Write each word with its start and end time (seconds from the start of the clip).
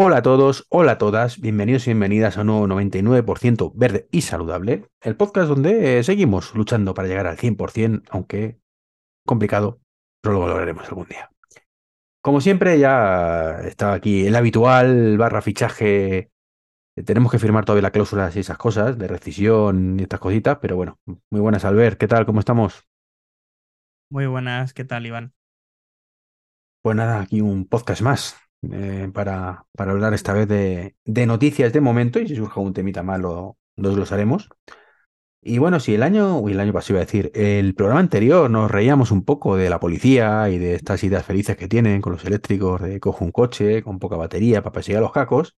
Hola 0.00 0.18
a 0.18 0.22
todos, 0.22 0.64
hola 0.68 0.92
a 0.92 0.98
todas, 0.98 1.40
bienvenidos 1.40 1.88
y 1.88 1.90
bienvenidas 1.90 2.38
a 2.38 2.42
un 2.42 2.46
nuevo 2.46 2.68
99% 2.68 3.72
verde 3.74 4.06
y 4.12 4.20
saludable, 4.20 4.84
el 5.00 5.16
podcast 5.16 5.48
donde 5.48 5.98
eh, 5.98 6.04
seguimos 6.04 6.54
luchando 6.54 6.94
para 6.94 7.08
llegar 7.08 7.26
al 7.26 7.36
100%, 7.36 8.04
aunque 8.10 8.60
complicado, 9.26 9.80
pero 10.22 10.38
lo 10.38 10.46
lograremos 10.46 10.86
algún 10.86 11.08
día. 11.08 11.32
Como 12.22 12.40
siempre, 12.40 12.78
ya 12.78 13.58
está 13.62 13.92
aquí 13.92 14.24
el 14.24 14.36
habitual 14.36 15.18
barra 15.18 15.42
fichaje. 15.42 16.30
eh, 16.96 17.02
Tenemos 17.04 17.32
que 17.32 17.40
firmar 17.40 17.64
todavía 17.64 17.82
las 17.82 17.90
cláusulas 17.90 18.36
y 18.36 18.38
esas 18.38 18.56
cosas 18.56 18.96
de 18.98 19.08
rescisión 19.08 19.98
y 19.98 20.04
estas 20.04 20.20
cositas, 20.20 20.58
pero 20.62 20.76
bueno, 20.76 21.00
muy 21.06 21.40
buenas, 21.40 21.64
Albert. 21.64 21.98
¿Qué 21.98 22.06
tal? 22.06 22.24
¿Cómo 22.24 22.38
estamos? 22.38 22.84
Muy 24.10 24.26
buenas, 24.26 24.72
¿qué 24.74 24.84
tal, 24.84 25.06
Iván? 25.06 25.34
Pues 26.82 26.96
nada, 26.96 27.20
aquí 27.20 27.40
un 27.40 27.66
podcast 27.66 28.02
más 28.02 28.47
eh, 28.72 29.10
para, 29.12 29.66
para 29.72 29.92
hablar 29.92 30.14
esta 30.14 30.32
vez 30.32 30.48
de, 30.48 30.94
noticias 31.26 31.72
de 31.72 31.80
momento 31.80 32.18
y 32.20 32.28
si 32.28 32.36
surge 32.36 32.60
un 32.60 32.72
temita 32.72 33.02
más 33.02 33.20
lo, 33.20 33.56
lo 33.76 33.88
desglosaremos. 33.88 34.48
Y 35.40 35.58
bueno, 35.58 35.78
si 35.80 35.94
el 35.94 36.02
año, 36.02 36.38
uy, 36.40 36.52
el 36.52 36.60
año 36.60 36.72
pasado 36.72 36.94
iba 36.94 37.02
a 37.02 37.04
decir, 37.06 37.30
el 37.34 37.74
programa 37.74 38.00
anterior 38.00 38.50
nos 38.50 38.70
reíamos 38.70 39.12
un 39.12 39.24
poco 39.24 39.56
de 39.56 39.70
la 39.70 39.78
policía 39.78 40.50
y 40.50 40.58
de 40.58 40.74
estas 40.74 41.02
ideas 41.04 41.24
felices 41.24 41.56
que 41.56 41.68
tienen 41.68 42.00
con 42.02 42.12
los 42.12 42.24
eléctricos 42.24 42.82
de 42.82 42.98
cojo 43.00 43.24
un 43.24 43.30
coche 43.32 43.82
con 43.82 43.98
poca 44.00 44.16
batería 44.16 44.62
para 44.62 44.72
perseguir 44.72 44.98
a 44.98 45.00
los 45.00 45.12
cacos, 45.12 45.56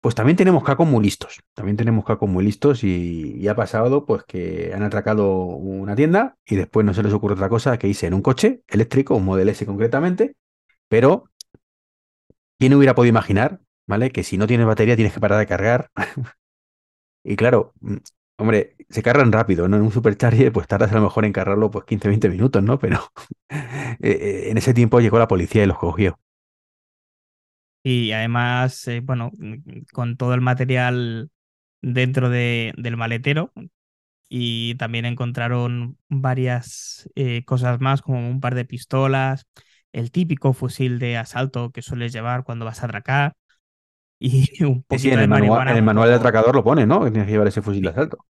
pues 0.00 0.14
también 0.14 0.36
tenemos 0.36 0.62
cacos 0.64 0.86
muy 0.86 1.02
listos, 1.02 1.40
también 1.54 1.76
tenemos 1.76 2.04
cacos 2.04 2.28
muy 2.28 2.44
listos 2.44 2.84
y, 2.84 3.36
y 3.38 3.48
ha 3.48 3.56
pasado 3.56 4.04
pues 4.04 4.24
que 4.24 4.72
han 4.74 4.82
atracado 4.82 5.32
una 5.46 5.96
tienda 5.96 6.36
y 6.46 6.56
después 6.56 6.84
no 6.86 6.94
se 6.94 7.02
les 7.02 7.12
ocurre 7.14 7.34
otra 7.34 7.48
cosa 7.48 7.78
que 7.78 7.88
irse 7.88 8.06
en 8.06 8.14
un 8.14 8.22
coche 8.22 8.62
eléctrico, 8.68 9.16
un 9.16 9.24
Model 9.24 9.48
S 9.48 9.64
concretamente, 9.64 10.36
pero 10.88 11.24
¿quién 12.58 12.74
hubiera 12.74 12.94
podido 12.94 13.10
imaginar, 13.10 13.60
¿vale? 13.86 14.10
Que 14.10 14.22
si 14.24 14.38
no 14.38 14.46
tienes 14.46 14.66
batería 14.66 14.96
tienes 14.96 15.14
que 15.14 15.20
parar 15.20 15.38
de 15.38 15.46
cargar. 15.46 15.90
Y 17.24 17.36
claro, 17.36 17.72
mm, 17.80 17.96
hombre, 18.38 18.76
se 18.88 19.02
cargan 19.02 19.32
rápido, 19.32 19.68
¿no? 19.68 19.76
En 19.76 19.82
un 19.82 19.92
supercharger 19.92 20.52
pues 20.52 20.66
tardas 20.66 20.92
a 20.92 20.96
lo 20.96 21.02
mejor 21.02 21.24
en 21.24 21.32
cargarlo 21.32 21.70
pues 21.70 21.84
15, 21.84 22.08
20 22.08 22.28
minutos, 22.28 22.62
¿no? 22.62 22.78
Pero 22.78 23.00
eh, 23.50 23.96
eh, 24.00 24.50
en 24.50 24.58
ese 24.58 24.74
tiempo 24.74 25.00
llegó 25.00 25.18
la 25.18 25.28
policía 25.28 25.64
y 25.64 25.66
los 25.66 25.78
cogió. 25.78 26.18
Y 27.82 28.12
además, 28.12 28.88
eh, 28.88 29.00
bueno, 29.00 29.30
mm, 29.38 29.82
con 29.92 30.16
todo 30.16 30.34
el 30.34 30.40
material 30.40 31.30
dentro 31.82 32.30
de, 32.30 32.72
del 32.78 32.96
maletero 32.96 33.52
y 34.28 34.76
también 34.76 35.06
encontraron 35.06 35.98
varias 36.08 37.10
cosas 37.46 37.80
más, 37.80 38.02
como 38.02 38.28
un 38.30 38.40
par 38.40 38.54
de 38.56 38.64
pistolas, 38.66 39.46
el 39.94 40.12
típico 40.12 40.54
fusil 40.54 41.00
de 41.00 41.18
asalto 41.18 41.72
que 41.72 41.82
sueles 41.82 42.12
llevar 42.14 42.44
cuando 42.44 42.66
vas 42.66 42.82
a 42.82 42.86
atracar 42.86 43.34
y 44.20 44.64
un 44.64 44.82
Sí, 44.90 44.98
sí, 44.98 45.10
poquito 45.10 45.12
en 45.12 45.20
de 45.20 45.26
el 45.26 45.28
manual, 45.28 45.62
marihuana. 45.62 45.66
en 45.66 45.76
el 45.76 45.82
manual 45.82 46.08
del 46.08 46.16
poco- 46.16 46.18
atracador 46.18 46.54
lo 46.54 46.62
pone, 46.64 46.86
¿no? 46.86 47.00
Que 47.04 47.10
tienes 47.10 47.26
que 47.26 47.32
llevar 47.32 47.48
ese 47.48 47.62
fusil 47.62 47.82
de 47.82 47.88
asalto. 47.90 48.24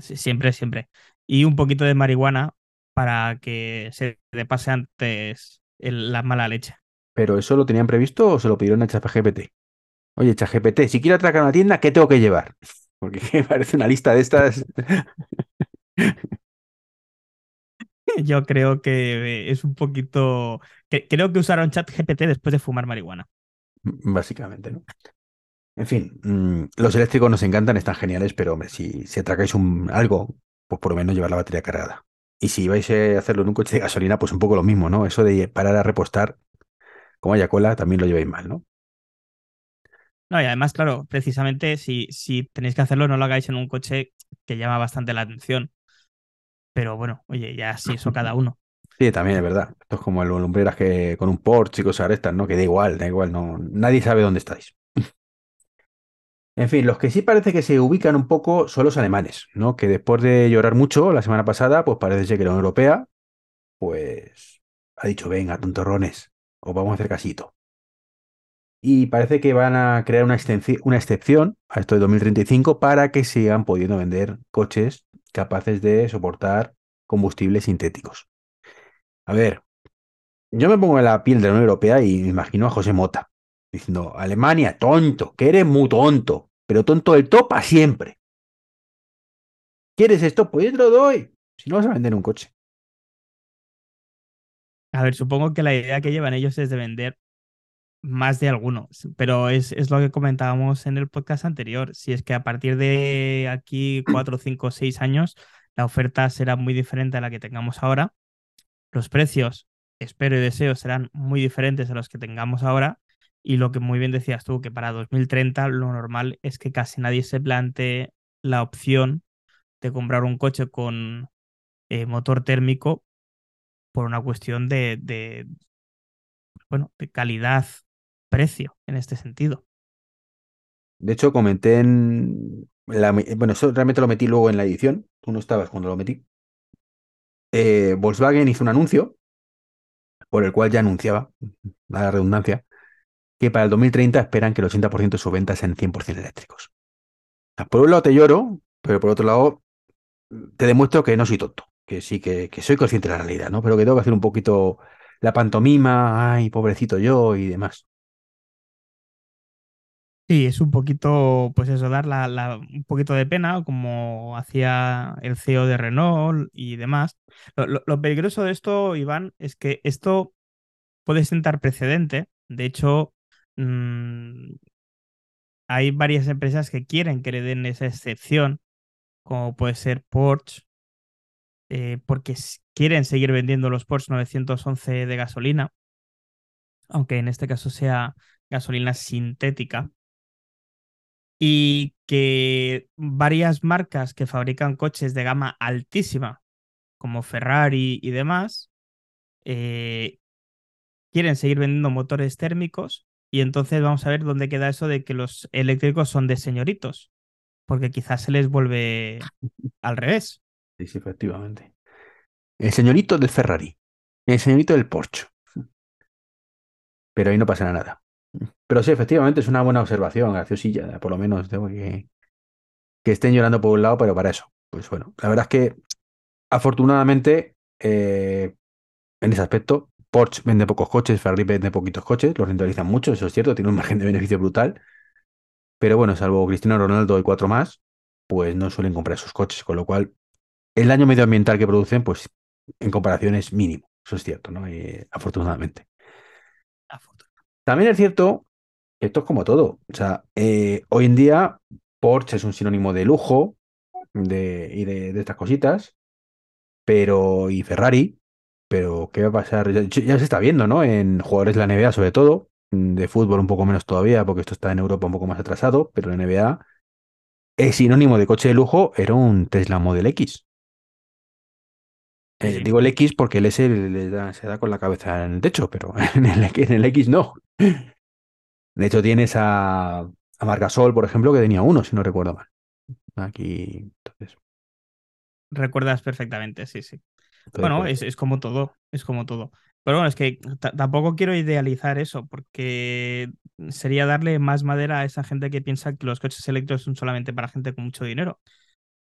Siempre, 0.00 0.52
siempre. 0.52 0.88
Y 1.26 1.44
un 1.44 1.56
poquito 1.56 1.84
de 1.84 1.94
marihuana 1.94 2.54
para 2.94 3.38
que 3.40 3.90
se 3.92 4.18
te 4.30 4.44
pase 4.46 4.70
antes 4.70 5.62
el- 5.78 6.12
la 6.12 6.22
mala 6.22 6.48
leche. 6.48 6.74
Pero 7.14 7.38
eso 7.38 7.56
lo 7.56 7.66
tenían 7.66 7.86
previsto 7.86 8.28
o 8.28 8.38
se 8.38 8.48
lo 8.48 8.58
pidieron 8.58 8.82
a 8.82 8.86
ChatGPT. 8.86 9.40
Oye, 10.16 10.34
ChatGPT, 10.36 10.88
si 10.88 11.00
quiero 11.02 11.16
atracar 11.16 11.42
una 11.42 11.52
tienda, 11.52 11.80
¿qué 11.80 11.92
tengo 11.92 12.08
que 12.08 12.20
llevar? 12.20 12.56
Porque 13.00 13.20
parece 13.48 13.76
una 13.76 13.88
lista 13.88 14.14
de 14.14 14.20
estas. 14.22 14.64
Yo 18.24 18.44
creo 18.44 18.80
que 18.82 19.50
es 19.50 19.64
un 19.64 19.74
poquito. 19.74 20.60
Que- 20.90 21.06
creo 21.08 21.32
que 21.32 21.38
usaron 21.40 21.70
ChatGPT 21.70 22.22
después 22.26 22.52
de 22.52 22.58
fumar 22.58 22.86
marihuana. 22.86 23.26
Básicamente, 23.82 24.70
¿no? 24.72 24.82
En 25.76 25.86
fin, 25.86 26.20
mm, 26.24 26.64
los 26.78 26.94
eléctricos 26.94 27.30
nos 27.30 27.42
encantan, 27.42 27.76
están 27.76 27.94
geniales, 27.96 28.34
pero 28.34 28.54
hombre, 28.54 28.68
si, 28.68 29.06
si 29.06 29.20
atracáis 29.20 29.54
un, 29.54 29.90
algo, 29.92 30.36
pues 30.68 30.80
por 30.80 30.92
lo 30.92 30.96
menos 30.96 31.14
llevar 31.14 31.30
la 31.30 31.36
batería 31.36 31.62
cargada. 31.62 32.06
Y 32.40 32.48
si 32.48 32.68
vais 32.68 32.88
a 32.90 33.18
hacerlo 33.18 33.42
en 33.42 33.48
un 33.48 33.54
coche 33.54 33.76
de 33.76 33.80
gasolina, 33.82 34.18
pues 34.18 34.32
un 34.32 34.38
poco 34.40 34.56
lo 34.56 34.62
mismo, 34.64 34.90
¿no? 34.90 35.06
Eso 35.06 35.24
de 35.24 35.48
parar 35.48 35.76
a 35.76 35.82
repostar, 35.82 36.38
como 37.20 37.34
haya 37.34 37.48
cola, 37.48 37.76
también 37.76 38.00
lo 38.02 38.06
lleváis 38.08 38.26
mal, 38.26 38.48
¿no? 38.48 38.64
No, 40.28 40.40
y 40.42 40.44
además, 40.44 40.72
claro, 40.72 41.04
precisamente 41.08 41.76
si, 41.76 42.08
si 42.10 42.44
tenéis 42.52 42.74
que 42.74 42.82
hacerlo, 42.82 43.06
no 43.08 43.16
lo 43.16 43.24
hagáis 43.24 43.48
en 43.48 43.54
un 43.56 43.68
coche 43.68 44.12
que 44.44 44.56
llama 44.56 44.78
bastante 44.78 45.12
la 45.12 45.20
atención. 45.22 45.70
Pero 46.72 46.96
bueno, 46.96 47.24
oye, 47.28 47.56
ya 47.56 47.76
sí, 47.78 47.94
eso 47.94 48.12
cada 48.12 48.34
uno. 48.34 48.58
Sí, 48.98 49.12
también 49.12 49.36
es 49.38 49.42
verdad. 49.42 49.74
Esto 49.80 49.96
es 49.96 50.02
como 50.02 50.22
el 50.22 50.28
lumbreras 50.28 50.74
que 50.76 51.16
con 51.18 51.28
un 51.28 51.38
Porsche 51.38 51.82
y 51.82 51.84
cosas 51.84 52.10
estas, 52.10 52.32
¿no? 52.34 52.46
Que 52.46 52.56
da 52.56 52.62
igual, 52.62 52.96
da 52.98 53.06
igual, 53.06 53.30
no, 53.32 53.58
nadie 53.58 54.00
sabe 54.02 54.22
dónde 54.22 54.38
estáis. 54.38 54.74
En 56.56 56.68
fin, 56.70 56.86
los 56.86 56.98
que 56.98 57.10
sí 57.10 57.20
parece 57.22 57.52
que 57.52 57.62
se 57.62 57.80
ubican 57.80 58.16
un 58.16 58.28
poco 58.28 58.66
son 58.68 58.84
los 58.84 58.96
alemanes, 58.96 59.46
¿no? 59.54 59.76
Que 59.76 59.88
después 59.88 60.22
de 60.22 60.48
llorar 60.50 60.74
mucho 60.74 61.12
la 61.12 61.20
semana 61.22 61.44
pasada, 61.44 61.84
pues 61.84 61.98
parece 61.98 62.24
ser 62.26 62.38
que 62.38 62.44
la 62.44 62.50
Unión 62.50 62.64
Europea, 62.64 63.06
pues 63.78 64.62
ha 64.96 65.08
dicho, 65.08 65.28
venga, 65.30 65.58
tontorrones, 65.60 66.32
os 66.60 66.74
vamos 66.74 66.92
a 66.92 66.94
hacer 66.94 67.08
casito. 67.08 67.54
Y 68.80 69.06
parece 69.06 69.40
que 69.40 69.52
van 69.52 69.74
a 69.74 70.04
crear 70.06 70.24
una, 70.24 70.36
una 70.84 70.96
excepción 70.96 71.56
a 71.68 71.80
esto 71.80 71.94
de 71.94 72.00
2035 72.00 72.78
para 72.80 73.10
que 73.10 73.24
sigan 73.24 73.64
pudiendo 73.64 73.96
vender 73.98 74.38
coches 74.50 75.06
capaces 75.32 75.82
de 75.82 76.08
soportar 76.08 76.74
combustibles 77.06 77.64
sintéticos. 77.64 78.28
A 79.26 79.32
ver, 79.32 79.62
yo 80.52 80.68
me 80.68 80.78
pongo 80.78 80.98
en 80.98 81.04
la 81.04 81.22
piel 81.24 81.40
de 81.40 81.48
la 81.48 81.54
Unión 81.54 81.68
Europea 81.68 82.02
y 82.02 82.22
me 82.22 82.28
imagino 82.28 82.66
a 82.66 82.70
José 82.70 82.92
Mota 82.92 83.30
diciendo, 83.72 84.16
Alemania, 84.16 84.78
tonto, 84.78 85.34
que 85.34 85.48
eres 85.48 85.66
muy 85.66 85.88
tonto, 85.88 86.50
pero 86.66 86.84
tonto 86.84 87.12
del 87.12 87.28
todo 87.28 87.48
para 87.48 87.62
siempre. 87.62 88.18
¿Quieres 89.96 90.22
esto? 90.22 90.50
Pues 90.50 90.66
yo 90.66 90.70
te 90.72 90.76
lo 90.78 90.90
doy. 90.90 91.34
Si 91.58 91.70
no 91.70 91.76
vas 91.76 91.86
a 91.86 91.92
vender 91.92 92.14
un 92.14 92.22
coche. 92.22 92.52
A 94.92 95.02
ver, 95.02 95.14
supongo 95.14 95.52
que 95.52 95.62
la 95.62 95.74
idea 95.74 96.00
que 96.00 96.12
llevan 96.12 96.34
ellos 96.34 96.56
es 96.58 96.70
de 96.70 96.76
vender 96.76 97.18
más 98.02 98.40
de 98.40 98.48
alguno, 98.48 98.88
pero 99.16 99.50
es, 99.50 99.72
es 99.72 99.90
lo 99.90 99.98
que 99.98 100.10
comentábamos 100.10 100.86
en 100.86 100.96
el 100.96 101.08
podcast 101.08 101.44
anterior. 101.44 101.94
Si 101.94 102.12
es 102.12 102.22
que 102.22 102.34
a 102.34 102.44
partir 102.44 102.76
de 102.76 103.48
aquí, 103.50 104.04
cuatro, 104.10 104.38
cinco, 104.38 104.70
seis 104.70 105.02
años, 105.02 105.36
la 105.76 105.84
oferta 105.84 106.30
será 106.30 106.56
muy 106.56 106.72
diferente 106.72 107.16
a 107.16 107.20
la 107.20 107.30
que 107.30 107.40
tengamos 107.40 107.82
ahora. 107.82 108.14
Los 108.92 109.08
precios, 109.08 109.68
espero 109.98 110.36
y 110.36 110.40
deseo, 110.40 110.74
serán 110.74 111.10
muy 111.12 111.40
diferentes 111.40 111.90
a 111.90 111.94
los 111.94 112.08
que 112.08 112.18
tengamos 112.18 112.62
ahora. 112.62 113.00
Y 113.42 113.58
lo 113.58 113.70
que 113.72 113.80
muy 113.80 113.98
bien 113.98 114.10
decías 114.12 114.44
tú, 114.44 114.60
que 114.60 114.70
para 114.70 114.92
2030 114.92 115.68
lo 115.68 115.92
normal 115.92 116.38
es 116.42 116.58
que 116.58 116.72
casi 116.72 117.00
nadie 117.00 117.22
se 117.22 117.40
plantee 117.40 118.12
la 118.42 118.62
opción 118.62 119.22
de 119.82 119.92
comprar 119.92 120.24
un 120.24 120.38
coche 120.38 120.68
con 120.68 121.28
eh, 121.90 122.06
motor 122.06 122.44
térmico 122.44 123.04
por 123.92 124.06
una 124.06 124.22
cuestión 124.22 124.68
de, 124.68 124.98
de, 125.00 125.46
bueno, 126.70 126.92
de 126.98 127.10
calidad-precio 127.10 128.76
en 128.86 128.96
este 128.96 129.16
sentido. 129.16 129.66
De 130.98 131.12
hecho, 131.12 131.32
comenté 131.32 131.78
en... 131.80 132.68
la- 132.86 133.12
bueno, 133.12 133.52
eso 133.52 133.72
realmente 133.72 134.00
lo 134.00 134.08
metí 134.08 134.26
luego 134.26 134.50
en 134.50 134.56
la 134.56 134.64
edición. 134.64 135.06
Tú 135.20 135.32
no 135.32 135.38
estabas 135.38 135.70
cuando 135.70 135.88
lo 135.88 135.96
metí. 135.96 136.24
Eh, 137.58 137.94
Volkswagen 137.98 138.48
hizo 138.48 138.62
un 138.64 138.68
anuncio 138.68 139.16
por 140.28 140.44
el 140.44 140.52
cual 140.52 140.70
ya 140.70 140.80
anunciaba, 140.80 141.30
la 141.88 142.10
redundancia, 142.10 142.64
que 143.38 143.50
para 143.50 143.64
el 143.64 143.70
2030 143.70 144.20
esperan 144.20 144.54
que 144.54 144.62
el 144.62 144.66
80% 144.66 145.16
de 145.18 145.22
sus 145.22 145.32
ventas 145.32 145.58
sean 145.58 145.76
100% 145.76 146.20
eléctricos. 146.22 146.70
Por 147.70 147.82
un 147.82 147.90
lado 147.90 148.02
te 148.02 148.14
lloro, 148.14 148.60
pero 148.82 149.00
por 149.00 149.10
otro 149.10 149.26
lado 149.26 149.62
te 150.56 150.66
demuestro 150.66 151.04
que 151.04 151.16
no 151.16 151.26
soy 151.26 151.38
tonto, 151.38 151.64
que 151.86 152.00
sí, 152.00 152.20
que, 152.20 152.48
que 152.50 152.62
soy 152.62 152.76
consciente 152.76 153.08
de 153.08 153.16
la 153.16 153.22
realidad, 153.24 153.50
¿no? 153.50 153.62
Pero 153.62 153.76
que 153.76 153.84
tengo 153.84 153.96
que 153.96 154.02
hacer 154.02 154.12
un 154.12 154.20
poquito 154.20 154.78
la 155.20 155.32
pantomima, 155.32 156.34
ay, 156.34 156.50
pobrecito 156.50 156.98
yo 156.98 157.36
y 157.36 157.48
demás. 157.48 157.86
Sí, 160.28 160.44
es 160.46 160.60
un 160.60 160.72
poquito, 160.72 161.52
pues 161.54 161.68
eso, 161.68 161.88
dar 161.88 162.04
la, 162.04 162.56
un 162.58 162.82
poquito 162.84 163.14
de 163.14 163.26
pena, 163.26 163.62
como 163.62 164.36
hacía 164.36 165.14
el 165.22 165.36
CEO 165.36 165.66
de 165.66 165.76
Renault 165.76 166.50
y 166.52 166.74
demás. 166.76 167.16
Lo, 167.54 168.00
peligroso 168.02 168.42
de 168.42 168.50
esto, 168.50 168.96
Iván, 168.96 169.34
es 169.38 169.54
que 169.54 169.80
esto 169.84 170.34
puede 171.04 171.24
sentar 171.24 171.60
precedente. 171.60 172.28
De 172.48 172.64
hecho, 172.66 173.14
mm, 173.56 174.54
hay 175.68 175.90
varias 175.92 176.26
empresas 176.28 176.70
que 176.70 176.86
quieren 176.86 177.22
que 177.22 177.30
le 177.32 177.40
den 177.42 177.66
esa 177.66 177.86
excepción, 177.86 178.60
como 179.24 179.56
puede 179.56 179.74
ser 179.76 180.04
Porsche, 180.08 180.62
eh, 181.68 181.98
porque 182.06 182.34
quieren 182.74 183.04
seguir 183.04 183.32
vendiendo 183.32 183.70
los 183.70 183.84
Porsche 183.84 184.12
911 184.12 185.06
de 185.06 185.16
gasolina, 185.16 185.72
aunque 186.88 187.18
en 187.18 187.28
este 187.28 187.46
caso 187.48 187.70
sea 187.70 188.14
gasolina 188.50 188.94
sintética. 188.94 189.90
Y 191.38 191.94
que 192.06 192.88
varias 192.96 193.64
marcas 193.64 194.14
que 194.14 194.26
fabrican 194.26 194.76
coches 194.76 195.14
de 195.14 195.24
gama 195.24 195.56
altísima, 195.60 196.42
como 196.98 197.22
Ferrari 197.22 198.00
y 198.02 198.10
demás, 198.10 198.70
eh, 199.44 200.18
quieren 201.12 201.36
seguir 201.36 201.58
vendiendo 201.58 201.90
motores 201.90 202.36
térmicos 202.36 203.06
Y 203.30 203.40
entonces 203.40 203.82
vamos 203.82 204.06
a 204.06 204.10
ver 204.10 204.24
dónde 204.24 204.48
queda 204.48 204.68
eso 204.68 204.88
de 204.88 205.04
que 205.04 205.14
los 205.14 205.48
eléctricos 205.52 206.08
son 206.10 206.26
de 206.26 206.36
señoritos, 206.36 207.10
porque 207.66 207.90
quizás 207.90 208.22
se 208.22 208.32
les 208.32 208.48
vuelve 208.48 209.20
al 209.82 209.96
revés. 209.96 210.42
Sí, 210.78 210.86
sí, 210.86 210.98
efectivamente. 210.98 211.74
El 212.58 212.72
señorito 212.72 213.18
del 213.18 213.30
Ferrari, 213.30 213.78
el 214.26 214.40
señorito 214.40 214.74
del 214.74 214.88
Porsche. 214.88 215.26
Pero 217.14 217.30
ahí 217.30 217.38
no 217.38 217.46
pasa 217.46 217.72
nada. 217.72 218.02
Pero 218.66 218.82
sí, 218.82 218.90
efectivamente 218.92 219.40
es 219.40 219.48
una 219.48 219.62
buena 219.62 219.80
observación, 219.82 220.32
graciosilla, 220.32 220.98
por 221.00 221.10
lo 221.12 221.18
menos 221.18 221.48
tengo 221.48 221.68
que, 221.68 222.08
que 223.04 223.12
estén 223.12 223.34
llorando 223.34 223.60
por 223.60 223.72
un 223.72 223.82
lado, 223.82 223.98
pero 223.98 224.14
para 224.14 224.30
eso. 224.30 224.46
Pues 224.70 224.88
bueno, 224.90 225.14
la 225.22 225.28
verdad 225.28 225.44
es 225.44 225.48
que 225.48 225.76
afortunadamente 226.50 227.56
eh, 227.80 228.54
en 229.20 229.32
ese 229.32 229.42
aspecto 229.42 229.90
Porsche 230.10 230.42
vende 230.44 230.66
pocos 230.66 230.88
coches, 230.90 231.20
Ferrari 231.20 231.44
vende 231.44 231.70
poquitos 231.72 232.04
coches, 232.04 232.38
los 232.38 232.48
rentabilizan 232.48 232.86
mucho, 232.86 233.12
eso 233.12 233.26
es 233.28 233.32
cierto, 233.34 233.54
tiene 233.54 233.70
un 233.70 233.76
margen 233.78 233.98
de 233.98 234.06
beneficio 234.06 234.38
brutal. 234.38 234.80
Pero 235.78 235.96
bueno, 235.96 236.16
salvo 236.16 236.46
Cristiano 236.46 236.78
Ronaldo 236.78 237.18
y 237.18 237.22
cuatro 237.22 237.48
más, 237.48 237.80
pues 238.26 238.54
no 238.56 238.70
suelen 238.70 238.94
comprar 238.94 239.18
sus 239.18 239.32
coches, 239.32 239.64
con 239.64 239.76
lo 239.76 239.84
cual 239.86 240.12
el 240.76 240.88
daño 240.88 241.06
medioambiental 241.06 241.58
que 241.58 241.66
producen, 241.68 242.04
pues 242.04 242.30
en 242.80 242.90
comparación 242.92 243.34
es 243.36 243.52
mínimo, 243.52 243.90
eso 244.06 244.16
es 244.16 244.24
cierto, 244.24 244.50
¿no? 244.52 244.66
Eh, 244.68 245.08
afortunadamente. 245.12 245.88
También 247.66 247.90
es 247.90 247.96
cierto 247.96 248.46
que 249.00 249.06
esto 249.08 249.20
es 249.20 249.26
como 249.26 249.42
todo, 249.42 249.80
o 249.92 249.94
sea, 249.94 250.22
eh, 250.36 250.82
hoy 250.88 251.06
en 251.06 251.16
día 251.16 251.58
Porsche 251.98 252.36
es 252.36 252.44
un 252.44 252.52
sinónimo 252.52 252.92
de 252.92 253.04
lujo 253.04 253.56
de, 254.14 254.70
y 254.72 254.84
de, 254.84 255.18
estas 255.18 255.34
cositas, 255.34 255.96
pero 256.84 257.50
y 257.50 257.64
Ferrari, 257.64 258.20
pero 258.68 259.10
¿qué 259.12 259.22
va 259.22 259.30
a 259.30 259.42
pasar? 259.42 259.72
Ya, 259.72 259.82
ya, 259.82 260.16
se 260.16 260.22
está 260.22 260.38
viendo, 260.38 260.68
¿no? 260.68 260.84
En 260.84 261.18
jugadores 261.18 261.56
de 261.56 261.66
la 261.66 261.74
NBA 261.74 261.90
sobre 261.90 262.12
todo, 262.12 262.50
de 262.70 263.08
fútbol 263.08 263.40
un 263.40 263.48
poco 263.48 263.66
menos 263.66 263.84
todavía, 263.84 264.24
porque 264.24 264.42
esto 264.42 264.54
está 264.54 264.70
en 264.70 264.78
Europa 264.78 265.06
un 265.06 265.12
poco 265.12 265.26
más 265.26 265.40
atrasado, 265.40 265.90
pero 265.92 266.10
la 266.10 266.14
NBA 266.14 266.64
es 267.56 267.74
sinónimo 267.74 268.16
de 268.16 268.28
coche 268.28 268.46
de 268.48 268.54
lujo, 268.54 268.92
era 268.96 269.14
un 269.14 269.48
Tesla 269.48 269.80
Model 269.80 270.06
X. 270.06 270.45
Eh, 272.40 272.60
digo 272.62 272.80
el 272.80 272.86
X 272.86 273.14
porque 273.14 273.38
el 273.38 273.46
S 273.46 273.68
le 273.68 274.10
da, 274.10 274.32
se 274.32 274.46
da 274.46 274.58
con 274.58 274.70
la 274.70 274.78
cabeza 274.78 275.24
en 275.24 275.34
el 275.34 275.40
techo, 275.40 275.70
pero 275.70 275.94
en 276.14 276.26
el, 276.26 276.50
en 276.54 276.72
el 276.72 276.84
X 276.84 277.08
no. 277.08 277.34
De 277.58 278.86
hecho, 278.86 279.02
tienes 279.02 279.34
a, 279.36 280.00
a 280.00 280.44
Margasol, 280.44 280.92
por 280.92 281.04
ejemplo, 281.04 281.32
que 281.32 281.40
tenía 281.40 281.62
uno, 281.62 281.82
si 281.82 281.96
no 281.96 282.02
recuerdo 282.02 282.34
mal. 282.34 282.46
Aquí, 283.16 283.90
entonces. 284.04 284.38
Recuerdas 285.50 286.02
perfectamente, 286.02 286.66
sí, 286.66 286.82
sí. 286.82 287.00
Entonces, 287.46 287.60
bueno, 287.60 287.80
pues... 287.80 288.02
es, 288.02 288.08
es, 288.08 288.16
como 288.16 288.38
todo, 288.38 288.74
es 288.92 289.04
como 289.04 289.24
todo. 289.24 289.52
Pero 289.82 289.98
bueno, 289.98 290.08
es 290.08 290.16
que 290.16 290.38
tampoco 290.76 291.14
quiero 291.14 291.34
idealizar 291.34 291.98
eso, 291.98 292.26
porque 292.26 293.30
sería 293.70 294.04
darle 294.04 294.38
más 294.38 294.64
madera 294.64 295.00
a 295.00 295.04
esa 295.04 295.22
gente 295.24 295.48
que 295.48 295.62
piensa 295.62 295.94
que 295.96 296.06
los 296.06 296.20
coches 296.20 296.46
eléctricos 296.48 296.82
son 296.82 296.96
solamente 296.96 297.32
para 297.32 297.48
gente 297.48 297.74
con 297.74 297.84
mucho 297.84 298.04
dinero. 298.04 298.40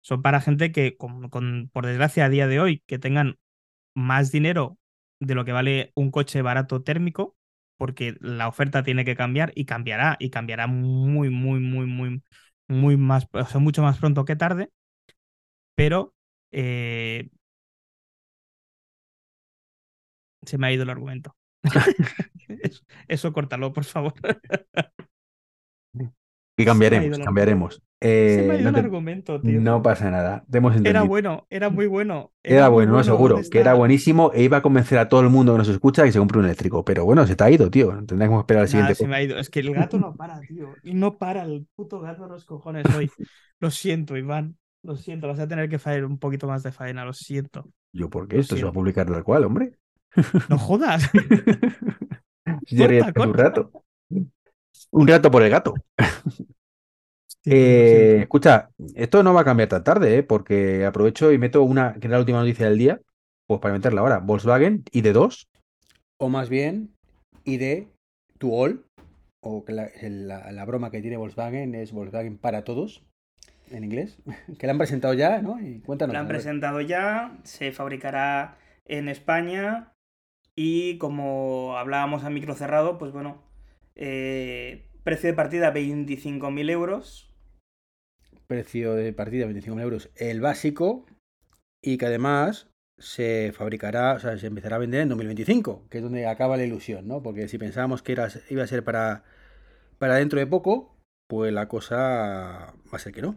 Son 0.02 0.20
para 0.20 0.40
gente 0.40 0.72
que, 0.72 0.96
con, 0.96 1.28
con, 1.30 1.70
por 1.72 1.86
desgracia, 1.86 2.26
a 2.26 2.28
día 2.28 2.46
de 2.46 2.60
hoy, 2.60 2.82
que 2.86 2.98
tengan 2.98 3.38
más 3.94 4.32
dinero 4.32 4.78
de 5.20 5.34
lo 5.34 5.44
que 5.44 5.52
vale 5.52 5.92
un 5.94 6.10
coche 6.10 6.42
barato 6.42 6.82
térmico, 6.82 7.36
porque 7.76 8.16
la 8.20 8.48
oferta 8.48 8.82
tiene 8.82 9.04
que 9.04 9.16
cambiar 9.16 9.52
y 9.54 9.64
cambiará, 9.64 10.16
y 10.18 10.30
cambiará 10.30 10.66
muy, 10.66 11.30
muy, 11.30 11.60
muy, 11.60 11.86
muy, 11.86 12.22
muy 12.68 12.96
más, 12.96 13.28
o 13.32 13.44
sea, 13.44 13.60
mucho 13.60 13.82
más 13.82 13.98
pronto 13.98 14.24
que 14.24 14.36
tarde. 14.36 14.70
Pero 15.74 16.14
eh, 16.52 17.30
se 20.42 20.58
me 20.58 20.66
ha 20.66 20.72
ido 20.72 20.82
el 20.82 20.90
argumento. 20.90 21.36
eso, 22.62 22.82
eso, 23.08 23.32
córtalo, 23.32 23.72
por 23.72 23.84
favor. 23.84 24.14
y 26.56 26.64
cambiaremos, 26.64 27.18
cambiaremos. 27.18 27.82
Eh, 28.04 28.38
se 28.40 28.48
me 28.48 28.54
ha 28.54 28.60
ido 28.60 28.72
no, 28.72 28.74
te, 28.74 28.80
argumento, 28.80 29.40
tío. 29.40 29.60
no 29.60 29.80
pasa 29.80 30.10
nada. 30.10 30.44
Hemos 30.52 30.74
era 30.84 31.02
bueno, 31.02 31.46
era 31.50 31.70
muy 31.70 31.86
bueno. 31.86 32.32
Era, 32.42 32.56
era 32.56 32.68
bueno, 32.68 32.92
bueno, 32.92 33.04
seguro. 33.04 33.40
Que 33.48 33.60
era 33.60 33.74
buenísimo 33.74 34.32
e 34.34 34.42
iba 34.42 34.56
a 34.56 34.62
convencer 34.62 34.98
a 34.98 35.08
todo 35.08 35.20
el 35.20 35.28
mundo 35.28 35.52
que 35.52 35.58
nos 35.58 35.68
escucha 35.68 36.02
que 36.02 36.10
se 36.10 36.18
compre 36.18 36.40
un 36.40 36.46
eléctrico. 36.46 36.84
Pero 36.84 37.04
bueno, 37.04 37.24
se 37.26 37.36
te 37.36 37.44
ha 37.44 37.50
ido, 37.50 37.70
tío. 37.70 37.90
Tendremos 38.04 38.38
que 38.38 38.40
esperar 38.40 38.62
al 38.62 38.68
siguiente. 38.68 38.94
Se 38.96 39.06
me 39.06 39.16
ha 39.16 39.22
ido. 39.22 39.38
Es 39.38 39.50
que 39.50 39.60
el 39.60 39.70
gato 39.74 39.98
no 39.98 40.16
para, 40.16 40.40
tío. 40.40 40.74
Y 40.82 40.94
no 40.94 41.16
para 41.16 41.44
el 41.44 41.68
puto 41.76 42.00
gato 42.00 42.24
de 42.24 42.30
los 42.30 42.44
cojones 42.44 42.84
hoy. 42.96 43.10
Lo 43.60 43.70
siento, 43.70 44.16
Iván. 44.16 44.56
Lo 44.82 44.96
siento, 44.96 45.28
vas 45.28 45.38
a 45.38 45.46
tener 45.46 45.68
que 45.68 45.76
hacer 45.76 46.04
un 46.04 46.18
poquito 46.18 46.48
más 46.48 46.64
de 46.64 46.72
faena, 46.72 47.04
lo 47.04 47.12
siento. 47.12 47.70
¿Yo 47.92 48.10
por 48.10 48.26
qué? 48.26 48.40
Esto 48.40 48.56
se 48.56 48.64
va 48.64 48.70
a 48.70 48.72
publicar 48.72 49.06
tal 49.06 49.22
cual, 49.22 49.44
hombre. 49.44 49.78
No 50.48 50.58
jodas. 50.58 51.08
corta. 53.14 53.22
Un 53.22 53.34
rato. 53.34 53.70
Un 54.90 55.06
rato 55.06 55.30
por 55.30 55.44
el 55.44 55.50
gato. 55.50 55.74
Eh, 57.44 58.18
escucha, 58.22 58.70
esto 58.94 59.22
no 59.22 59.34
va 59.34 59.40
a 59.40 59.44
cambiar 59.44 59.68
tan 59.68 59.82
tarde, 59.82 60.18
¿eh? 60.18 60.22
porque 60.22 60.84
aprovecho 60.84 61.32
y 61.32 61.38
meto 61.38 61.62
una, 61.62 61.94
que 61.94 62.06
era 62.06 62.16
la 62.16 62.20
última 62.20 62.38
noticia 62.38 62.68
del 62.68 62.78
día, 62.78 63.00
pues 63.46 63.60
para 63.60 63.74
meterla 63.74 64.00
ahora. 64.00 64.18
Volkswagen 64.18 64.84
ID2, 64.92 65.48
o 66.18 66.28
más 66.28 66.48
bien 66.48 66.94
ID 67.44 67.86
to 68.38 68.48
all, 68.48 68.84
o 69.40 69.64
que 69.64 69.72
la, 69.72 69.88
la, 70.02 70.52
la, 70.52 70.64
broma 70.64 70.90
que 70.90 71.00
tiene 71.00 71.16
Volkswagen 71.16 71.74
es 71.74 71.92
Volkswagen 71.92 72.38
para 72.38 72.62
todos, 72.62 73.04
en 73.70 73.82
inglés, 73.82 74.18
que 74.58 74.66
la 74.66 74.72
han 74.72 74.78
presentado 74.78 75.14
ya, 75.14 75.42
¿no? 75.42 75.60
Y 75.60 75.80
cuéntanos. 75.80 76.14
La 76.14 76.20
han 76.20 76.28
presentado 76.28 76.80
ya, 76.80 77.38
se 77.42 77.72
fabricará 77.72 78.56
en 78.84 79.08
España 79.08 79.92
y 80.54 80.96
como 80.98 81.76
hablábamos 81.76 82.22
a 82.22 82.30
micro 82.30 82.54
cerrado, 82.54 82.98
pues 82.98 83.10
bueno, 83.10 83.42
eh, 83.96 84.84
precio 85.02 85.28
de 85.28 85.34
partida 85.34 85.74
25.000 85.74 86.70
euros 86.70 87.31
precio 88.52 88.94
de 88.94 89.14
partida 89.14 89.46
25.000 89.46 89.80
euros 89.80 90.10
el 90.16 90.42
básico 90.42 91.06
y 91.80 91.96
que 91.96 92.06
además 92.06 92.68
se 92.98 93.52
fabricará, 93.52 94.12
o 94.12 94.18
sea, 94.18 94.36
se 94.36 94.46
empezará 94.46 94.76
a 94.76 94.78
vender 94.78 95.00
en 95.00 95.08
2025, 95.08 95.88
que 95.88 95.98
es 95.98 96.04
donde 96.04 96.26
acaba 96.26 96.58
la 96.58 96.64
ilusión, 96.64 97.08
¿no? 97.08 97.22
Porque 97.22 97.48
si 97.48 97.56
pensábamos 97.56 98.02
que 98.02 98.12
era, 98.12 98.28
iba 98.50 98.62
a 98.62 98.66
ser 98.66 98.84
para, 98.84 99.24
para 99.98 100.16
dentro 100.16 100.38
de 100.38 100.46
poco, 100.46 100.94
pues 101.28 101.50
la 101.52 101.66
cosa 101.66 102.74
va 102.92 102.96
a 102.96 102.98
ser 102.98 103.14
que 103.14 103.22
no. 103.22 103.36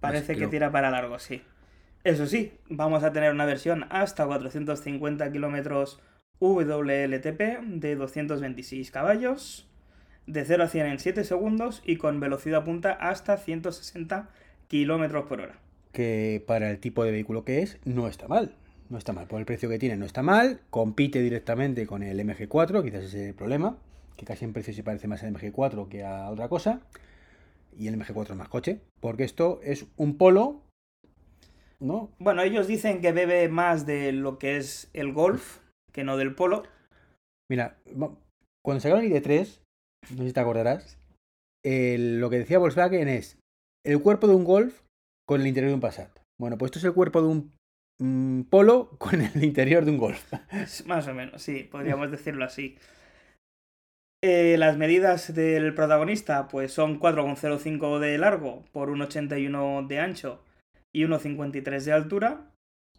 Parece 0.00 0.34
que, 0.34 0.40
que 0.40 0.44
no. 0.44 0.50
tira 0.50 0.70
para 0.70 0.90
largo, 0.90 1.18
sí. 1.18 1.42
Eso 2.04 2.26
sí, 2.26 2.52
vamos 2.68 3.02
a 3.04 3.12
tener 3.12 3.32
una 3.32 3.46
versión 3.46 3.86
hasta 3.88 4.26
450 4.26 5.32
kilómetros 5.32 5.98
WLTP 6.40 7.62
de 7.80 7.96
226 7.96 8.90
caballos, 8.90 9.66
de 10.26 10.44
0 10.44 10.64
a 10.64 10.68
100 10.68 10.86
en 10.86 10.98
7 10.98 11.24
segundos 11.24 11.82
y 11.84 11.96
con 11.96 12.20
velocidad 12.20 12.64
punta 12.64 12.92
hasta 12.92 13.36
160 13.36 14.28
kilómetros 14.72 15.26
por 15.26 15.42
hora. 15.42 15.60
Que 15.92 16.42
para 16.46 16.70
el 16.70 16.78
tipo 16.78 17.04
de 17.04 17.10
vehículo 17.10 17.44
que 17.44 17.60
es, 17.60 17.78
no 17.84 18.08
está 18.08 18.26
mal. 18.26 18.54
No 18.88 18.96
está 18.96 19.12
mal. 19.12 19.26
Por 19.26 19.38
el 19.38 19.44
precio 19.44 19.68
que 19.68 19.78
tiene, 19.78 19.98
no 19.98 20.06
está 20.06 20.22
mal. 20.22 20.60
Compite 20.70 21.20
directamente 21.20 21.86
con 21.86 22.02
el 22.02 22.18
MG4, 22.18 22.82
quizás 22.82 23.04
ese 23.04 23.22
es 23.22 23.28
el 23.28 23.34
problema. 23.34 23.76
Que 24.16 24.24
casi 24.24 24.46
en 24.46 24.54
precio 24.54 24.72
se 24.72 24.82
parece 24.82 25.08
más 25.08 25.22
al 25.22 25.34
MG4 25.34 25.88
que 25.88 26.04
a 26.04 26.30
otra 26.30 26.48
cosa. 26.48 26.80
Y 27.78 27.86
el 27.88 27.98
MG4 27.98 28.30
es 28.30 28.36
más 28.36 28.48
coche. 28.48 28.80
Porque 29.00 29.24
esto 29.24 29.60
es 29.62 29.84
un 29.98 30.16
polo. 30.16 30.62
¿No? 31.78 32.10
Bueno, 32.18 32.40
ellos 32.40 32.66
dicen 32.66 33.02
que 33.02 33.12
bebe 33.12 33.48
más 33.50 33.84
de 33.84 34.12
lo 34.12 34.38
que 34.38 34.56
es 34.56 34.88
el 34.94 35.12
Golf 35.12 35.58
que 35.92 36.02
no 36.02 36.16
del 36.16 36.34
polo. 36.34 36.62
Mira, 37.50 37.76
cuando 38.64 38.80
sacaron 38.80 39.04
el 39.04 39.12
ID3, 39.12 39.60
no 40.12 40.16
sé 40.16 40.28
si 40.28 40.32
te 40.32 40.40
acordarás, 40.40 40.98
el, 41.62 42.20
lo 42.20 42.30
que 42.30 42.38
decía 42.38 42.58
Volkswagen 42.58 43.08
es 43.08 43.38
el 43.84 44.00
cuerpo 44.00 44.26
de 44.26 44.34
un 44.34 44.44
Golf 44.44 44.80
con 45.26 45.40
el 45.40 45.46
interior 45.46 45.70
de 45.70 45.74
un 45.74 45.80
Passat. 45.80 46.18
Bueno, 46.38 46.58
pues 46.58 46.68
esto 46.68 46.78
es 46.78 46.84
el 46.84 46.94
cuerpo 46.94 47.22
de 47.22 47.28
un 47.28 47.52
mm, 47.98 48.42
Polo 48.44 48.90
con 48.98 49.20
el 49.20 49.44
interior 49.44 49.84
de 49.84 49.90
un 49.90 49.98
Golf. 49.98 50.32
Más 50.86 51.08
o 51.08 51.14
menos, 51.14 51.42
sí, 51.42 51.68
podríamos 51.70 52.10
decirlo 52.10 52.44
así. 52.44 52.76
Eh, 54.24 54.56
las 54.56 54.76
medidas 54.76 55.34
del 55.34 55.74
protagonista 55.74 56.46
pues 56.46 56.72
son 56.72 57.00
4,05 57.00 57.98
de 57.98 58.18
largo 58.18 58.64
por 58.70 58.88
1,81 58.90 59.88
de 59.88 59.98
ancho 59.98 60.44
y 60.94 61.04
1,53 61.04 61.84
de 61.84 61.92
altura. 61.92 62.48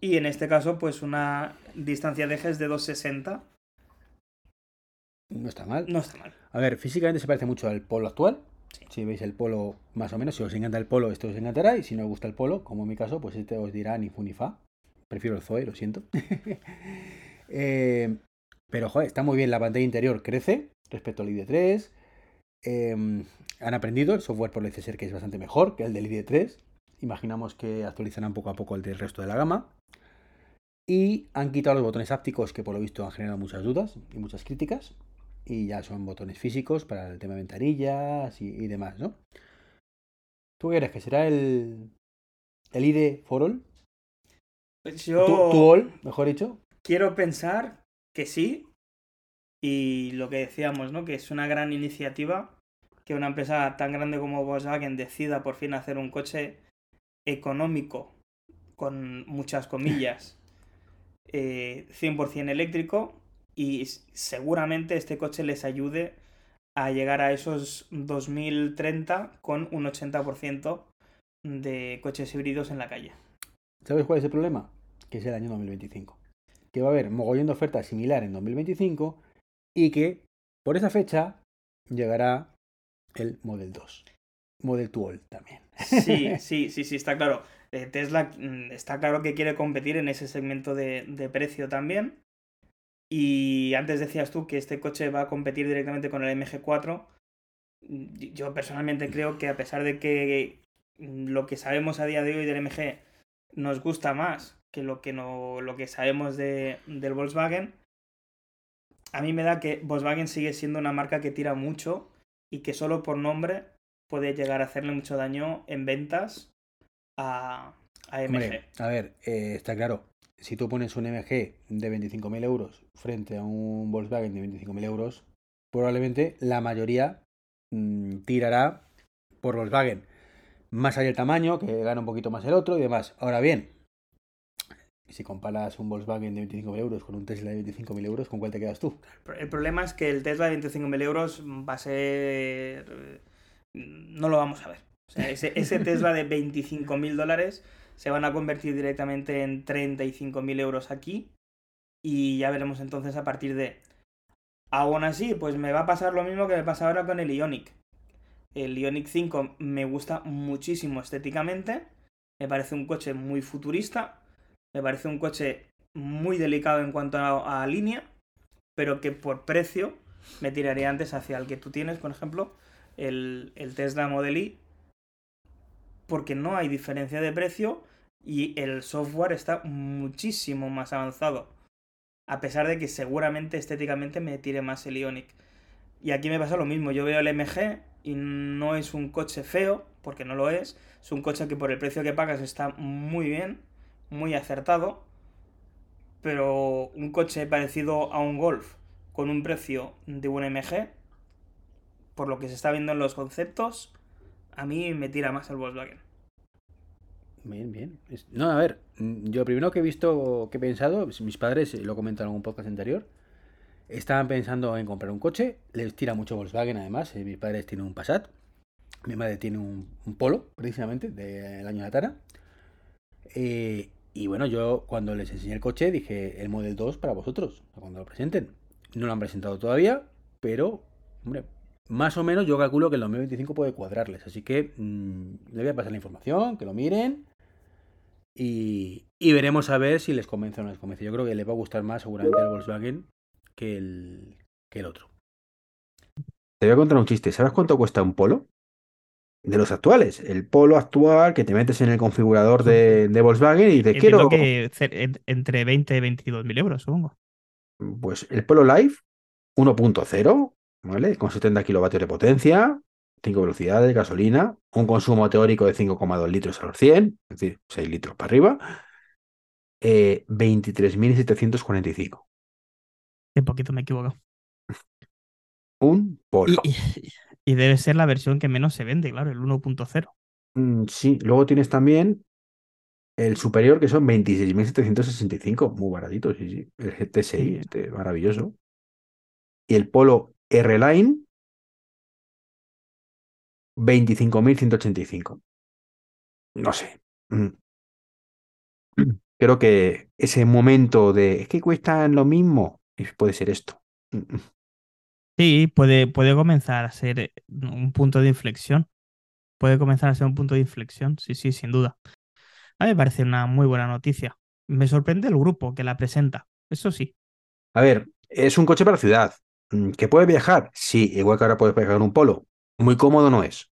Y 0.02 0.18
en 0.18 0.26
este 0.26 0.50
caso, 0.50 0.80
pues 0.80 1.02
una 1.02 1.56
distancia 1.76 2.28
de 2.28 2.36
ejes 2.36 2.60
de 2.60 2.68
2,60. 2.68 3.42
No 5.30 5.48
está 5.48 5.66
mal. 5.66 5.86
No 5.88 6.00
está 6.00 6.18
mal. 6.18 6.34
A 6.52 6.60
ver, 6.60 6.78
físicamente 6.78 7.22
se 7.22 7.28
parece 7.28 7.46
mucho 7.46 7.70
al 7.70 7.82
Polo 7.82 8.10
actual. 8.10 8.42
Si 8.90 9.06
veis 9.06 9.22
el 9.22 9.34
polo 9.34 9.76
más 9.94 10.14
o 10.14 10.18
menos, 10.18 10.36
si 10.36 10.44
os 10.44 10.54
encanta 10.54 10.78
el 10.78 10.86
polo, 10.86 11.12
esto 11.12 11.28
os 11.28 11.36
encantará. 11.36 11.78
Y 11.78 11.84
si 11.84 11.96
no 11.96 12.04
os 12.04 12.10
gusta 12.10 12.28
el 12.28 12.34
polo, 12.34 12.64
como 12.64 12.84
en 12.84 12.90
mi 12.90 12.96
caso, 12.96 13.20
pues 13.22 13.36
este 13.36 13.58
os 13.58 13.72
dirá 13.74 13.98
ni 13.98 14.10
fu 14.10 14.24
ni 14.24 14.34
fa. 14.34 14.60
Prefiero 15.08 15.36
el 15.36 15.44
Zoe, 15.44 15.66
lo 15.66 15.76
siento. 15.76 16.04
eh, 17.50 18.16
pero, 18.70 18.90
joder, 18.90 19.08
está 19.08 19.24
muy 19.24 19.38
bien. 19.38 19.52
La 19.52 19.60
pantalla 19.60 19.86
interior 19.86 20.24
crece 20.24 20.70
respecto 20.90 21.24
al 21.24 21.30
ID3. 21.30 21.90
Eh, 22.66 23.24
han 23.60 23.74
aprendido, 23.74 24.14
el 24.14 24.22
software 24.22 24.52
parece 24.52 24.82
ser 24.82 24.98
que 24.98 25.06
es 25.06 25.14
bastante 25.14 25.38
mejor 25.38 25.76
que 25.76 25.84
el 25.86 25.94
del 25.94 26.10
ID3. 26.10 26.58
Imaginamos 27.02 27.56
que 27.56 27.86
actualizarán 27.86 28.34
poco 28.34 28.50
a 28.50 28.56
poco 28.56 28.76
el 28.76 28.82
del 28.82 28.98
resto 28.98 29.22
de 29.22 29.28
la 29.28 29.36
gama. 29.36 29.70
Y 30.88 31.28
han 31.34 31.52
quitado 31.52 31.76
los 31.76 31.84
botones 31.84 32.12
ápticos 32.12 32.52
que 32.52 32.64
por 32.64 32.74
lo 32.74 32.82
visto 32.82 33.06
han 33.06 33.12
generado 33.12 33.38
muchas 33.38 33.64
dudas 33.64 33.96
y 34.14 34.20
muchas 34.20 34.44
críticas. 34.44 34.96
Y 35.46 35.68
ya 35.68 35.84
son 35.84 36.06
botones 36.06 36.38
físicos 36.40 36.86
para 36.86 37.08
el 37.10 37.20
tema 37.20 37.34
de 37.34 37.42
ventanillas 37.42 38.42
y, 38.42 38.48
y 38.48 38.68
demás, 38.68 39.00
¿no? 39.00 39.16
¿Tú 40.60 40.70
qué 40.70 40.78
crees 40.78 40.92
que 40.92 41.02
será 41.02 41.28
el, 41.28 41.90
el 42.72 42.86
ID 42.86 43.24
for 43.26 43.44
all? 43.44 43.64
Pues 44.84 45.04
Tu, 45.06 45.12
yo 45.12 45.26
tu 45.26 45.58
all, 45.64 45.92
mejor 46.04 46.28
dicho. 46.28 46.60
quiero 46.84 47.16
pensar 47.16 47.84
que 48.16 48.26
sí. 48.26 48.68
Y 49.64 50.12
lo 50.14 50.30
que 50.30 50.38
decíamos, 50.38 50.92
¿no? 50.92 51.06
Que 51.06 51.14
es 51.16 51.32
una 51.32 51.48
gran 51.48 51.72
iniciativa 51.72 52.58
que 53.06 53.16
una 53.16 53.28
empresa 53.28 53.76
tan 53.78 53.92
grande 53.94 54.20
como 54.20 54.46
Volkswagen 54.46 54.96
decida 54.98 55.44
por 55.44 55.56
fin 55.56 55.74
hacer 55.74 55.98
un 55.98 56.10
coche 56.12 56.58
económico, 57.26 58.16
con 58.76 59.26
muchas 59.26 59.68
comillas, 59.68 60.38
eh, 61.32 61.88
100% 61.92 62.50
eléctrico. 62.50 63.22
Y 63.56 63.86
seguramente 64.14 64.96
este 64.96 65.18
coche 65.18 65.44
les 65.44 65.64
ayude 65.66 66.16
a 66.76 66.92
llegar 66.92 67.22
a 67.22 67.32
esos 67.32 67.88
2030 67.92 69.40
con 69.42 69.68
un 69.72 69.86
80% 69.86 70.84
de 71.44 72.00
coches 72.02 72.34
híbridos 72.34 72.72
en 72.72 72.80
la 72.80 72.90
calle. 72.90 73.12
¿Sabes 73.86 74.06
cuál 74.06 74.20
es 74.20 74.26
el 74.26 74.32
problema? 74.32 74.72
Que 75.10 75.20
es 75.20 75.26
el 75.26 75.34
año 75.34 75.50
2025. 75.50 76.18
Que 76.72 76.82
va 76.82 76.90
a 76.90 76.92
haber 76.92 77.12
mogollón 77.12 77.48
de 77.48 77.54
ofertas 77.54 77.88
similar 77.88 78.24
en 78.24 78.34
2025 78.34 79.22
y 79.76 79.92
que 79.92 80.24
por 80.64 80.78
esa 80.78 80.90
fecha 80.90 81.42
llegará 81.90 82.56
el 83.16 83.40
Model 83.44 83.74
2. 83.74 84.06
Model 84.64 84.90
2 84.92 85.20
también. 85.30 85.60
Sí, 85.78 86.32
sí, 86.40 86.70
sí, 86.70 86.84
sí, 86.84 86.96
está 86.96 87.18
claro. 87.18 87.44
Eh, 87.72 87.86
Tesla 87.86 88.32
mm, 88.38 88.72
está 88.72 89.00
claro 89.00 89.22
que 89.22 89.34
quiere 89.34 89.56
competir 89.56 89.98
en 89.98 90.08
ese 90.08 90.28
segmento 90.28 90.74
de, 90.74 91.04
de 91.08 91.30
precio 91.30 91.70
también. 91.70 92.20
Y 93.16 93.76
antes 93.76 94.00
decías 94.00 94.32
tú 94.32 94.48
que 94.48 94.58
este 94.58 94.80
coche 94.80 95.12
va 95.12 95.22
a 95.22 95.28
competir 95.28 95.68
directamente 95.68 96.10
con 96.10 96.24
el 96.24 96.36
MG4. 96.36 97.06
Mm, 97.88 98.16
Yo 98.34 98.56
personalmente 98.56 99.08
creo 99.12 99.38
que 99.38 99.50
a 99.50 99.56
pesar 99.56 99.84
de 99.84 100.00
que 100.00 100.60
lo 100.98 101.46
que 101.46 101.56
sabemos 101.56 102.00
a 102.00 102.08
día 102.08 102.24
de 102.24 102.36
hoy 102.36 102.46
del 102.48 102.64
MG 102.64 102.98
nos 103.54 103.82
gusta 103.84 104.16
más 104.16 104.60
que 104.72 104.82
lo 104.82 105.00
que, 105.00 105.14
no, 105.14 105.62
lo 105.62 105.76
que 105.76 105.86
sabemos 105.86 106.38
de, 106.38 106.80
del 106.88 107.14
Volkswagen, 107.14 107.76
a 109.12 109.22
mí 109.22 109.32
me 109.32 109.44
da 109.44 109.60
que 109.60 109.80
Volkswagen 109.84 110.28
sigue 110.28 110.54
siendo 110.54 110.80
una 110.80 110.92
marca 110.92 111.22
que 111.22 111.30
tira 111.30 111.54
mucho 111.54 112.10
y 112.52 112.62
que 112.62 112.74
solo 112.74 113.04
por 113.04 113.20
nombre 113.20 113.66
puede 114.10 114.34
llegar 114.34 114.64
a 114.64 114.66
hacerle 114.66 114.92
mucho 114.92 115.18
daño 115.18 115.66
en 115.68 115.86
ventas 115.86 116.52
a, 117.20 117.76
a 118.10 118.24
MG. 118.24 118.66
A 118.80 118.88
ver, 118.88 119.14
eh, 119.24 119.54
está 119.54 119.76
claro. 119.76 120.04
Si 120.44 120.58
tú 120.58 120.68
pones 120.68 120.98
un 120.98 121.06
MG 121.06 121.56
de 121.70 121.90
25.000 121.90 122.44
euros 122.44 122.86
frente 122.96 123.38
a 123.38 123.44
un 123.44 123.90
Volkswagen 123.92 124.34
de 124.34 124.44
25.000 124.46 124.84
euros, 124.84 125.24
probablemente 125.72 126.36
la 126.42 126.60
mayoría 126.60 127.24
mm, 127.72 128.26
tirará 128.26 128.90
por 129.40 129.56
Volkswagen. 129.56 130.04
Más 130.70 130.98
allá 130.98 131.08
el 131.08 131.16
tamaño, 131.16 131.60
que 131.60 131.82
gana 131.84 132.02
un 132.02 132.06
poquito 132.06 132.30
más 132.30 132.44
el 132.44 132.56
otro 132.56 132.78
y 132.78 132.82
demás. 132.82 133.16
Ahora 133.20 133.40
bien, 133.40 133.70
si 135.08 135.24
comparas 135.24 135.80
un 135.80 135.88
Volkswagen 135.88 136.36
de 136.36 136.42
25.000 136.46 136.78
euros 136.78 137.06
con 137.06 137.16
un 137.16 137.26
Tesla 137.26 137.52
de 137.52 137.64
25.000 137.64 138.06
euros, 138.06 138.28
¿con 138.28 138.42
cuál 138.42 138.52
te 138.52 138.60
quedas 138.60 138.80
tú? 138.80 139.00
El 139.40 139.48
problema 139.48 139.86
es 139.86 139.94
que 139.94 140.10
el 140.10 140.24
Tesla 140.24 140.50
de 140.50 140.60
25.000 140.60 141.02
euros 141.04 141.42
va 141.48 141.76
a 141.76 141.78
ser... 141.78 141.94
eh, 141.94 143.22
No 143.74 144.28
lo 144.28 144.36
vamos 144.36 144.66
a 144.66 144.68
ver. 144.68 144.80
O 145.08 145.12
sea, 145.14 145.30
ese, 145.30 145.54
ese 145.56 145.80
Tesla 145.86 146.12
de 146.12 146.30
25.000 146.30 147.16
dólares 147.16 147.64
se 147.96 148.10
van 148.10 148.26
a 148.26 148.34
convertir 148.34 148.76
directamente 148.76 149.44
en 149.44 149.66
35.000 149.66 150.60
euros 150.60 150.92
aquí 150.92 151.32
y 152.04 152.38
ya 152.38 152.52
veremos 152.52 152.80
entonces 152.80 153.16
a 153.16 153.24
partir 153.24 153.56
de... 153.56 153.80
Aún 154.72 155.04
así, 155.04 155.36
pues 155.36 155.56
me 155.56 155.72
va 155.72 155.82
a 155.82 155.86
pasar 155.86 156.14
lo 156.14 156.24
mismo 156.24 156.48
que 156.48 156.56
me 156.56 156.64
pasa 156.64 156.88
ahora 156.88 157.06
con 157.06 157.20
el 157.20 157.32
Ionic. 157.32 157.72
El 158.56 158.78
Ionic 158.78 159.08
5 159.08 159.56
me 159.60 159.86
gusta 159.86 160.22
muchísimo 160.26 161.00
estéticamente, 161.00 161.86
me 162.40 162.48
parece 162.48 162.76
un 162.76 162.88
coche 162.88 163.14
muy 163.14 163.42
futurista, 163.42 164.22
me 164.76 164.82
parece 164.82 165.08
un 165.08 165.20
coche 165.20 165.68
muy 165.96 166.38
delicado 166.38 166.82
en 166.82 166.92
cuanto 166.92 167.20
a, 167.20 167.62
a 167.62 167.68
línea, 167.68 168.04
pero 168.76 169.00
que 169.00 169.12
por 169.12 169.46
precio 169.46 169.94
me 170.42 170.52
tiraría 170.52 170.90
antes 170.90 171.14
hacia 171.14 171.38
el 171.38 171.48
que 171.48 171.58
tú 171.58 171.72
tienes, 171.72 172.00
por 172.00 172.12
ejemplo, 172.12 172.54
el, 172.98 173.54
el 173.56 173.76
Tesla 173.76 174.08
Model 174.08 174.38
Y, 174.38 174.60
porque 176.08 176.36
no 176.36 176.58
hay 176.58 176.68
diferencia 176.68 177.22
de 177.22 177.32
precio 177.32 177.84
y 178.24 178.60
el 178.60 178.84
software 178.84 179.34
está 179.34 179.62
muchísimo 179.64 180.70
más 180.70 180.94
avanzado. 180.94 181.50
A 182.28 182.40
pesar 182.40 182.68
de 182.68 182.80
que 182.80 182.88
seguramente 182.88 183.58
estéticamente 183.58 184.20
me 184.20 184.38
tire 184.38 184.62
más 184.62 184.86
el 184.86 184.98
Ionic. 184.98 185.28
Y 186.02 186.12
aquí 186.12 186.30
me 186.30 186.40
pasa 186.40 186.58
lo 186.58 186.66
mismo, 186.66 186.92
yo 186.92 187.06
veo 187.06 187.20
el 187.20 187.34
MG 187.34 187.82
y 188.04 188.16
no 188.16 188.76
es 188.76 188.94
un 188.94 189.10
coche 189.10 189.44
feo, 189.44 189.86
porque 190.02 190.26
no 190.26 190.36
lo 190.36 190.50
es, 190.50 190.78
es 191.02 191.12
un 191.12 191.22
coche 191.22 191.48
que 191.48 191.56
por 191.56 191.72
el 191.72 191.80
precio 191.80 192.04
que 192.04 192.14
pagas 192.14 192.42
está 192.42 192.70
muy 192.70 193.28
bien, 193.28 193.62
muy 194.10 194.34
acertado, 194.34 195.06
pero 196.22 196.90
un 196.96 197.12
coche 197.12 197.46
parecido 197.46 198.14
a 198.14 198.20
un 198.20 198.38
Golf 198.38 198.76
con 199.14 199.30
un 199.30 199.44
precio 199.44 199.94
de 200.08 200.28
un 200.28 200.44
MG, 200.44 200.90
por 202.16 202.28
lo 202.28 202.40
que 202.40 202.50
se 202.50 202.56
está 202.56 202.72
viendo 202.72 202.92
en 202.92 203.00
los 203.00 203.16
conceptos, 203.16 203.94
a 204.56 204.66
mí 204.66 204.94
me 204.94 205.10
tira 205.10 205.32
más 205.32 205.50
el 205.50 205.58
Volkswagen. 205.58 206.00
Bien, 207.44 207.72
bien. 207.72 208.00
No, 208.32 208.50
a 208.52 208.56
ver, 208.56 208.80
mm, 209.00 209.30
yo 209.30 209.44
primero 209.44 209.72
que 209.72 209.80
he 209.80 209.82
visto, 209.82 210.48
que 210.52 210.58
he 210.58 210.62
pensado, 210.62 211.04
pues, 211.04 211.20
mis 211.22 211.38
padres, 211.38 211.74
eh, 211.74 211.82
lo 211.84 211.96
comentaron 211.96 212.32
en 212.32 212.38
un 212.38 212.42
podcast 212.42 212.68
anterior, 212.68 213.06
estaban 213.90 214.28
pensando 214.28 214.78
en 214.78 214.86
comprar 214.86 215.12
un 215.12 215.20
coche, 215.20 215.58
les 215.74 215.94
tira 215.96 216.14
mucho 216.14 216.38
Volkswagen 216.38 216.78
además, 216.78 217.16
eh, 217.16 217.26
mis 217.26 217.38
padres 217.38 217.66
tienen 217.66 217.86
un 217.86 217.94
Passat, 217.94 218.28
mi 219.06 219.16
madre 219.16 219.38
tiene 219.38 219.58
un, 219.58 219.90
un 220.06 220.16
Polo, 220.16 220.48
precisamente, 220.56 221.12
del 221.12 221.68
año 221.68 221.80
de 221.80 221.84
la 221.84 221.92
Tara. 221.92 222.16
Eh, 223.36 223.90
y 224.14 224.28
bueno, 224.28 224.46
yo 224.46 224.86
cuando 224.88 225.16
les 225.16 225.32
enseñé 225.32 225.54
el 225.56 225.60
coche 225.60 225.92
dije 225.92 226.42
el 226.42 226.50
Model 226.50 226.76
2 226.76 226.98
para 226.98 227.14
vosotros, 227.14 227.64
cuando 227.76 228.00
lo 228.00 228.06
presenten. 228.06 228.50
No 228.96 229.08
lo 229.08 229.14
han 229.14 229.20
presentado 229.20 229.58
todavía, 229.58 230.04
pero, 230.40 230.84
hombre, 231.26 231.44
más 231.90 232.18
o 232.18 232.24
menos 232.24 232.46
yo 232.46 232.58
calculo 232.58 232.90
que 232.90 232.96
el 232.96 233.02
2025 233.02 233.54
puede 233.54 233.74
cuadrarles. 233.74 234.26
Así 234.26 234.42
que 234.42 234.74
mm, 234.78 235.36
le 235.54 235.62
voy 235.62 235.68
a 235.70 235.76
pasar 235.76 235.92
la 235.92 235.98
información, 235.98 236.58
que 236.58 236.66
lo 236.66 236.74
miren. 236.74 237.26
Y, 238.36 239.06
y 239.20 239.34
veremos 239.34 239.70
a 239.70 239.78
ver 239.78 240.00
si 240.00 240.14
les 240.14 240.26
convence 240.26 240.62
o 240.62 240.64
no 240.64 240.72
les 240.72 240.80
convence. 240.80 241.06
Yo 241.06 241.12
creo 241.12 241.26
que 241.26 241.36
les 241.36 241.48
va 241.48 241.52
a 241.52 241.56
gustar 241.56 241.84
más 241.84 242.02
seguramente 242.02 242.40
el 242.42 242.48
Volkswagen 242.50 243.06
que 243.56 243.78
el, 243.78 244.38
que 244.72 244.80
el 244.80 244.86
otro. 244.86 245.10
Te 246.60 246.68
voy 246.68 246.74
a 246.74 246.78
contar 246.78 246.98
un 246.98 247.06
chiste. 247.06 247.32
¿Sabes 247.32 247.52
cuánto 247.52 247.78
cuesta 247.78 248.02
un 248.02 248.14
polo? 248.14 248.48
De 249.46 249.58
los 249.58 249.72
actuales. 249.72 250.22
El 250.22 250.48
polo 250.48 250.78
actual 250.78 251.34
que 251.34 251.44
te 251.44 251.54
metes 251.54 251.82
en 251.82 251.90
el 251.90 251.98
configurador 251.98 252.64
de, 252.64 253.10
de 253.10 253.22
Volkswagen 253.22 253.70
y 253.72 253.84
te 253.84 253.92
Entiendo 253.92 254.30
quiero. 254.30 254.30
que 254.30 254.72
entre 255.26 255.66
20 255.66 255.98
y 255.98 256.00
22 256.00 256.46
mil 256.46 256.58
euros, 256.58 256.82
supongo. 256.84 257.14
Pues 258.02 258.26
el 258.32 258.46
Polo 258.46 258.64
Live 258.64 258.94
1.0, 259.58 260.54
¿vale? 260.84 261.16
Con 261.18 261.32
70 261.32 261.64
kilovatios 261.64 262.02
de 262.02 262.08
potencia, 262.08 262.80
5 263.24 263.42
velocidades, 263.42 263.94
gasolina, 263.96 264.58
un 264.74 264.88
consumo 264.88 265.30
teórico 265.30 265.66
de 265.66 265.74
5,2 265.74 266.32
litros 266.32 266.62
a 266.62 266.66
los 266.68 266.78
100, 266.78 267.20
es 267.30 267.40
decir, 267.40 267.60
6 267.70 267.90
litros 267.90 268.16
para 268.16 268.28
arriba, 268.30 268.58
eh, 269.82 270.26
23.745. 270.28 272.28
Un 273.36 273.46
poquito 273.46 273.74
me 273.74 273.82
he 273.82 273.84
equivocado. 273.84 274.16
Un 275.82 276.20
Polo. 276.30 276.62
Y, 276.64 276.70
y- 276.70 277.14
y 277.46 277.56
debe 277.56 277.78
ser 277.78 277.96
la 277.96 278.06
versión 278.06 278.40
que 278.40 278.48
menos 278.50 278.74
se 278.74 278.84
vende, 278.86 279.12
claro, 279.12 279.32
el 279.32 279.40
1.0. 279.40 280.16
Mm, 280.56 280.86
sí, 280.88 281.18
luego 281.24 281.46
tienes 281.46 281.70
también 281.70 282.24
el 283.18 283.38
superior 283.38 283.80
que 283.80 283.90
son 283.90 284.06
26.765, 284.08 285.72
muy 285.72 285.92
baratito, 285.92 286.34
sí, 286.36 286.50
sí. 286.50 286.70
El 286.78 286.94
GT6, 286.94 287.24
Sí. 287.24 287.58
este 287.62 287.92
maravilloso. 287.92 288.56
Y 289.68 289.76
el 289.76 289.90
Polo 289.90 290.33
R-Line, 290.54 291.18
25.185. 293.78 295.42
No 296.56 296.74
sé. 296.74 297.00
Mm. 297.30 297.50
Creo 299.40 299.60
que 299.60 300.10
ese 300.18 300.46
momento 300.46 301.14
de 301.14 301.42
es 301.42 301.48
que 301.48 301.62
cuestan 301.62 302.16
lo 302.16 302.26
mismo, 302.26 302.82
puede 303.18 303.34
ser 303.34 303.50
esto. 303.50 303.82
Mm, 304.12 304.36
mm. 304.36 304.42
Sí, 305.38 305.68
puede, 305.68 306.06
puede 306.08 306.36
comenzar 306.36 306.86
a 306.86 306.92
ser 306.92 307.20
eh, 307.20 307.34
un 307.48 307.92
punto 307.92 308.22
de 308.22 308.28
inflexión. 308.30 308.88
Puede 309.58 309.80
comenzar 309.80 310.10
a 310.10 310.16
ser 310.16 310.28
un 310.28 310.36
punto 310.36 310.56
de 310.56 310.62
inflexión, 310.62 311.18
sí, 311.20 311.36
sí, 311.36 311.52
sin 311.52 311.72
duda. 311.72 311.98
A 312.80 312.86
mí 312.86 312.92
me 312.92 312.96
parece 312.96 313.24
una 313.24 313.48
muy 313.48 313.68
buena 313.68 313.88
noticia. 313.88 314.38
Me 314.68 314.88
sorprende 314.88 315.30
el 315.30 315.38
grupo 315.38 315.76
que 315.76 315.84
la 315.84 315.98
presenta, 315.98 316.48
eso 316.70 316.92
sí. 316.92 317.16
A 317.74 317.82
ver, 317.82 318.08
es 318.30 318.58
un 318.58 318.66
coche 318.66 318.86
para 318.86 318.98
ciudad. 318.98 319.34
Mm, 319.72 319.92
¿Que 319.92 320.08
puede 320.08 320.26
viajar? 320.26 320.72
Sí, 320.74 321.12
igual 321.14 321.38
que 321.38 321.44
ahora 321.46 321.58
puedes 321.58 321.76
viajar 321.76 321.96
en 321.98 322.02
un 322.04 322.14
polo. 322.14 322.46
Muy 322.78 322.98
cómodo 322.98 323.30
no 323.30 323.44
es. 323.44 323.72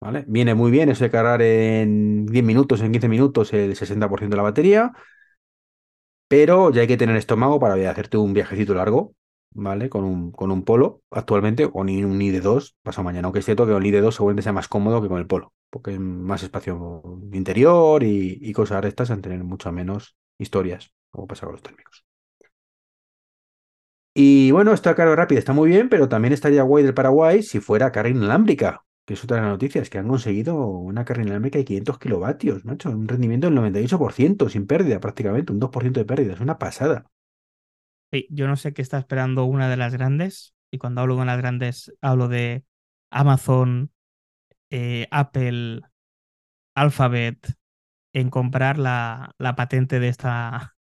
¿Vale? 0.00 0.24
Viene 0.28 0.54
muy 0.54 0.70
bien 0.70 0.90
eso 0.90 1.04
de 1.04 1.10
cargar 1.10 1.40
en 1.42 2.26
10 2.26 2.44
minutos, 2.44 2.80
en 2.82 2.92
15 2.92 3.08
minutos 3.08 3.52
el 3.54 3.74
60% 3.74 4.36
de 4.36 4.36
la 4.36 4.42
batería. 4.42 4.92
Pero 6.28 6.70
ya 6.70 6.82
hay 6.82 6.86
que 6.88 6.96
tener 6.98 7.16
estómago 7.16 7.58
para 7.60 7.74
hacerte 7.90 8.16
un 8.18 8.34
viajecito 8.34 8.74
largo. 8.74 9.14
¿vale? 9.54 9.88
Con 9.88 10.04
un, 10.04 10.32
con 10.32 10.50
un 10.50 10.64
Polo 10.64 11.02
actualmente, 11.10 11.68
o 11.72 11.84
ni 11.84 12.04
un 12.04 12.20
ID2 12.20 12.76
pasado 12.82 13.04
mañana. 13.04 13.26
Aunque 13.26 13.38
es 13.40 13.44
cierto 13.46 13.66
que 13.66 13.72
el 13.72 13.82
ID2 13.86 14.16
seguramente 14.16 14.42
sea 14.42 14.52
más 14.52 14.68
cómodo 14.68 15.00
que 15.00 15.08
con 15.08 15.18
el 15.18 15.26
Polo, 15.26 15.54
porque 15.70 15.98
más 15.98 16.42
espacio 16.42 17.02
interior 17.32 18.02
y, 18.02 18.52
cosas 18.52 18.82
de 18.82 18.88
estas, 18.88 19.10
en 19.10 19.22
tener 19.22 19.42
mucho 19.44 19.72
menos 19.72 20.16
historias, 20.38 20.92
como 21.10 21.26
pasa 21.26 21.46
con 21.46 21.52
los 21.54 21.62
térmicos. 21.62 22.03
Y 24.16 24.52
bueno, 24.52 24.72
esta 24.72 24.94
carga 24.94 25.16
rápida 25.16 25.40
está 25.40 25.52
muy 25.52 25.68
bien, 25.68 25.88
pero 25.88 26.08
también 26.08 26.32
estaría 26.32 26.62
guay 26.62 26.84
del 26.84 26.94
Paraguay 26.94 27.42
si 27.42 27.58
fuera 27.58 27.90
carga 27.90 28.10
inalámbrica, 28.10 28.84
que 29.04 29.14
es 29.14 29.24
otra 29.24 29.38
de 29.38 29.42
las 29.42 29.50
noticias, 29.50 29.90
que 29.90 29.98
han 29.98 30.06
conseguido 30.06 30.56
una 30.56 31.04
carga 31.04 31.24
inalámbrica 31.24 31.58
de 31.58 31.64
500 31.64 31.98
kilovatios, 31.98 32.64
macho, 32.64 32.90
un 32.90 33.08
rendimiento 33.08 33.48
del 33.48 33.56
98%, 33.56 34.48
sin 34.48 34.68
pérdida 34.68 35.00
prácticamente, 35.00 35.52
un 35.52 35.58
2% 35.58 35.98
de 35.98 36.06
pérdida, 36.06 36.34
es 36.34 36.40
una 36.40 36.58
pasada. 36.58 37.06
Sí, 38.12 38.28
yo 38.30 38.46
no 38.46 38.54
sé 38.54 38.72
qué 38.72 38.82
está 38.82 38.98
esperando 38.98 39.44
una 39.46 39.68
de 39.68 39.76
las 39.76 39.92
grandes, 39.92 40.54
y 40.70 40.78
cuando 40.78 41.00
hablo 41.00 41.16
con 41.16 41.26
las 41.26 41.38
grandes 41.38 41.92
hablo 42.00 42.28
de 42.28 42.64
Amazon, 43.10 43.90
eh, 44.70 45.08
Apple, 45.10 45.80
Alphabet, 46.76 47.56
en 48.12 48.30
comprar 48.30 48.78
la, 48.78 49.34
la 49.38 49.56
patente 49.56 49.98
de 49.98 50.08
esta, 50.08 50.73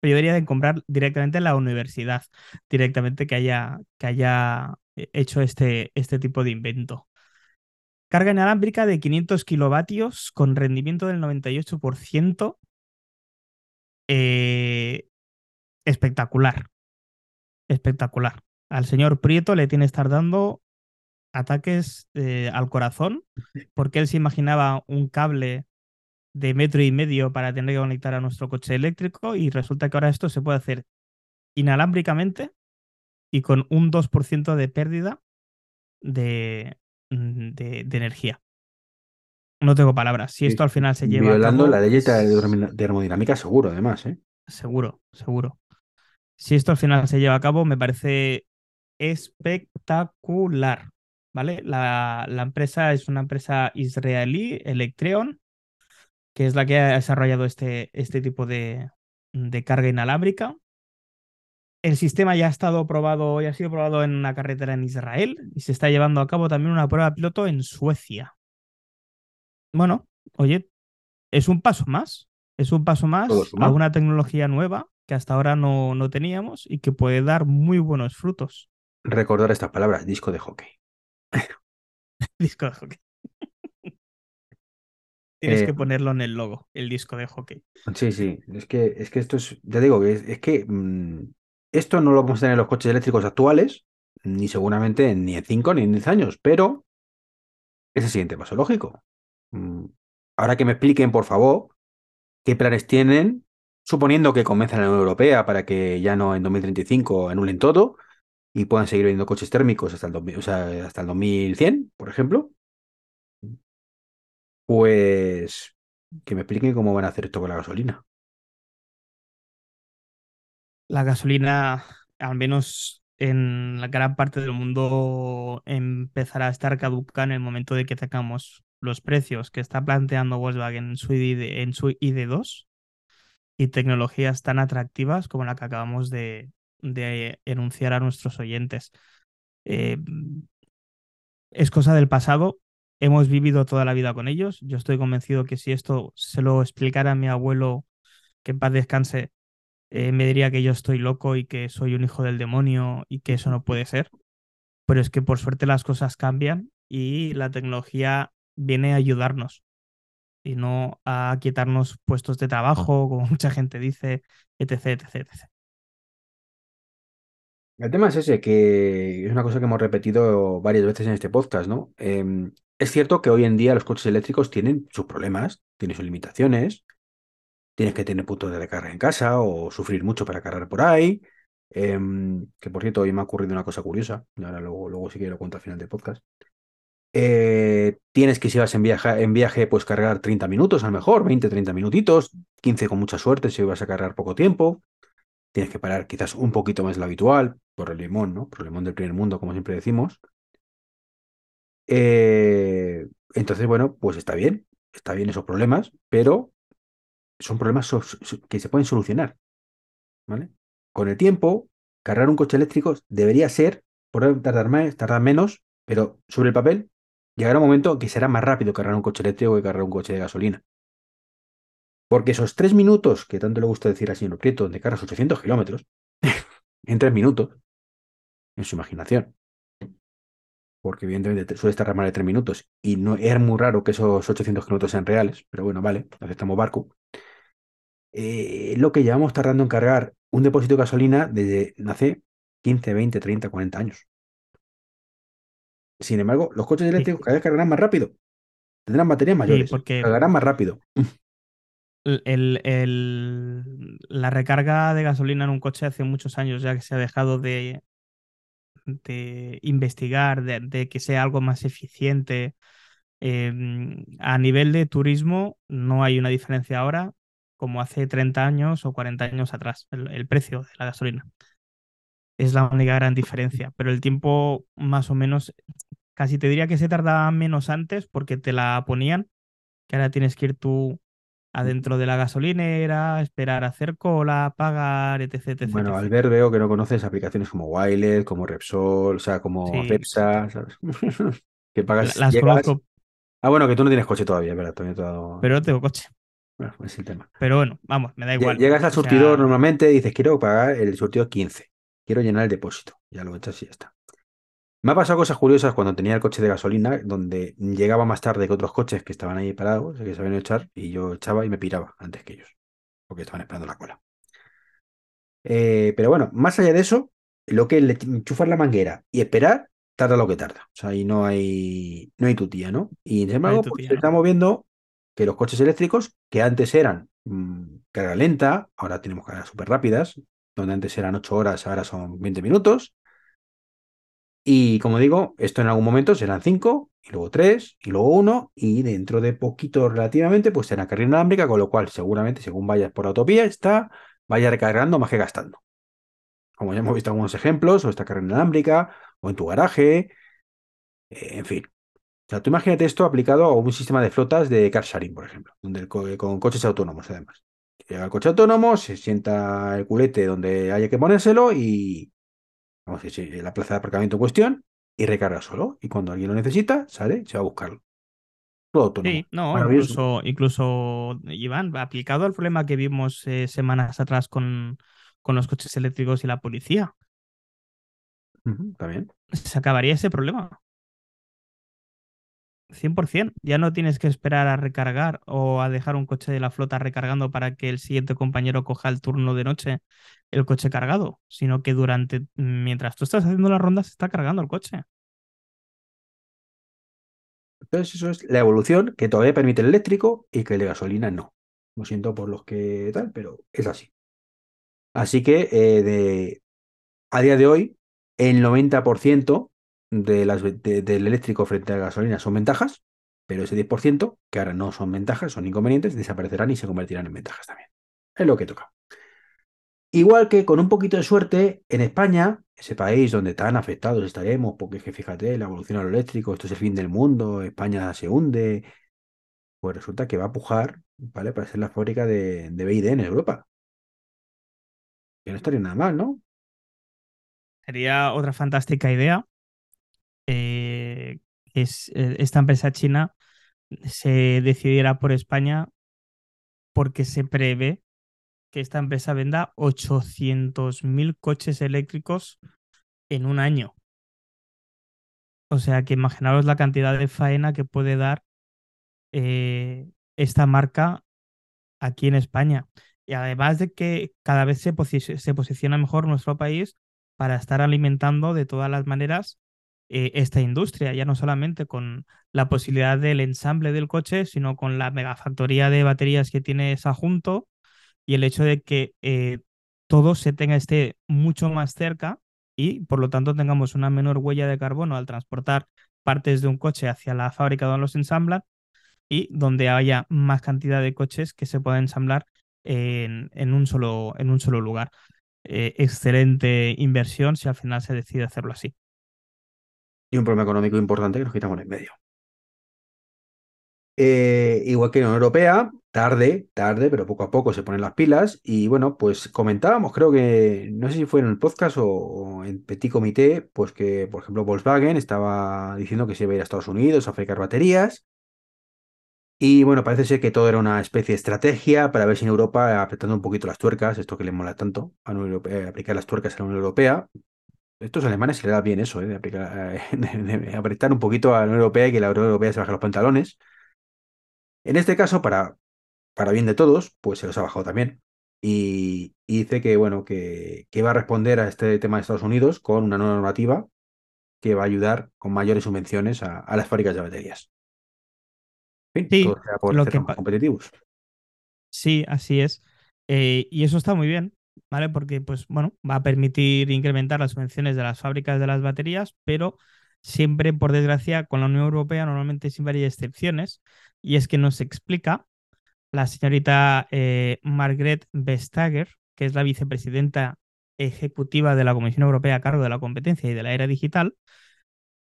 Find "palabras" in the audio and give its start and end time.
39.94-40.32, 79.70-80.04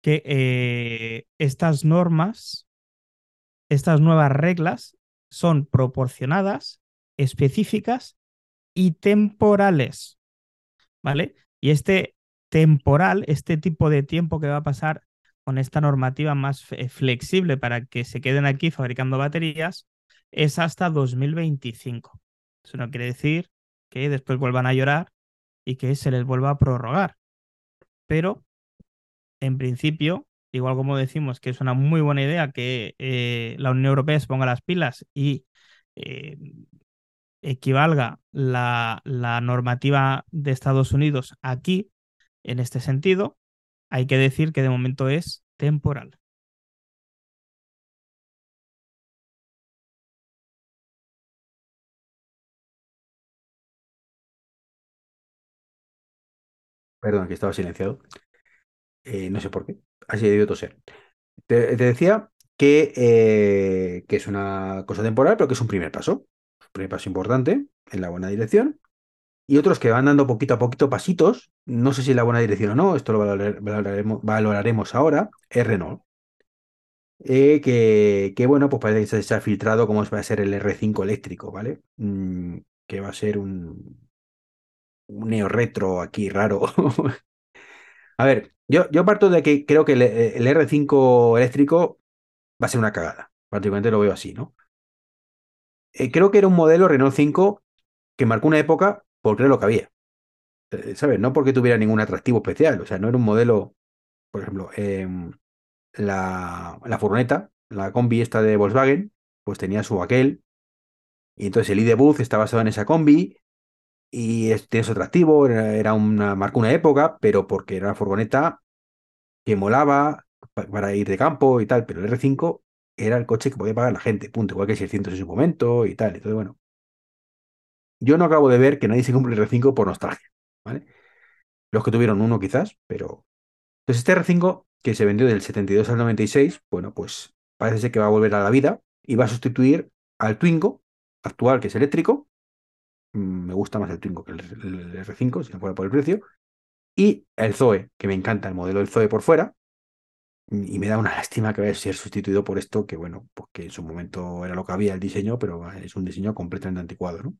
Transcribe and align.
que 0.01 0.23
eh, 0.25 1.25
estas 1.37 1.85
normas, 1.85 2.67
estas 3.69 4.01
nuevas 4.01 4.31
reglas 4.31 4.97
son 5.29 5.67
proporcionadas, 5.67 6.81
específicas 7.17 8.17
y 8.73 8.91
temporales, 8.93 10.17
¿vale? 11.03 11.35
Y 11.59 11.69
este 11.69 12.15
temporal, 12.57 13.23
este 13.27 13.55
tipo 13.57 13.91
de 13.91 14.01
tiempo 14.01 14.39
que 14.39 14.47
va 14.47 14.57
a 14.57 14.63
pasar 14.63 15.03
con 15.43 15.59
esta 15.59 15.79
normativa 15.79 16.33
más 16.33 16.65
flexible 16.89 17.55
para 17.55 17.85
que 17.85 18.03
se 18.03 18.19
queden 18.19 18.47
aquí 18.47 18.71
fabricando 18.71 19.19
baterías, 19.19 19.87
es 20.31 20.57
hasta 20.57 20.89
2025. 20.89 22.19
Eso 22.63 22.77
no 22.77 22.89
quiere 22.89 23.05
decir 23.05 23.51
que 23.89 24.09
después 24.09 24.39
vuelvan 24.39 24.65
a 24.65 24.73
llorar 24.73 25.11
y 25.65 25.75
que 25.75 25.93
se 25.93 26.09
les 26.09 26.23
vuelva 26.23 26.49
a 26.49 26.57
prorrogar. 26.57 27.17
Pero, 28.07 28.43
en 29.39 29.59
principio, 29.59 30.25
igual 30.51 30.75
como 30.75 30.97
decimos 30.97 31.39
que 31.39 31.51
es 31.51 31.61
una 31.61 31.75
muy 31.75 32.01
buena 32.01 32.23
idea 32.23 32.51
que 32.51 32.95
eh, 32.97 33.55
la 33.59 33.69
Unión 33.69 33.85
Europea 33.85 34.19
se 34.19 34.25
ponga 34.25 34.47
las 34.47 34.63
pilas 34.63 35.05
y 35.13 35.45
eh, 35.95 36.37
equivalga 37.43 38.19
la, 38.31 39.01
la 39.05 39.41
normativa 39.41 40.25
de 40.31 40.49
Estados 40.49 40.91
Unidos 40.91 41.35
aquí, 41.43 41.91
en 42.47 42.59
este 42.59 42.79
sentido, 42.81 43.37
hay 43.91 44.07
que 44.07 44.17
decir 44.17 44.53
que 44.53 44.63
de 44.63 44.69
momento 44.69 45.09
es 45.09 45.43
temporal. 45.57 46.19
Perdón, 56.99 57.27
que 57.27 57.33
estaba 57.33 57.53
silenciado. 57.53 57.99
Eh, 59.03 59.29
no 59.29 59.39
sé 59.39 59.49
por 59.49 59.65
qué. 59.65 59.77
He 60.11 60.17
debido 60.17 60.47
toser. 60.47 60.77
Te, 61.47 61.77
te 61.77 61.83
decía 61.85 62.31
que, 62.57 62.93
eh, 62.97 64.05
que 64.07 64.17
es 64.17 64.27
una 64.27 64.85
cosa 64.87 65.03
temporal, 65.03 65.37
pero 65.37 65.47
que 65.49 65.55
es 65.55 65.61
un 65.61 65.67
primer 65.67 65.91
paso. 65.91 66.13
Un 66.61 66.69
primer 66.73 66.89
paso 66.91 67.09
importante 67.09 67.67
en 67.91 68.01
la 68.01 68.09
buena 68.09 68.29
dirección. 68.29 68.79
Y 69.47 69.57
otros 69.57 69.79
que 69.79 69.91
van 69.91 70.05
dando 70.05 70.27
poquito 70.27 70.53
a 70.55 70.59
poquito 70.59 70.89
pasitos. 70.89 71.51
No 71.65 71.93
sé 71.93 72.03
si 72.03 72.13
la 72.13 72.23
buena 72.23 72.39
dirección 72.39 72.71
o 72.71 72.75
no, 72.75 72.95
esto 72.95 73.13
lo 73.13 73.19
valorar- 73.19 73.59
valoraremos, 74.23 74.95
ahora. 74.95 75.29
Es 75.49 75.65
Renault. 75.65 76.01
Eh, 77.19 77.61
que, 77.61 78.33
que, 78.35 78.45
bueno, 78.45 78.69
pues 78.69 78.79
parece 78.81 79.17
que 79.17 79.23
se, 79.23 79.33
ha 79.33 79.41
filtrado 79.41 79.87
cómo 79.87 80.03
va 80.05 80.19
a 80.19 80.23
ser 80.23 80.39
el 80.39 80.53
R5 80.53 81.03
eléctrico, 81.03 81.51
¿vale? 81.51 81.81
Mm, 81.97 82.57
que 82.87 83.01
va 83.01 83.09
a 83.09 83.13
ser 83.13 83.37
un, 83.39 84.07
un 85.07 85.29
neo 85.29 85.47
retro 85.49 86.01
aquí 86.01 86.29
raro. 86.29 86.61
A 88.17 88.25
ver, 88.25 88.53
yo, 88.67 88.89
yo 88.91 89.05
parto 89.05 89.29
de 89.29 89.43
que 89.43 89.65
creo 89.65 89.85
que 89.85 89.93
el, 89.93 90.01
el 90.01 90.47
R5 90.47 91.37
eléctrico 91.37 91.99
va 92.61 92.67
a 92.67 92.69
ser 92.69 92.79
una 92.79 92.93
cagada. 92.93 93.31
Prácticamente 93.49 93.91
lo 93.91 93.99
veo 93.99 94.13
así, 94.13 94.33
¿no? 94.33 94.55
Eh, 95.93 96.11
creo 96.11 96.31
que 96.31 96.37
era 96.39 96.47
un 96.47 96.55
modelo 96.55 96.87
Renault 96.87 97.13
5 97.15 97.63
que 98.17 98.25
marcó 98.25 98.47
una 98.47 98.59
época 98.59 99.03
porque 99.21 99.43
era 99.43 99.49
lo 99.49 99.59
que 99.59 99.65
había. 99.65 99.91
Eh, 100.71 100.95
¿Sabes? 100.95 101.19
No 101.19 101.33
porque 101.33 101.53
tuviera 101.53 101.77
ningún 101.77 101.99
atractivo 102.01 102.37
especial. 102.39 102.81
O 102.81 102.85
sea, 102.85 102.99
no 102.99 103.07
era 103.09 103.17
un 103.17 103.23
modelo, 103.23 103.75
por 104.31 104.43
ejemplo, 104.43 104.69
em, 104.75 105.31
la, 105.93 106.79
furgoneta, 106.99 107.51
la 107.69 107.91
combi 107.93 108.21
esta 108.21 108.41
de 108.43 108.57
Volkswagen, 108.57 109.13
pues 109.45 109.59
tenía 109.59 109.83
su 109.83 110.03
aquel. 110.03 110.43
Y 111.35 111.47
entonces 111.47 111.69
el 111.71 111.79
ID 111.79 111.95
Buzz 111.95 112.19
está 112.19 112.37
basado 112.37 112.61
en 112.61 112.67
esa 112.67 112.85
combi. 112.85 113.37
Y 114.11 114.51
es, 114.51 114.69
tiene 114.69 114.85
su 114.85 114.93
atractivo, 114.93 115.47
era, 115.47 115.93
una, 115.93 116.35
marcó 116.35 116.59
una 116.59 116.71
época, 116.73 117.17
pero 117.21 117.47
porque 117.47 117.77
era 117.77 117.87
una 117.87 117.95
furgoneta 117.95 118.61
que 119.45 119.55
molaba 119.55 120.25
pa- 120.53 120.67
para 120.67 120.95
ir 120.95 121.07
de 121.09 121.17
campo 121.17 121.61
y 121.61 121.67
tal, 121.67 121.85
pero 121.85 122.01
el 122.01 122.07
R5 122.07 122.63
era 122.97 123.17
el 123.17 123.25
coche 123.27 123.51
que 123.51 123.57
podía 123.57 123.73
pagar 123.75 123.93
la 123.93 123.99
gente, 124.01 124.29
punto, 124.29 124.53
igual 124.55 124.67
que 124.67 124.73
el 124.73 124.79
600 124.79 125.13
en 125.13 125.19
su 125.19 125.27
momento 125.27 125.85
y 125.85 125.95
tal. 125.95 126.09
Entonces, 126.15 126.35
bueno, 126.35 126.57
yo 127.99 128.17
no 128.17 128.25
acabo 128.25 128.49
de 128.49 128.57
ver 128.57 128.79
que 128.79 128.87
nadie 128.87 129.03
se 129.03 129.13
compre 129.13 129.33
el 129.33 129.39
R5 129.39 129.73
por 129.75 129.87
nostalgia, 129.87 130.27
¿vale? 130.65 130.85
Los 131.71 131.83
que 131.83 131.91
tuvieron 131.91 132.21
uno 132.21 132.39
quizás, 132.39 132.77
pero... 132.87 133.25
Entonces 133.81 133.99
este 134.01 134.13
R5 134.13 134.67
que 134.83 134.95
se 134.95 135.05
vendió 135.05 135.27
del 135.27 135.41
72 135.41 135.89
al 135.89 135.97
96, 135.97 136.61
bueno, 136.71 136.93
pues 136.93 137.35
parece 137.57 137.79
ser 137.81 137.91
que 137.91 137.99
va 137.99 138.07
a 138.07 138.09
volver 138.09 138.35
a 138.35 138.43
la 138.43 138.49
vida 138.51 138.81
y 139.03 139.15
va 139.15 139.25
a 139.25 139.27
sustituir 139.29 139.89
al 140.19 140.37
Twingo 140.39 140.81
actual, 141.23 141.59
que 141.59 141.67
es 141.69 141.75
eléctrico. 141.75 142.27
Mm, 143.13 143.47
Me 143.47 143.53
gusta 143.53 143.79
más 143.79 143.89
el 143.91 143.99
Twingo 143.99 144.23
que 144.23 144.33
el, 144.33 144.39
el 144.41 144.97
R5, 144.97 145.43
si 145.43 145.53
no 145.53 145.59
fuera 145.59 145.75
por 145.75 145.85
el 145.85 145.91
precio. 145.91 146.21
Y 146.95 147.25
el 147.37 147.53
Zoe, 147.55 147.89
que 147.97 148.07
me 148.07 148.13
encanta 148.15 148.49
el 148.49 148.55
modelo 148.55 148.79
del 148.79 148.89
Zoe 148.89 149.09
por 149.09 149.21
fuera. 149.23 149.55
Y 150.51 150.79
me 150.79 150.87
da 150.87 150.97
una 150.97 151.11
lástima 151.15 151.53
que 151.53 151.61
vaya 151.61 151.73
a 151.73 151.75
ser 151.75 151.95
sustituido 151.95 152.43
por 152.43 152.57
esto, 152.57 152.85
que 152.85 152.95
bueno, 152.97 153.27
pues 153.33 153.49
que 153.53 153.63
en 153.63 153.71
su 153.71 153.83
momento 153.83 154.45
era 154.45 154.55
lo 154.55 154.65
que 154.65 154.71
había 154.73 154.93
el 154.93 154.99
diseño, 154.99 155.37
pero 155.39 155.69
es 155.71 155.95
un 155.95 156.05
diseño 156.05 156.33
completamente 156.35 156.81
anticuado, 156.81 157.21
¿no? 157.23 157.33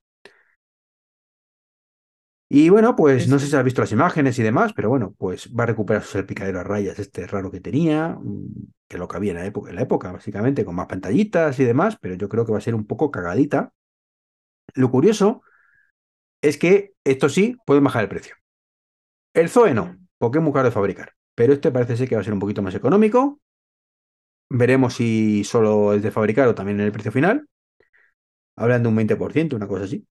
Y 2.50 2.70
bueno, 2.70 2.96
pues 2.96 3.28
no 3.28 3.40
sé 3.40 3.48
si 3.48 3.56
has 3.56 3.64
visto 3.64 3.82
las 3.82 3.92
imágenes 3.92 4.40
y 4.40 4.44
demás, 4.44 4.72
pero 4.74 4.90
bueno, 4.90 5.14
pues 5.18 5.50
va 5.54 5.64
a 5.64 5.68
recuperar 5.68 6.04
su 6.04 6.12
salpicadero 6.14 6.60
a 6.62 6.64
rayas 6.64 6.98
este 7.00 7.28
raro 7.28 7.52
que 7.52 7.60
tenía, 7.60 8.18
mm, 8.22 8.48
que 8.88 8.98
lo 8.98 9.08
que 9.08 9.18
había 9.18 9.32
en 9.32 9.38
la 9.40 9.46
época, 9.46 9.70
en 9.70 9.76
la 9.76 9.82
época, 9.82 10.12
básicamente, 10.14 10.64
con 10.64 10.76
más 10.76 10.88
pantallitas 10.88 11.60
y 11.60 11.66
demás, 11.66 11.98
pero 12.00 12.16
yo 12.16 12.30
creo 12.30 12.46
que 12.46 12.54
va 12.54 12.58
a 12.60 12.62
ser 12.62 12.76
un 12.76 12.88
poco 12.88 13.12
cagadita. 13.12 13.74
Lo 14.76 14.90
curioso 14.92 15.42
es 16.42 16.58
que 16.58 16.94
esto 17.04 17.30
sí 17.30 17.58
puede 17.66 17.82
bajar 17.82 18.04
el 18.04 18.10
precio. 18.10 18.36
El 19.34 19.50
Zoe 19.50 19.74
no, 19.74 19.98
porque 20.18 20.40
es 20.40 20.44
muy 20.44 20.52
caro 20.54 20.66
de 20.68 20.72
fabricar, 20.74 21.14
pero 21.36 21.54
este 21.54 21.72
parece 21.72 21.96
ser 21.98 22.10
que 22.10 22.16
va 22.16 22.22
a 22.22 22.26
ser 22.26 22.34
un 22.34 22.40
poquito 22.40 22.62
más 22.62 22.76
económico. 22.76 23.40
Veremos 24.50 24.96
si 24.96 25.44
solo 25.46 25.94
es 25.94 26.02
de 26.04 26.12
fabricar 26.12 26.48
o 26.50 26.56
también 26.56 26.80
en 26.80 26.86
el 26.88 26.92
precio 26.92 27.12
final. 27.14 27.48
Hablan 28.58 28.84
de 28.84 28.90
un 28.90 28.96
20%, 28.98 29.56
una 29.56 29.68
cosa 29.70 29.86
así. 29.86 30.06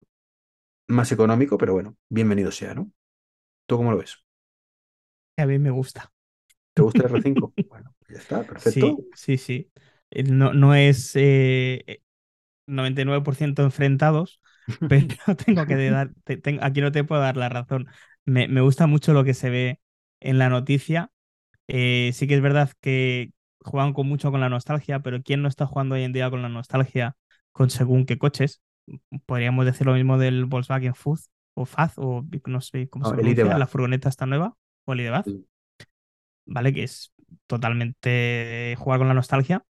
Más 0.88 1.12
económico, 1.12 1.58
pero 1.60 1.74
bueno, 1.74 1.96
bienvenido 2.10 2.52
sea, 2.52 2.74
¿no? 2.74 2.92
¿Tú 3.68 3.78
cómo 3.78 3.92
lo 3.92 3.98
ves? 4.00 4.18
a 5.38 5.46
mí 5.46 5.60
me 5.60 5.70
gusta. 5.72 6.12
¿Te 6.74 6.82
gusta 6.84 7.04
el 7.04 7.10
R5? 7.10 7.54
Bueno, 7.70 7.96
ya 8.08 8.18
está, 8.20 8.46
perfecto. 8.46 8.88
Sí, 8.88 9.08
sí, 9.14 9.38
sí. 9.38 9.72
Eh, 10.12 10.24
No, 10.24 10.54
no 10.54 10.76
es 10.76 11.12
eh, 11.16 12.02
99% 12.68 13.64
enfrentados, 13.64 14.42
pero 14.88 15.08
tengo 15.46 15.68
que 15.68 15.90
dar, 15.92 16.14
te- 16.26 16.60
aquí 16.62 16.82
no 16.82 16.92
te 16.92 17.04
puedo 17.04 17.22
dar 17.22 17.38
la 17.38 17.50
razón. 17.50 17.88
Me, 18.26 18.48
me 18.48 18.62
gusta 18.62 18.88
mucho 18.88 19.14
lo 19.14 19.24
que 19.24 19.34
se 19.34 19.50
ve 19.50 19.82
en 20.20 20.40
la 20.40 20.50
noticia. 20.50 21.12
Eh, 21.70 22.12
sí 22.16 22.28
que 22.28 22.36
es 22.36 22.42
verdad 22.44 22.72
que 22.82 23.34
juegan 23.62 23.94
con 23.94 24.08
mucho 24.10 24.32
con 24.32 24.42
la 24.42 24.50
nostalgia, 24.50 25.02
pero 25.02 25.24
¿quién 25.24 25.42
no 25.44 25.50
está 25.50 25.68
jugando 25.68 25.96
hoy 25.96 26.04
en 26.04 26.14
día 26.14 26.30
con 26.32 26.44
la 26.44 26.50
nostalgia 26.50 27.18
con 27.54 27.72
según 27.72 28.06
qué 28.08 28.18
coches? 28.20 28.62
Podríamos 29.26 29.66
decir 29.66 29.88
lo 29.88 29.94
mismo 29.94 30.18
del 30.18 30.46
Volkswagen 30.46 30.96
Fuz 30.96 31.30
o 31.54 31.66
Faz 31.66 31.94
o 31.98 32.26
no 32.48 32.62
sé 32.62 32.90
cómo 32.90 33.06
No, 33.06 33.12
se 33.12 33.16
el 33.16 33.36
pronuncia, 33.36 33.58
la 33.58 33.68
furgoneta 33.68 34.10
está 34.10 34.26
nueva, 34.26 34.56
o 34.86 34.94
el 34.94 35.00
Sí. 35.24 35.46
¿vale? 36.46 36.74
Que 36.74 36.84
es 36.84 37.14
totalmente 37.48 38.76
jugar 38.78 39.00
con 39.00 39.08
la 39.08 39.14
nostalgia. 39.14 39.64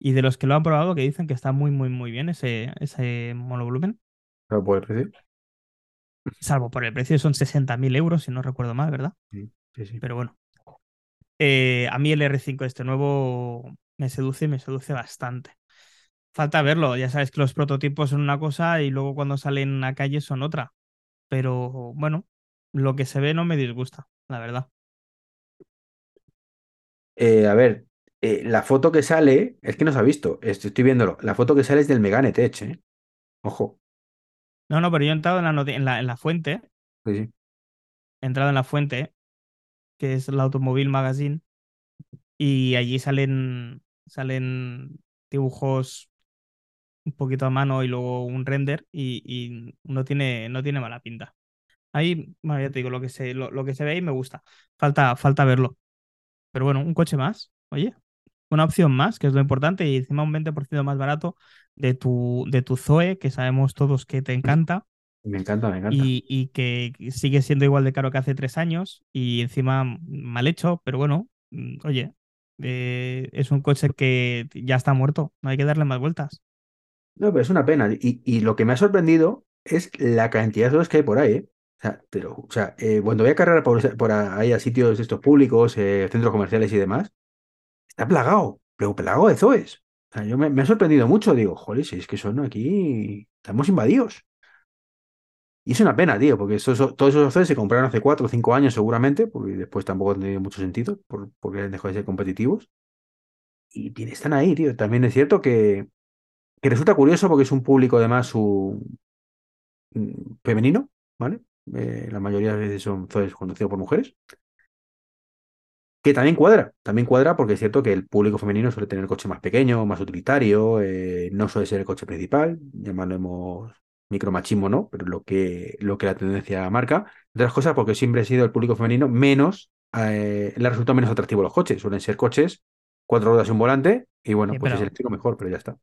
Y 0.00 0.12
de 0.12 0.22
los 0.22 0.38
que 0.38 0.46
lo 0.46 0.54
han 0.54 0.62
probado, 0.64 0.94
que 0.94 1.02
dicen 1.02 1.26
que 1.26 1.34
está 1.34 1.52
muy, 1.52 1.70
muy, 1.72 1.88
muy 1.90 2.10
bien 2.10 2.28
ese, 2.28 2.72
ese 2.80 3.34
monovolumen, 3.36 4.00
¿Lo 4.48 4.64
puedes 4.64 4.88
decir? 4.88 5.12
salvo 6.40 6.70
por 6.70 6.84
el 6.84 6.92
precio, 6.94 7.18
son 7.18 7.34
60.000 7.34 7.96
euros, 7.96 8.24
si 8.24 8.30
no 8.30 8.42
recuerdo 8.42 8.74
mal, 8.74 8.90
¿verdad? 8.90 9.14
Sí, 9.30 9.52
sí, 9.74 9.86
sí. 9.86 10.00
Pero 10.00 10.16
bueno, 10.16 10.36
Eh, 11.38 11.88
a 11.90 11.98
mí 11.98 12.12
el 12.12 12.22
R5 12.22 12.64
este 12.64 12.84
nuevo 12.84 13.74
me 13.98 14.08
seduce 14.08 14.44
y 14.46 14.48
me 14.48 14.58
seduce 14.58 14.92
bastante. 14.92 15.52
Falta 16.34 16.62
verlo, 16.62 16.96
ya 16.96 17.08
sabes 17.10 17.30
que 17.30 17.40
los 17.40 17.54
prototipos 17.54 18.10
son 18.10 18.20
una 18.22 18.38
cosa 18.40 18.82
y 18.82 18.90
luego 18.90 19.14
cuando 19.14 19.36
salen 19.38 19.82
a 19.84 19.94
calle 19.94 20.20
son 20.20 20.42
otra. 20.42 20.74
Pero 21.28 21.92
bueno, 21.96 22.26
lo 22.72 22.96
que 22.96 23.06
se 23.06 23.20
ve 23.20 23.34
no 23.34 23.44
me 23.46 23.56
disgusta, 23.56 24.08
la 24.28 24.40
verdad. 24.40 24.70
Eh, 27.16 27.46
a 27.46 27.54
ver, 27.54 27.86
eh, 28.20 28.42
la 28.44 28.62
foto 28.62 28.90
que 28.92 29.02
sale, 29.02 29.58
es 29.62 29.76
que 29.76 29.84
no 29.84 29.92
se 29.92 29.98
ha 29.98 30.02
visto, 30.02 30.38
estoy, 30.42 30.68
estoy 30.68 30.84
viéndolo. 30.84 31.16
La 31.22 31.34
foto 31.34 31.54
que 31.54 31.64
sale 31.64 31.80
es 31.82 31.88
del 31.88 32.00
Megane 32.00 32.32
Tech, 32.32 32.60
¿eh? 32.62 32.80
Ojo. 33.42 33.80
No, 34.68 34.80
no, 34.82 34.90
pero 34.90 35.04
yo 35.04 35.10
he 35.10 35.12
entrado 35.14 35.38
en 35.38 35.44
la, 35.44 35.62
en 35.74 35.84
la, 35.86 36.00
en 36.00 36.06
la 36.06 36.16
fuente, 36.18 36.60
Sí, 37.04 37.14
sí. 37.14 37.32
he 38.20 38.26
entrado 38.26 38.48
en 38.50 38.54
la 38.56 38.64
fuente, 38.64 39.14
que 39.98 40.14
es 40.14 40.28
el 40.28 40.40
Automobile 40.40 40.90
Magazine, 40.90 41.40
y 42.38 42.76
allí 42.76 42.98
salen, 42.98 43.82
salen 44.06 45.00
dibujos 45.30 46.10
un 47.04 47.12
poquito 47.12 47.46
a 47.46 47.50
mano 47.50 47.82
y 47.82 47.88
luego 47.88 48.24
un 48.24 48.46
render 48.46 48.86
y, 48.92 49.22
y 49.26 49.74
no, 49.84 50.04
tiene, 50.04 50.48
no 50.48 50.62
tiene 50.62 50.80
mala 50.80 51.00
pinta. 51.00 51.34
Ahí, 51.92 52.34
bueno, 52.42 52.62
ya 52.62 52.70
te 52.70 52.80
digo, 52.80 52.90
lo 52.90 53.00
que 53.00 53.08
se, 53.10 53.34
lo, 53.34 53.50
lo 53.50 53.64
que 53.64 53.74
se 53.74 53.84
ve 53.84 53.92
ahí 53.92 54.02
me 54.02 54.12
gusta. 54.12 54.42
Falta, 54.78 55.16
falta 55.16 55.44
verlo. 55.44 55.78
Pero 56.52 56.64
bueno, 56.66 56.80
un 56.80 56.94
coche 56.94 57.16
más, 57.16 57.52
oye, 57.70 57.94
una 58.50 58.64
opción 58.64 58.92
más, 58.92 59.18
que 59.18 59.26
es 59.28 59.34
lo 59.34 59.40
importante, 59.40 59.86
y 59.88 59.96
encima 59.98 60.22
un 60.24 60.32
20% 60.32 60.84
más 60.84 60.98
barato 60.98 61.36
de 61.76 61.94
tu, 61.94 62.46
de 62.50 62.62
tu 62.62 62.76
Zoe, 62.76 63.18
que 63.18 63.30
sabemos 63.30 63.74
todos 63.74 64.06
que 64.06 64.22
te 64.22 64.32
encanta. 64.34 64.86
Me 65.24 65.38
encanta, 65.38 65.70
me 65.70 65.78
encanta. 65.78 66.06
Y, 66.06 66.24
y 66.28 66.48
que 66.48 66.92
sigue 67.10 67.42
siendo 67.42 67.64
igual 67.66 67.84
de 67.84 67.92
caro 67.92 68.10
que 68.10 68.18
hace 68.18 68.34
tres 68.34 68.56
años 68.58 69.04
y 69.12 69.42
encima 69.42 69.84
mal 70.08 70.46
hecho, 70.46 70.80
pero 70.84 70.98
bueno, 70.98 71.28
mm, 71.50 71.76
oye, 71.86 72.14
eh, 72.62 73.28
es 73.32 73.50
un 73.50 73.60
coche 73.62 73.90
que 73.96 74.48
ya 74.54 74.76
está 74.76 74.94
muerto, 74.94 75.32
no 75.42 75.50
hay 75.50 75.56
que 75.58 75.64
darle 75.64 75.84
más 75.84 76.00
vueltas. 76.00 76.42
No, 77.16 77.30
pero 77.32 77.42
es 77.42 77.50
una 77.50 77.64
pena. 77.64 77.88
Y, 77.92 78.20
y 78.24 78.40
lo 78.40 78.56
que 78.56 78.64
me 78.64 78.72
ha 78.72 78.76
sorprendido 78.76 79.44
es 79.64 79.90
la 79.98 80.30
cantidad 80.30 80.66
de 80.68 80.72
cosas 80.76 80.88
que 80.88 80.98
hay 80.98 81.02
por 81.02 81.18
ahí, 81.18 81.32
¿eh? 81.34 81.48
O 81.78 81.82
sea, 81.86 82.02
pero, 82.10 82.32
o 82.34 82.48
sea, 82.50 82.74
eh, 82.78 83.00
cuando 83.02 83.24
voy 83.24 83.32
a 83.32 83.34
cargar 83.34 83.62
por, 83.62 83.96
por 83.96 84.10
ahí 84.12 84.52
a 84.52 84.58
sitios 84.60 84.98
estos 85.00 85.20
públicos, 85.20 85.76
eh, 85.76 86.08
centros 86.10 86.32
comerciales 86.32 86.72
y 86.72 86.78
demás, 86.78 87.12
está 87.88 88.08
plagado, 88.08 88.60
pero 88.76 88.96
plagado 88.96 89.28
de 89.28 89.36
Zoes. 89.36 89.82
O 90.12 90.14
sea, 90.18 90.24
yo 90.24 90.38
me, 90.38 90.50
me 90.50 90.62
ha 90.62 90.66
sorprendido 90.66 91.08
mucho. 91.08 91.34
Digo, 91.34 91.56
joder, 91.56 91.84
si 91.86 91.96
es 91.98 92.06
que 92.08 92.18
son 92.18 92.40
aquí, 92.40 93.28
estamos 93.42 93.68
invadidos. 93.68 94.24
Y 95.66 95.72
es 95.72 95.80
una 95.80 95.96
pena, 95.96 96.18
tío, 96.18 96.36
porque 96.38 96.58
todos 96.58 97.14
esos 97.14 97.32
Zoes 97.32 97.48
se 97.48 97.56
compraron 97.56 97.86
hace 97.86 98.00
cuatro 98.00 98.26
o 98.26 98.28
cinco 98.28 98.54
años 98.54 98.74
seguramente, 98.74 99.26
porque 99.26 99.52
después 99.56 99.84
tampoco 99.84 100.12
han 100.12 100.20
tenido 100.20 100.40
mucho 100.40 100.60
sentido, 100.60 100.98
por- 101.06 101.30
porque 101.40 101.68
dejado 101.68 101.88
de 101.88 101.94
ser 101.94 102.04
competitivos. 102.04 102.68
Y 103.70 103.92
están 104.12 104.32
ahí, 104.32 104.54
tío. 104.54 104.76
También 104.76 105.04
es 105.04 105.14
cierto 105.14 105.40
que, 105.40 105.88
que 106.64 106.70
resulta 106.70 106.94
curioso 106.94 107.28
porque 107.28 107.42
es 107.42 107.52
un 107.52 107.62
público 107.62 107.98
además 107.98 108.26
su, 108.28 108.82
mm, 109.94 110.36
femenino, 110.42 110.88
¿vale? 111.18 111.40
Eh, 111.74 112.08
la 112.10 112.20
mayoría 112.20 112.52
de 112.54 112.58
veces 112.58 112.82
son 112.82 113.06
Zoes 113.06 113.34
conducidos 113.34 113.68
por 113.68 113.78
mujeres. 113.78 114.14
Que 116.02 116.14
también 116.14 116.36
cuadra, 116.36 116.72
también 116.82 117.04
cuadra 117.06 117.36
porque 117.36 117.52
es 117.52 117.58
cierto 117.58 117.82
que 117.82 117.92
el 117.92 118.06
público 118.06 118.38
femenino 118.38 118.70
suele 118.70 118.86
tener 118.86 119.06
coche 119.06 119.28
más 119.28 119.40
pequeño, 119.40 119.84
más 119.84 120.00
utilitario, 120.00 120.80
eh, 120.80 121.28
no 121.32 121.50
suele 121.50 121.66
ser 121.66 121.80
el 121.80 121.84
coche 121.86 122.06
principal, 122.06 122.58
llamaremos 122.72 123.72
micromachismo, 124.10 124.70
¿no? 124.70 124.88
Pero 124.90 125.04
lo 125.04 125.22
que, 125.22 125.76
lo 125.80 125.98
que 125.98 126.06
la 126.06 126.14
tendencia 126.14 126.68
marca. 126.70 126.96
Entre 127.34 127.44
otras 127.44 127.52
cosas, 127.52 127.74
porque 127.74 127.94
siempre 127.94 128.22
ha 128.22 128.24
sido 128.24 128.44
el 128.46 128.52
público 128.52 128.74
femenino 128.74 129.06
menos, 129.06 129.70
eh, 129.98 130.54
le 130.56 130.70
resulta 130.70 130.94
menos 130.94 131.10
atractivo 131.10 131.42
los 131.42 131.52
coches. 131.52 131.82
Suelen 131.82 132.00
ser 132.00 132.16
coches, 132.16 132.62
cuatro 133.06 133.30
ruedas 133.32 133.48
y 133.48 133.50
un 133.52 133.58
volante, 133.58 134.06
y 134.22 134.32
bueno, 134.32 134.54
Sí, 134.54 134.58
pues 134.58 134.72
es 134.72 134.76
pero- 134.76 134.82
eléctrico 134.86 135.10
mejor, 135.10 135.36
pero 135.36 135.50
ya 135.50 135.58
está. 135.58 135.76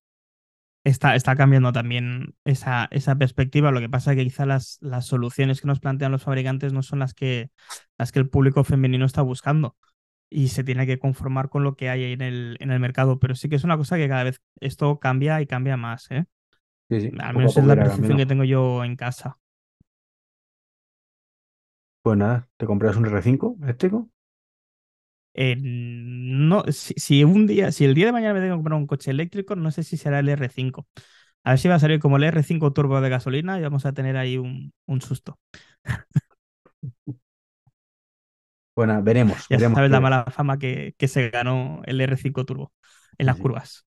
Está, 0.84 1.15
está 1.15 1.36
cambiando 1.36 1.72
también 1.72 2.34
esa, 2.44 2.88
esa 2.91 3.15
perspectiva. 3.15 3.72
Lo 3.72 3.80
que 3.80 3.89
pasa 3.89 4.12
es 4.12 4.17
que 4.17 4.24
quizá 4.24 4.46
las, 4.48 4.78
las 4.82 5.06
soluciones 5.06 5.62
que 5.62 5.67
nos 5.67 5.80
plantean 5.80 6.12
los 6.12 6.24
fabricantes 6.24 6.74
no 6.74 6.82
son 6.82 7.00
las 7.00 7.13
que, 7.13 7.52
las 8.00 8.12
que 8.12 8.20
el 8.20 8.30
público 8.30 8.63
femenino 8.63 9.06
está 9.06 9.22
buscando. 9.22 9.76
Y 10.30 10.48
se 10.48 10.63
tiene 10.63 10.88
que 10.88 10.98
conformar 10.98 11.50
con 11.50 11.63
lo 11.63 11.76
que 11.76 11.89
hay 11.89 12.04
ahí 12.04 12.13
en 12.13 12.22
el, 12.22 12.58
en 12.60 12.72
el 12.72 12.80
mercado. 12.80 13.20
Pero 13.20 13.36
sí 13.36 13.48
que 13.50 13.58
es 13.58 13.63
una 13.63 13.78
cosa 13.78 13.98
que 13.98 14.08
cada 14.08 14.24
vez 14.24 14.41
esto 14.60 15.00
cambia 15.00 15.41
y 15.41 15.46
cambia 15.46 15.78
más, 15.78 16.10
¿eh? 16.10 16.26
Sí, 16.89 17.02
sí, 17.02 17.12
Al 17.20 17.36
menos 17.36 17.56
es 17.56 17.65
la 17.65 17.76
percepción 17.76 18.17
que 18.17 18.26
tengo 18.26 18.44
yo 18.44 18.84
en 18.84 18.96
casa. 18.96 19.38
Pues 22.04 22.17
nada, 22.17 22.48
te 22.58 22.65
compras 22.67 22.96
un 22.96 23.06
R5 23.06 23.58
eléctrico. 23.62 24.10
Eh, 25.34 25.56
no, 25.62 26.63
si, 26.72 26.94
si 26.98 27.24
un 27.24 27.48
día, 27.48 27.72
si 27.72 27.86
el 27.86 27.94
día 27.96 28.08
de 28.08 28.12
mañana 28.12 28.34
me 28.34 28.41
tengo 28.41 28.54
que 28.56 28.58
comprar 28.60 28.80
un 28.80 28.88
coche 28.88 29.12
eléctrico, 29.12 29.56
no 29.56 29.72
sé 29.72 29.84
si 29.84 29.98
será 29.98 30.20
el 30.20 30.30
R5. 30.30 30.88
A 31.44 31.52
ver 31.52 31.60
si 31.60 31.67
va 31.70 31.76
a 31.76 31.80
salir 31.80 32.00
como 32.00 32.17
el 32.17 32.24
R5 32.26 32.74
turbo 32.74 33.02
de 33.02 33.10
gasolina 33.10 33.58
y 33.60 33.63
vamos 33.63 33.86
a 33.86 33.94
tener 33.94 34.17
ahí 34.17 34.38
un, 34.38 34.74
un 34.86 35.02
susto. 35.02 35.39
Bueno, 38.76 39.02
veremos, 39.04 39.50
Ya 39.50 39.60
veremos. 39.60 39.74
sabes 39.74 39.91
la 39.91 40.00
mala 40.00 40.26
fama 40.32 40.58
que, 40.60 40.96
que 40.98 41.08
se 41.08 41.30
ganó 41.30 41.82
el 41.86 42.00
R5 42.02 42.46
turbo 42.46 42.74
en 43.17 43.26
las 43.26 43.38
sí. 43.38 43.41
curvas. 43.41 43.86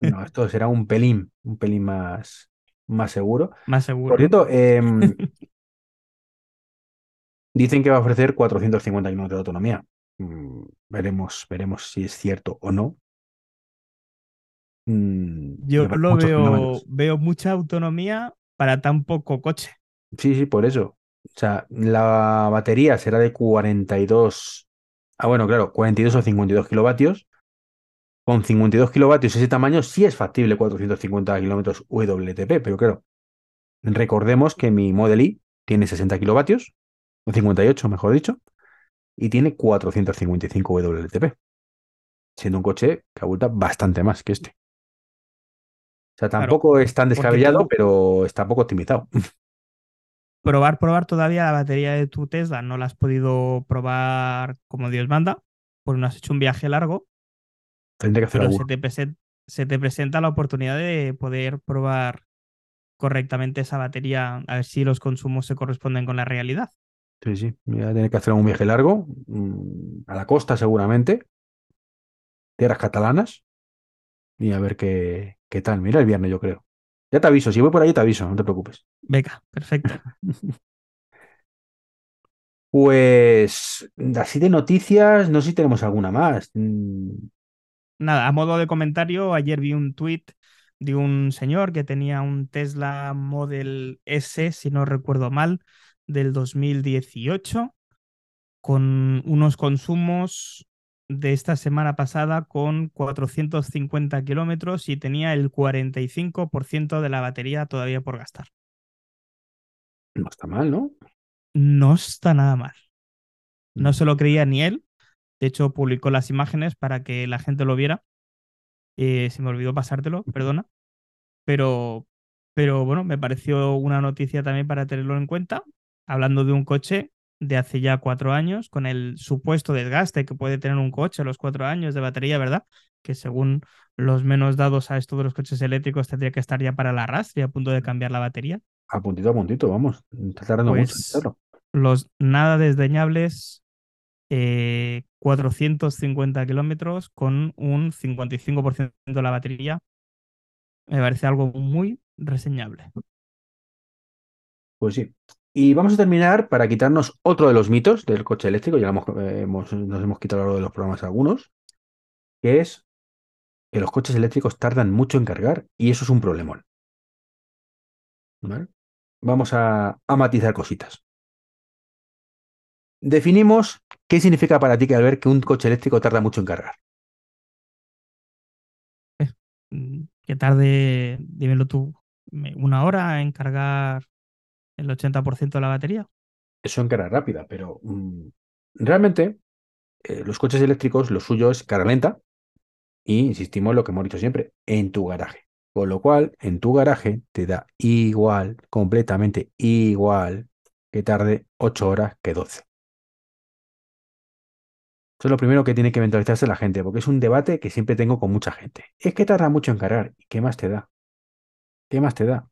No, 0.00 0.22
esto 0.24 0.48
será 0.48 0.66
un 0.68 0.86
pelín, 0.86 1.32
un 1.42 1.58
pelín 1.58 1.84
más, 1.84 2.50
más 2.86 3.12
seguro. 3.12 3.50
Más 3.66 3.84
Por 4.06 4.18
seguro. 4.18 4.18
cierto, 4.18 4.48
em, 4.48 5.14
dicen 7.54 7.82
que 7.82 7.90
va 7.90 7.96
a 7.96 8.00
ofrecer 8.00 8.34
450 8.34 9.10
kilómetros 9.10 9.36
de 9.38 9.40
autonomía. 9.40 9.84
Mm, 10.20 10.64
veremos, 10.90 11.46
veremos 11.48 11.90
si 11.90 12.04
es 12.04 12.12
cierto 12.12 12.58
o 12.60 12.70
no. 12.70 12.96
Mm, 14.84 15.66
Yo 15.66 15.88
lo 15.88 16.16
veo, 16.16 16.82
veo 16.86 17.16
mucha 17.16 17.52
autonomía 17.52 18.34
para 18.56 18.82
tan 18.82 19.04
poco 19.04 19.40
coche. 19.40 19.70
Sí, 20.18 20.34
sí, 20.34 20.44
por 20.44 20.66
eso. 20.66 20.98
O 21.24 21.38
sea, 21.38 21.66
la 21.70 22.48
batería 22.52 22.98
será 22.98 23.18
de 23.18 23.32
42. 23.32 24.68
Ah, 25.16 25.26
bueno, 25.26 25.46
claro, 25.46 25.72
42 25.72 26.14
o 26.14 26.22
52 26.22 26.68
kilovatios. 26.68 27.26
Con 28.24 28.44
52 28.44 28.90
kilovatios 28.90 29.34
ese 29.36 29.48
tamaño 29.48 29.82
sí 29.82 30.04
es 30.04 30.14
factible 30.14 30.56
450 30.56 31.40
kilómetros 31.40 31.84
WLTP, 31.88 32.60
pero 32.62 32.76
claro, 32.76 33.02
recordemos 33.82 34.54
que 34.54 34.70
mi 34.70 34.92
Model 34.92 35.22
I 35.22 35.40
tiene 35.64 35.86
60 35.86 36.18
kilovatios, 36.18 36.74
o 37.24 37.32
58 37.32 37.88
mejor 37.88 38.12
dicho, 38.12 38.38
y 39.16 39.28
tiene 39.28 39.56
455 39.56 40.74
WLTP, 40.74 41.36
siendo 42.36 42.58
un 42.58 42.62
coche 42.62 43.04
que 43.14 43.24
abulta 43.24 43.48
bastante 43.48 44.02
más 44.02 44.22
que 44.22 44.32
este. 44.32 44.50
O 44.50 46.18
sea, 46.20 46.28
Claro, 46.28 46.42
tampoco 46.44 46.78
es 46.78 46.92
tan 46.92 47.08
descabellado, 47.08 47.66
pero 47.66 48.26
está 48.26 48.46
poco 48.46 48.62
optimizado. 48.62 49.08
Probar, 50.42 50.78
probar 50.78 51.04
todavía 51.04 51.44
la 51.44 51.52
batería 51.52 51.92
de 51.92 52.06
tu 52.06 52.26
Tesla 52.26 52.62
no 52.62 52.78
la 52.78 52.86
has 52.86 52.94
podido 52.94 53.66
probar 53.68 54.56
como 54.68 54.88
Dios 54.88 55.06
manda, 55.06 55.42
porque 55.84 56.00
no 56.00 56.06
has 56.06 56.16
hecho 56.16 56.32
un 56.32 56.38
viaje 56.38 56.70
largo, 56.70 57.10
Tendré 58.00 58.22
que 58.22 58.26
hacer 58.26 58.40
pero 58.40 58.52
se 58.88 59.06
te, 59.06 59.14
se 59.46 59.66
te 59.66 59.78
presenta 59.78 60.22
la 60.22 60.28
oportunidad 60.28 60.78
de 60.78 61.12
poder 61.12 61.60
probar 61.60 62.24
correctamente 62.96 63.60
esa 63.60 63.76
batería, 63.76 64.42
a 64.46 64.54
ver 64.56 64.64
si 64.64 64.84
los 64.84 65.00
consumos 65.00 65.44
se 65.46 65.54
corresponden 65.54 66.06
con 66.06 66.16
la 66.16 66.24
realidad. 66.24 66.70
Sí, 67.22 67.36
sí. 67.36 67.54
Voy 67.64 67.82
a 67.82 67.88
tener 67.92 68.10
que 68.10 68.16
hacer 68.16 68.32
un 68.32 68.44
viaje 68.46 68.64
largo, 68.64 69.06
mm, 69.26 70.04
a 70.06 70.14
la 70.14 70.26
costa 70.26 70.56
seguramente, 70.56 71.26
tierras 72.56 72.78
catalanas, 72.78 73.44
y 74.38 74.52
a 74.52 74.60
ver 74.60 74.76
qué, 74.76 75.38
qué 75.48 75.62
tal. 75.62 75.80
Mira 75.82 76.00
el 76.00 76.06
viernes, 76.06 76.30
yo 76.30 76.40
creo. 76.40 76.64
Ya 77.12 77.20
te 77.20 77.26
aviso, 77.28 77.52
si 77.52 77.60
voy 77.60 77.70
por 77.70 77.82
ahí 77.82 77.92
te 77.94 78.00
aviso, 78.00 78.28
no 78.28 78.36
te 78.36 78.44
preocupes. 78.44 78.86
Venga, 79.02 79.42
perfecto. 79.50 79.94
Pues 82.70 83.90
así 84.16 84.38
de 84.38 84.48
noticias, 84.48 85.28
no 85.28 85.40
sé 85.40 85.48
si 85.50 85.54
tenemos 85.54 85.82
alguna 85.82 86.12
más. 86.12 86.50
Mm, 86.54 87.10
Nada, 87.98 88.26
a 88.28 88.32
modo 88.32 88.56
de 88.58 88.66
comentario, 88.66 89.34
ayer 89.34 89.60
vi 89.60 89.74
un 89.74 89.94
tweet 89.94 90.24
de 90.78 90.94
un 90.94 91.32
señor 91.32 91.72
que 91.72 91.84
tenía 91.84 92.22
un 92.22 92.48
Tesla 92.48 93.12
Model 93.14 94.00
S, 94.06 94.52
si 94.52 94.70
no 94.70 94.84
recuerdo 94.86 95.30
mal, 95.30 95.60
del 96.12 96.32
2018, 96.32 97.74
con 98.62 99.22
unos 99.26 99.56
consumos 99.56 100.66
de 101.08 101.32
esta 101.32 101.56
semana 101.56 101.96
pasada 101.96 102.44
con 102.46 102.88
450 102.90 104.24
kilómetros 104.24 104.88
y 104.88 104.96
tenía 104.96 105.34
el 105.34 105.50
45% 105.50 107.00
de 107.02 107.08
la 107.10 107.20
batería 107.22 107.66
todavía 107.66 108.00
por 108.02 108.18
gastar. 108.18 108.48
No 110.14 110.28
está 110.30 110.46
mal, 110.46 110.70
¿no? 110.70 110.90
No 111.54 111.94
está 111.94 112.34
nada 112.34 112.56
mal. 112.56 112.72
No 113.76 113.92
Mm. 113.92 113.92
se 113.92 114.04
lo 114.04 114.16
creía 114.16 114.44
ni 114.46 114.62
él. 114.62 114.84
De 115.40 115.48
hecho, 115.48 115.72
publicó 115.74 116.10
las 116.10 116.30
imágenes 116.30 116.76
para 116.76 117.02
que 117.04 117.26
la 117.26 117.38
gente 117.38 117.64
lo 117.64 117.76
viera. 117.76 118.04
Eh, 118.96 119.30
se 119.30 119.42
me 119.42 119.50
olvidó 119.50 119.74
pasártelo, 119.74 120.24
perdona. 120.24 120.66
Pero, 121.44 122.06
pero 122.54 122.84
bueno, 122.86 123.04
me 123.04 123.18
pareció 123.18 123.74
una 123.76 124.00
noticia 124.00 124.42
también 124.42 124.66
para 124.68 124.86
tenerlo 124.86 125.16
en 125.18 125.26
cuenta. 125.28 125.64
Hablando 126.10 126.44
de 126.44 126.52
un 126.52 126.64
coche 126.64 127.12
de 127.40 127.56
hace 127.56 127.80
ya 127.80 127.98
cuatro 127.98 128.32
años, 128.32 128.68
con 128.68 128.86
el 128.86 129.14
supuesto 129.18 129.72
desgaste 129.72 130.24
que 130.24 130.34
puede 130.34 130.58
tener 130.58 130.76
un 130.78 130.90
coche 130.90 131.22
a 131.22 131.24
los 131.24 131.38
cuatro 131.38 131.66
años 131.66 131.94
de 131.94 132.00
batería, 132.00 132.38
¿verdad? 132.38 132.64
Que 133.02 133.14
según 133.14 133.62
los 133.96 134.24
menos 134.24 134.56
dados 134.56 134.90
a 134.90 134.96
esto 134.98 135.16
de 135.16 135.24
los 135.24 135.34
coches 135.34 135.62
eléctricos 135.62 136.08
tendría 136.08 136.32
que 136.32 136.40
estar 136.40 136.62
ya 136.62 136.72
para 136.72 136.92
la 136.92 137.04
arrastre 137.04 137.42
y 137.42 137.44
a 137.44 137.48
punto 137.48 137.70
de 137.70 137.82
cambiar 137.82 138.10
la 138.10 138.18
batería. 138.18 138.60
A 138.94 138.98
puntito 139.04 139.28
a 139.30 139.36
puntito, 139.38 139.66
vamos. 139.74 139.94
Está 140.30 140.44
tardando 140.46 140.74
mucho 140.74 140.94
Pues 140.94 141.04
hacerlo. 141.08 141.38
los 141.72 142.10
nada 142.18 142.58
desdeñables 142.58 143.62
eh, 144.30 145.04
450 145.20 146.46
kilómetros 146.46 147.10
con 147.10 147.52
un 147.56 147.92
55% 147.92 148.94
de 149.06 149.22
la 149.22 149.30
batería. 149.30 149.80
Me 150.86 150.98
parece 151.00 151.26
algo 151.26 151.46
muy 151.52 152.00
reseñable. 152.18 152.92
Pues 154.78 154.94
sí. 154.94 155.14
Y 155.52 155.74
vamos 155.74 155.94
a 155.94 155.96
terminar 155.96 156.48
para 156.48 156.68
quitarnos 156.68 157.18
otro 157.22 157.48
de 157.48 157.54
los 157.54 157.70
mitos 157.70 158.06
del 158.06 158.24
coche 158.24 158.48
eléctrico. 158.48 158.78
Ya 158.78 158.88
eh, 158.90 159.40
hemos- 159.42 159.72
nos 159.72 160.02
hemos 160.02 160.18
quitado 160.18 160.42
a 160.42 160.44
lo 160.44 160.50
largo 160.50 160.56
de 160.58 160.62
los 160.62 160.72
programas 160.72 161.02
algunos, 161.02 161.52
que 162.42 162.60
es 162.60 162.86
que 163.72 163.80
los 163.80 163.90
coches 163.92 164.16
eléctricos 164.16 164.58
tardan 164.58 164.92
mucho 164.92 165.18
en 165.18 165.26
cargar 165.26 165.66
y 165.78 165.90
eso 165.90 166.04
es 166.04 166.10
un 166.10 166.20
problemón. 166.22 166.64
Vamos 169.28 169.50
a, 169.54 169.98
a 170.12 170.14
matizar 170.22 170.52
cositas. 170.60 170.92
Definimos 173.16 173.66
qué 174.08 174.20
significa 174.22 174.58
para 174.58 174.78
ti, 174.78 174.86
que 174.86 174.94
al 174.94 175.02
ver 175.02 175.20
que 175.20 175.28
un 175.28 175.42
coche 175.42 175.68
eléctrico 175.68 176.00
tarda 176.00 176.22
mucho 176.22 176.40
en 176.40 176.46
cargar. 176.46 176.76
Mm, 179.70 180.04
Que 180.22 180.36
tarde, 180.36 181.16
dímelo 181.20 181.66
tú, 181.66 181.94
una 182.32 182.84
hora 182.84 183.20
en 183.22 183.32
cargar 183.32 184.04
el 184.80 184.90
80% 184.90 185.58
de 185.58 185.62
la 185.62 185.68
batería. 185.68 186.06
Eso 186.62 186.80
en 186.80 186.88
carga 186.88 187.08
rápida, 187.08 187.46
pero 187.48 187.80
mm, 187.82 188.28
realmente 188.74 189.38
eh, 190.04 190.22
los 190.24 190.38
coches 190.38 190.60
eléctricos, 190.60 191.10
lo 191.10 191.20
suyo 191.20 191.50
es 191.50 191.62
carga 191.64 191.86
lenta 191.86 192.18
y 193.04 193.20
insistimos 193.20 193.72
en 193.72 193.76
lo 193.76 193.84
que 193.84 193.92
hemos 193.92 194.04
dicho 194.04 194.18
siempre, 194.18 194.52
en 194.66 194.92
tu 194.92 195.06
garaje. 195.06 195.46
Con 195.72 195.88
lo 195.88 196.00
cual, 196.00 196.36
en 196.40 196.60
tu 196.60 196.72
garaje 196.72 197.22
te 197.32 197.46
da 197.46 197.66
igual, 197.78 198.56
completamente 198.70 199.52
igual, 199.56 200.48
que 200.92 201.02
tarde 201.02 201.46
8 201.58 201.88
horas 201.88 202.16
que 202.22 202.34
12. 202.34 202.62
Eso 205.20 205.28
es 205.28 205.30
lo 205.30 205.36
primero 205.36 205.64
que 205.64 205.74
tiene 205.74 205.92
que 205.92 206.00
mentalizarse 206.00 206.46
la 206.46 206.56
gente, 206.56 206.82
porque 206.82 206.98
es 207.00 207.06
un 207.06 207.20
debate 207.20 207.60
que 207.60 207.70
siempre 207.70 207.94
tengo 207.94 208.18
con 208.18 208.32
mucha 208.32 208.52
gente. 208.52 208.86
Es 208.98 209.14
que 209.14 209.26
tarda 209.26 209.48
mucho 209.50 209.70
en 209.70 209.78
cargar. 209.78 210.14
¿Y 210.18 210.24
qué 210.28 210.40
más 210.40 210.56
te 210.56 210.68
da? 210.68 210.88
¿Qué 211.88 212.00
más 212.00 212.14
te 212.14 212.24
da? 212.26 212.49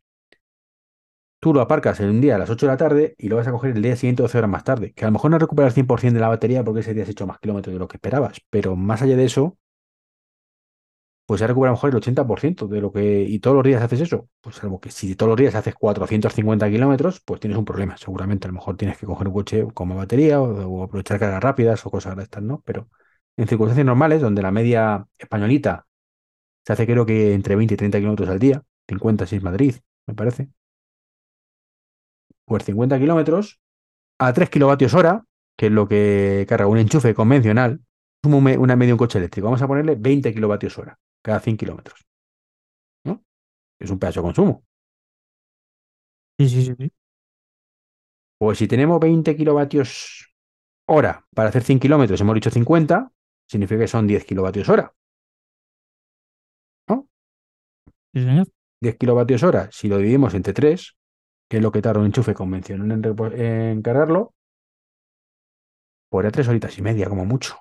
Tú 1.40 1.54
lo 1.54 1.60
aparcas 1.60 2.00
en 2.00 2.10
un 2.10 2.20
día 2.20 2.34
a 2.34 2.38
las 2.38 2.50
8 2.50 2.66
de 2.66 2.72
la 2.72 2.76
tarde 2.76 3.14
y 3.18 3.28
lo 3.28 3.36
vas 3.36 3.46
a 3.46 3.52
coger 3.52 3.76
el 3.76 3.82
día 3.82 3.94
siguiente 3.96 4.22
12 4.22 4.38
horas 4.38 4.50
más 4.50 4.64
tarde. 4.64 4.92
Que 4.94 5.04
a 5.04 5.08
lo 5.08 5.12
mejor 5.12 5.30
no 5.30 5.38
recuperas 5.38 5.70
el 5.70 5.74
100% 5.74 6.14
de 6.14 6.20
la 6.20 6.28
batería 6.28 6.64
porque 6.64 6.80
ese 6.80 6.94
día 6.94 7.04
has 7.04 7.08
hecho 7.08 7.26
más 7.26 7.38
kilómetros 7.38 7.72
de 7.74 7.78
lo 7.78 7.86
que 7.88 7.96
esperabas. 7.96 8.40
Pero 8.50 8.74
más 8.76 9.02
allá 9.02 9.16
de 9.16 9.24
eso, 9.24 9.56
pues 11.26 11.42
has 11.42 11.48
recuperado 11.48 11.72
a 11.72 11.74
lo 11.74 11.76
mejor 11.76 11.90
el 11.90 11.96
80% 11.96 12.66
de 12.68 12.80
lo 12.80 12.90
que... 12.90 13.22
Y 13.22 13.38
todos 13.40 13.54
los 13.56 13.64
días 13.64 13.82
haces 13.82 14.00
eso. 14.00 14.28
Pues 14.40 14.56
salvo 14.56 14.80
que 14.80 14.90
si 14.90 15.14
todos 15.14 15.28
los 15.30 15.36
días 15.38 15.54
haces 15.54 15.74
450 15.74 16.70
kilómetros, 16.70 17.20
pues 17.20 17.38
tienes 17.40 17.58
un 17.58 17.64
problema. 17.66 17.96
Seguramente 17.98 18.46
a 18.46 18.50
lo 18.50 18.54
mejor 18.54 18.76
tienes 18.78 18.96
que 18.96 19.04
coger 19.06 19.28
un 19.28 19.34
coche 19.34 19.66
con 19.74 19.88
más 19.88 19.98
batería 19.98 20.40
o, 20.40 20.46
o 20.80 20.82
aprovechar 20.84 21.18
cargas 21.18 21.42
rápidas 21.42 21.84
o 21.84 21.90
cosas 21.90 22.16
de 22.16 22.22
estas, 22.22 22.42
¿no? 22.42 22.62
Pero 22.64 22.88
en 23.36 23.46
circunstancias 23.46 23.84
normales, 23.86 24.22
donde 24.22 24.40
la 24.42 24.50
media 24.50 25.06
españolita 25.18 25.86
se 26.66 26.72
hace 26.74 26.86
creo 26.86 27.06
que 27.06 27.34
entre 27.34 27.56
20 27.56 27.74
y 27.74 27.76
30 27.78 27.98
kilómetros 27.98 28.28
al 28.30 28.38
día, 28.40 28.62
50 28.88 29.26
si 29.26 29.36
es 29.36 29.42
Madrid, 29.42 29.76
me 30.06 30.14
parece. 30.14 30.50
Pues 32.48 32.64
50 32.64 32.98
kilómetros 32.98 33.60
a 34.18 34.32
3 34.32 34.48
kilovatios 34.48 34.94
hora, 34.94 35.24
que 35.56 35.66
es 35.66 35.72
lo 35.72 35.86
que 35.86 36.46
carga 36.48 36.66
un 36.66 36.78
enchufe 36.78 37.14
convencional, 37.14 37.82
una 38.24 38.74
media 38.74 38.94
un 38.94 38.98
coche 38.98 39.18
eléctrico. 39.18 39.44
Vamos 39.46 39.62
a 39.62 39.68
ponerle 39.68 39.94
20 39.96 40.32
kilovatios 40.32 40.78
hora 40.78 40.98
cada 41.22 41.40
100 41.40 41.56
kilómetros. 41.58 42.06
¿No? 43.04 43.22
Es 43.78 43.90
un 43.90 43.98
pedazo 43.98 44.20
de 44.20 44.24
consumo. 44.24 44.64
Sí, 46.38 46.48
sí, 46.48 46.64
sí, 46.64 46.74
sí. 46.78 46.92
Pues 48.38 48.58
si 48.58 48.66
tenemos 48.66 48.98
20 48.98 49.36
kilovatios 49.36 50.32
hora 50.88 51.26
para 51.34 51.50
hacer 51.50 51.62
100 51.62 51.80
kilómetros, 51.80 52.20
hemos 52.20 52.34
dicho 52.34 52.50
50, 52.50 53.12
significa 53.46 53.80
que 53.80 53.88
son 53.88 54.06
10 54.06 54.24
kilovatios 54.24 54.68
hora. 54.68 54.94
¿No? 56.88 57.08
Sí, 58.14 58.22
señor. 58.24 58.46
10 58.80 58.96
kilovatios 58.96 59.42
hora, 59.42 59.68
si 59.72 59.88
lo 59.88 59.98
dividimos 59.98 60.34
entre 60.34 60.52
3, 60.52 60.96
que 61.48 61.58
es 61.58 61.62
lo 61.62 61.72
que 61.72 61.82
tarda 61.82 62.00
un 62.00 62.06
enchufe 62.06 62.34
convencional 62.34 62.90
en, 63.34 63.82
cargarlo, 63.82 64.34
pues 66.10 66.26
a 66.26 66.30
3 66.30 66.48
horitas 66.48 66.76
y 66.78 66.82
media, 66.82 67.08
como 67.08 67.24
mucho. 67.24 67.56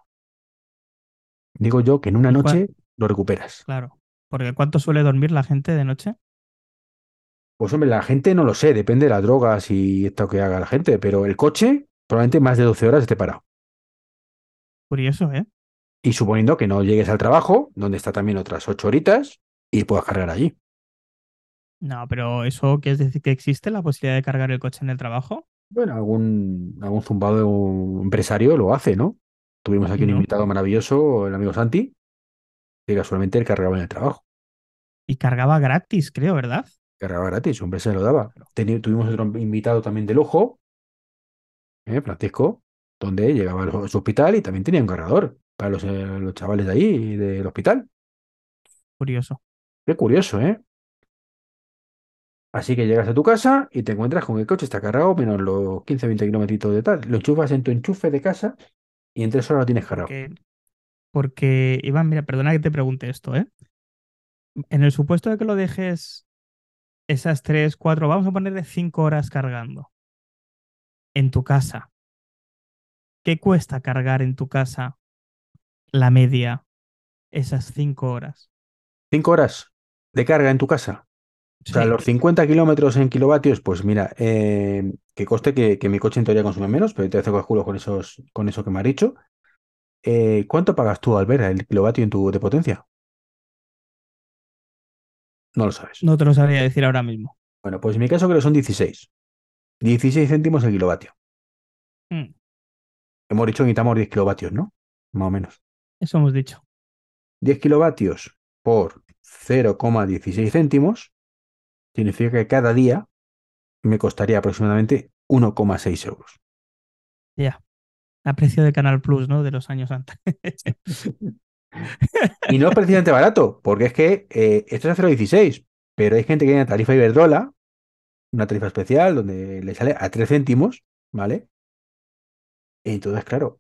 Digo 1.60 1.82
yo 1.82 2.02
que 2.02 2.10
en 2.10 2.18
una 2.18 2.30
¿Y 2.30 2.34
cua- 2.34 2.44
noche 2.44 2.70
lo 2.98 3.08
recuperas. 3.08 3.64
Claro. 3.66 4.00
Porque 4.30 4.54
¿cuánto 4.54 4.80
suele 4.80 5.04
dormir 5.04 5.32
la 5.32 5.44
gente 5.44 5.72
de 5.74 5.86
noche? 5.86 6.16
Pues 7.58 7.74
hombre, 7.74 7.90
la 7.90 8.04
gente 8.04 8.36
no 8.36 8.44
lo 8.44 8.54
sé, 8.54 8.74
depende 8.74 9.06
de 9.08 9.10
las 9.10 9.24
drogas 9.24 9.72
y 9.72 10.06
esto 10.06 10.28
que 10.28 10.42
haga 10.42 10.60
la 10.60 10.68
gente, 10.68 11.00
pero 11.00 11.26
el 11.26 11.36
coche 11.36 11.88
probablemente 12.08 12.40
más 12.40 12.58
de 12.58 12.64
12 12.66 12.88
horas 12.88 13.02
esté 13.02 13.16
parado. 13.16 13.44
Curioso, 14.90 15.32
¿eh? 15.34 15.46
Y 16.04 16.14
suponiendo 16.14 16.58
que 16.58 16.68
no 16.68 16.84
llegues 16.84 17.10
al 17.10 17.18
trabajo, 17.18 17.72
donde 17.76 17.98
está 17.98 18.12
también 18.12 18.38
otras 18.38 18.68
8 18.68 18.88
horitas, 18.88 19.42
y 19.72 19.84
puedas 19.84 20.06
cargar 20.06 20.30
allí. 20.30 20.56
No, 21.80 22.08
pero 22.08 22.44
¿eso 22.46 22.80
quiere 22.80 22.98
decir 22.98 23.22
que 23.22 23.32
existe 23.32 23.72
la 23.72 23.82
posibilidad 23.84 24.16
de 24.18 24.24
cargar 24.24 24.52
el 24.52 24.60
coche 24.60 24.80
en 24.84 24.90
el 24.92 24.98
trabajo? 24.98 25.48
Bueno, 25.70 25.94
algún, 25.96 26.78
algún 26.82 27.02
zumbado 27.02 28.02
empresario 28.02 28.56
lo 28.58 28.74
hace, 28.74 28.96
¿no? 28.96 29.18
Tuvimos 29.64 29.92
aquí 29.92 30.04
un 30.06 30.12
invitado 30.12 30.48
maravilloso, 30.48 31.28
el 31.28 31.36
amigo 31.36 31.54
Santi, 31.54 31.94
que 32.88 32.96
casualmente 32.96 33.38
él 33.40 33.46
cargaba 33.46 33.78
en 33.78 33.84
el 33.84 33.90
trabajo. 33.90 34.26
Y 35.06 35.18
cargaba 35.18 35.60
gratis, 35.60 36.12
creo, 36.12 36.34
¿verdad? 36.36 36.66
Cargaba 37.00 37.26
gratis, 37.32 37.58
su 37.58 37.64
empresa 37.64 37.90
se 37.90 37.96
lo 37.96 38.04
daba. 38.04 38.32
Teni- 38.54 38.80
tuvimos 38.82 39.08
otro 39.10 39.24
invitado 39.40 39.82
también 39.82 40.06
de 40.06 40.14
lujo, 40.14 40.60
¿eh? 41.86 42.02
Francisco, 42.02 42.64
donde 43.00 43.34
llegaba 43.34 43.64
a 43.66 43.88
su 43.88 43.98
hospital 43.98 44.36
y 44.36 44.42
también 44.42 44.64
tenía 44.64 44.82
un 44.82 44.88
cargador 44.88 45.38
para 45.56 45.72
los, 45.72 45.84
eh, 45.84 45.88
los 46.20 46.34
chavales 46.34 46.66
de 46.66 46.72
ahí, 46.72 47.16
del 47.16 47.46
hospital. 47.48 47.88
Curioso. 48.98 49.42
Qué 49.86 49.96
curioso, 49.96 50.40
¿eh? 50.42 50.62
Así 52.54 52.76
que 52.76 52.88
llegas 52.88 53.08
a 53.08 53.14
tu 53.14 53.24
casa 53.24 53.68
y 53.72 53.84
te 53.84 53.92
encuentras 53.92 54.26
con 54.26 54.36
que 54.36 54.42
el 54.42 54.48
coche 54.48 54.66
está 54.66 54.82
cargado 54.82 55.16
menos 55.16 55.40
los 55.40 55.84
15-20 55.84 56.26
kilómetros 56.26 56.74
de 56.74 56.84
tal. 56.84 57.02
Lo 57.08 57.18
enchufas 57.18 57.52
en 57.52 57.64
tu 57.64 57.72
enchufe 57.72 58.10
de 58.10 58.22
casa 58.22 58.56
y 59.14 59.24
en 59.24 59.30
tres 59.30 59.50
horas 59.52 59.62
lo 59.62 59.66
tienes 59.66 59.86
cargado. 59.86 60.08
Porque, 60.08 60.36
porque, 61.12 61.80
Iván, 61.84 62.10
mira, 62.10 62.24
perdona 62.24 62.52
que 62.52 62.60
te 62.60 62.72
pregunte 62.72 63.10
esto, 63.10 63.36
¿eh? 63.36 63.48
En 64.70 64.84
el 64.84 64.92
supuesto 64.92 65.30
de 65.30 65.38
que 65.38 65.46
lo 65.46 65.56
dejes 65.56 66.26
esas 67.08 67.44
tres, 67.44 67.78
cuatro, 67.78 68.08
vamos 68.08 68.28
a 68.28 68.32
ponerle 68.32 68.64
cinco 68.64 69.04
horas 69.04 69.30
cargando 69.30 69.92
en 71.14 71.32
tu 71.32 71.44
casa. 71.44 71.92
¿Qué 73.24 73.40
cuesta 73.40 73.82
cargar 73.82 74.22
en 74.22 74.36
tu 74.36 74.48
casa 74.48 74.98
la 75.92 76.12
media 76.12 76.66
esas 77.32 77.74
cinco 77.74 78.12
horas? 78.12 78.52
Cinco 79.12 79.32
horas 79.32 79.74
de 80.14 80.26
carga 80.26 80.52
en 80.52 80.58
tu 80.58 80.68
casa. 80.68 81.07
O 81.70 81.74
sea, 81.74 81.84
Sí. 81.84 81.90
los 81.90 82.04
50 82.04 82.48
kilómetros 82.48 82.96
en 82.98 83.10
kilovatios, 83.10 83.62
pues 83.62 83.84
mira, 83.84 84.14
eh, 84.18 84.94
que 85.16 85.26
coste 85.26 85.54
que, 85.54 85.78
que 85.78 85.90
mi 85.90 86.00
coche 86.00 86.20
en 86.20 86.26
teoría 86.26 86.44
consume 86.44 86.68
menos, 86.68 86.94
pero 86.94 87.10
te 87.10 87.18
hace 87.18 87.32
cálculo 87.32 87.66
con, 87.66 87.76
esos, 87.76 88.22
con 88.34 88.48
eso 88.48 88.64
que 88.64 88.70
me 88.70 88.80
has 88.80 88.86
dicho. 88.86 89.16
Eh, 90.04 90.46
¿cuánto 90.48 90.76
pagas 90.76 91.02
tú 91.02 91.18
al 91.18 91.26
ver 91.26 91.42
el 91.42 91.68
kilovatio 91.68 92.04
en 92.04 92.10
tu 92.10 92.32
de 92.32 92.40
potencia? 92.40 92.86
No 95.56 95.66
lo 95.66 95.72
sabes. 95.72 96.04
No 96.04 96.18
te 96.18 96.26
lo 96.26 96.34
sabría 96.34 96.62
decir 96.62 96.86
ahora 96.86 97.04
mismo. 97.04 97.38
Bueno, 97.64 97.82
pues 97.82 97.96
en 97.96 98.02
mi 98.02 98.08
caso 98.08 98.28
creo 98.28 98.38
que 98.38 98.44
son 98.44 98.54
16. 98.54 99.10
16 99.82 100.30
céntimos 100.30 100.64
el 100.64 100.72
kilovatio. 100.72 101.14
Mm, 102.12 102.34
Hemos 103.30 103.46
dicho 103.48 103.58
que 103.58 103.64
necesitamos 103.66 103.96
10 103.96 104.10
kilovatios, 104.10 104.52
¿no? 104.54 104.74
Más 105.14 105.28
o 105.28 105.32
menos. 105.32 105.62
eso 106.00 106.18
hemos 106.18 106.32
dicho. 106.34 106.64
10 107.42 107.60
kilovatios 107.60 108.38
por 108.64 109.04
0,16 109.22 110.52
céntimos 110.52 111.12
significa 111.98 112.32
que 112.32 112.48
cada 112.48 112.76
día 112.76 113.08
me 113.84 113.98
costaría 113.98 114.38
aproximadamente 114.38 115.12
1,6 115.28 116.06
euros. 116.06 116.40
Ya. 117.36 117.64
A 118.24 118.34
precio 118.34 118.64
de 118.64 118.72
Canal 118.72 119.02
Plus, 119.02 119.28
¿no? 119.28 119.42
De 119.42 119.52
los 119.52 119.70
años 119.72 119.90
antes. 119.92 120.18
Y 122.50 122.58
no 122.58 122.70
es 122.70 122.76
precisamente 122.76 123.12
barato, 123.12 123.60
porque 123.62 123.86
es 123.86 123.94
que 123.94 124.28
eh, 124.30 124.66
esto 124.70 124.90
es 124.90 125.00
a 125.00 125.04
0,16, 125.04 125.66
pero 125.96 126.16
hay 126.16 126.24
gente 126.24 126.46
que 126.46 126.52
tiene 126.52 126.66
tarifa 126.66 126.96
Iberdrola, 126.96 127.52
una 128.32 128.48
tarifa 128.48 128.68
especial 128.68 129.16
donde 129.16 129.62
le 129.64 129.76
sale 129.76 129.96
a 129.98 130.10
3 130.10 130.30
céntimos, 130.30 130.84
¿vale? 131.12 131.50
Y 132.84 132.92
entonces, 132.92 133.24
claro, 133.26 133.60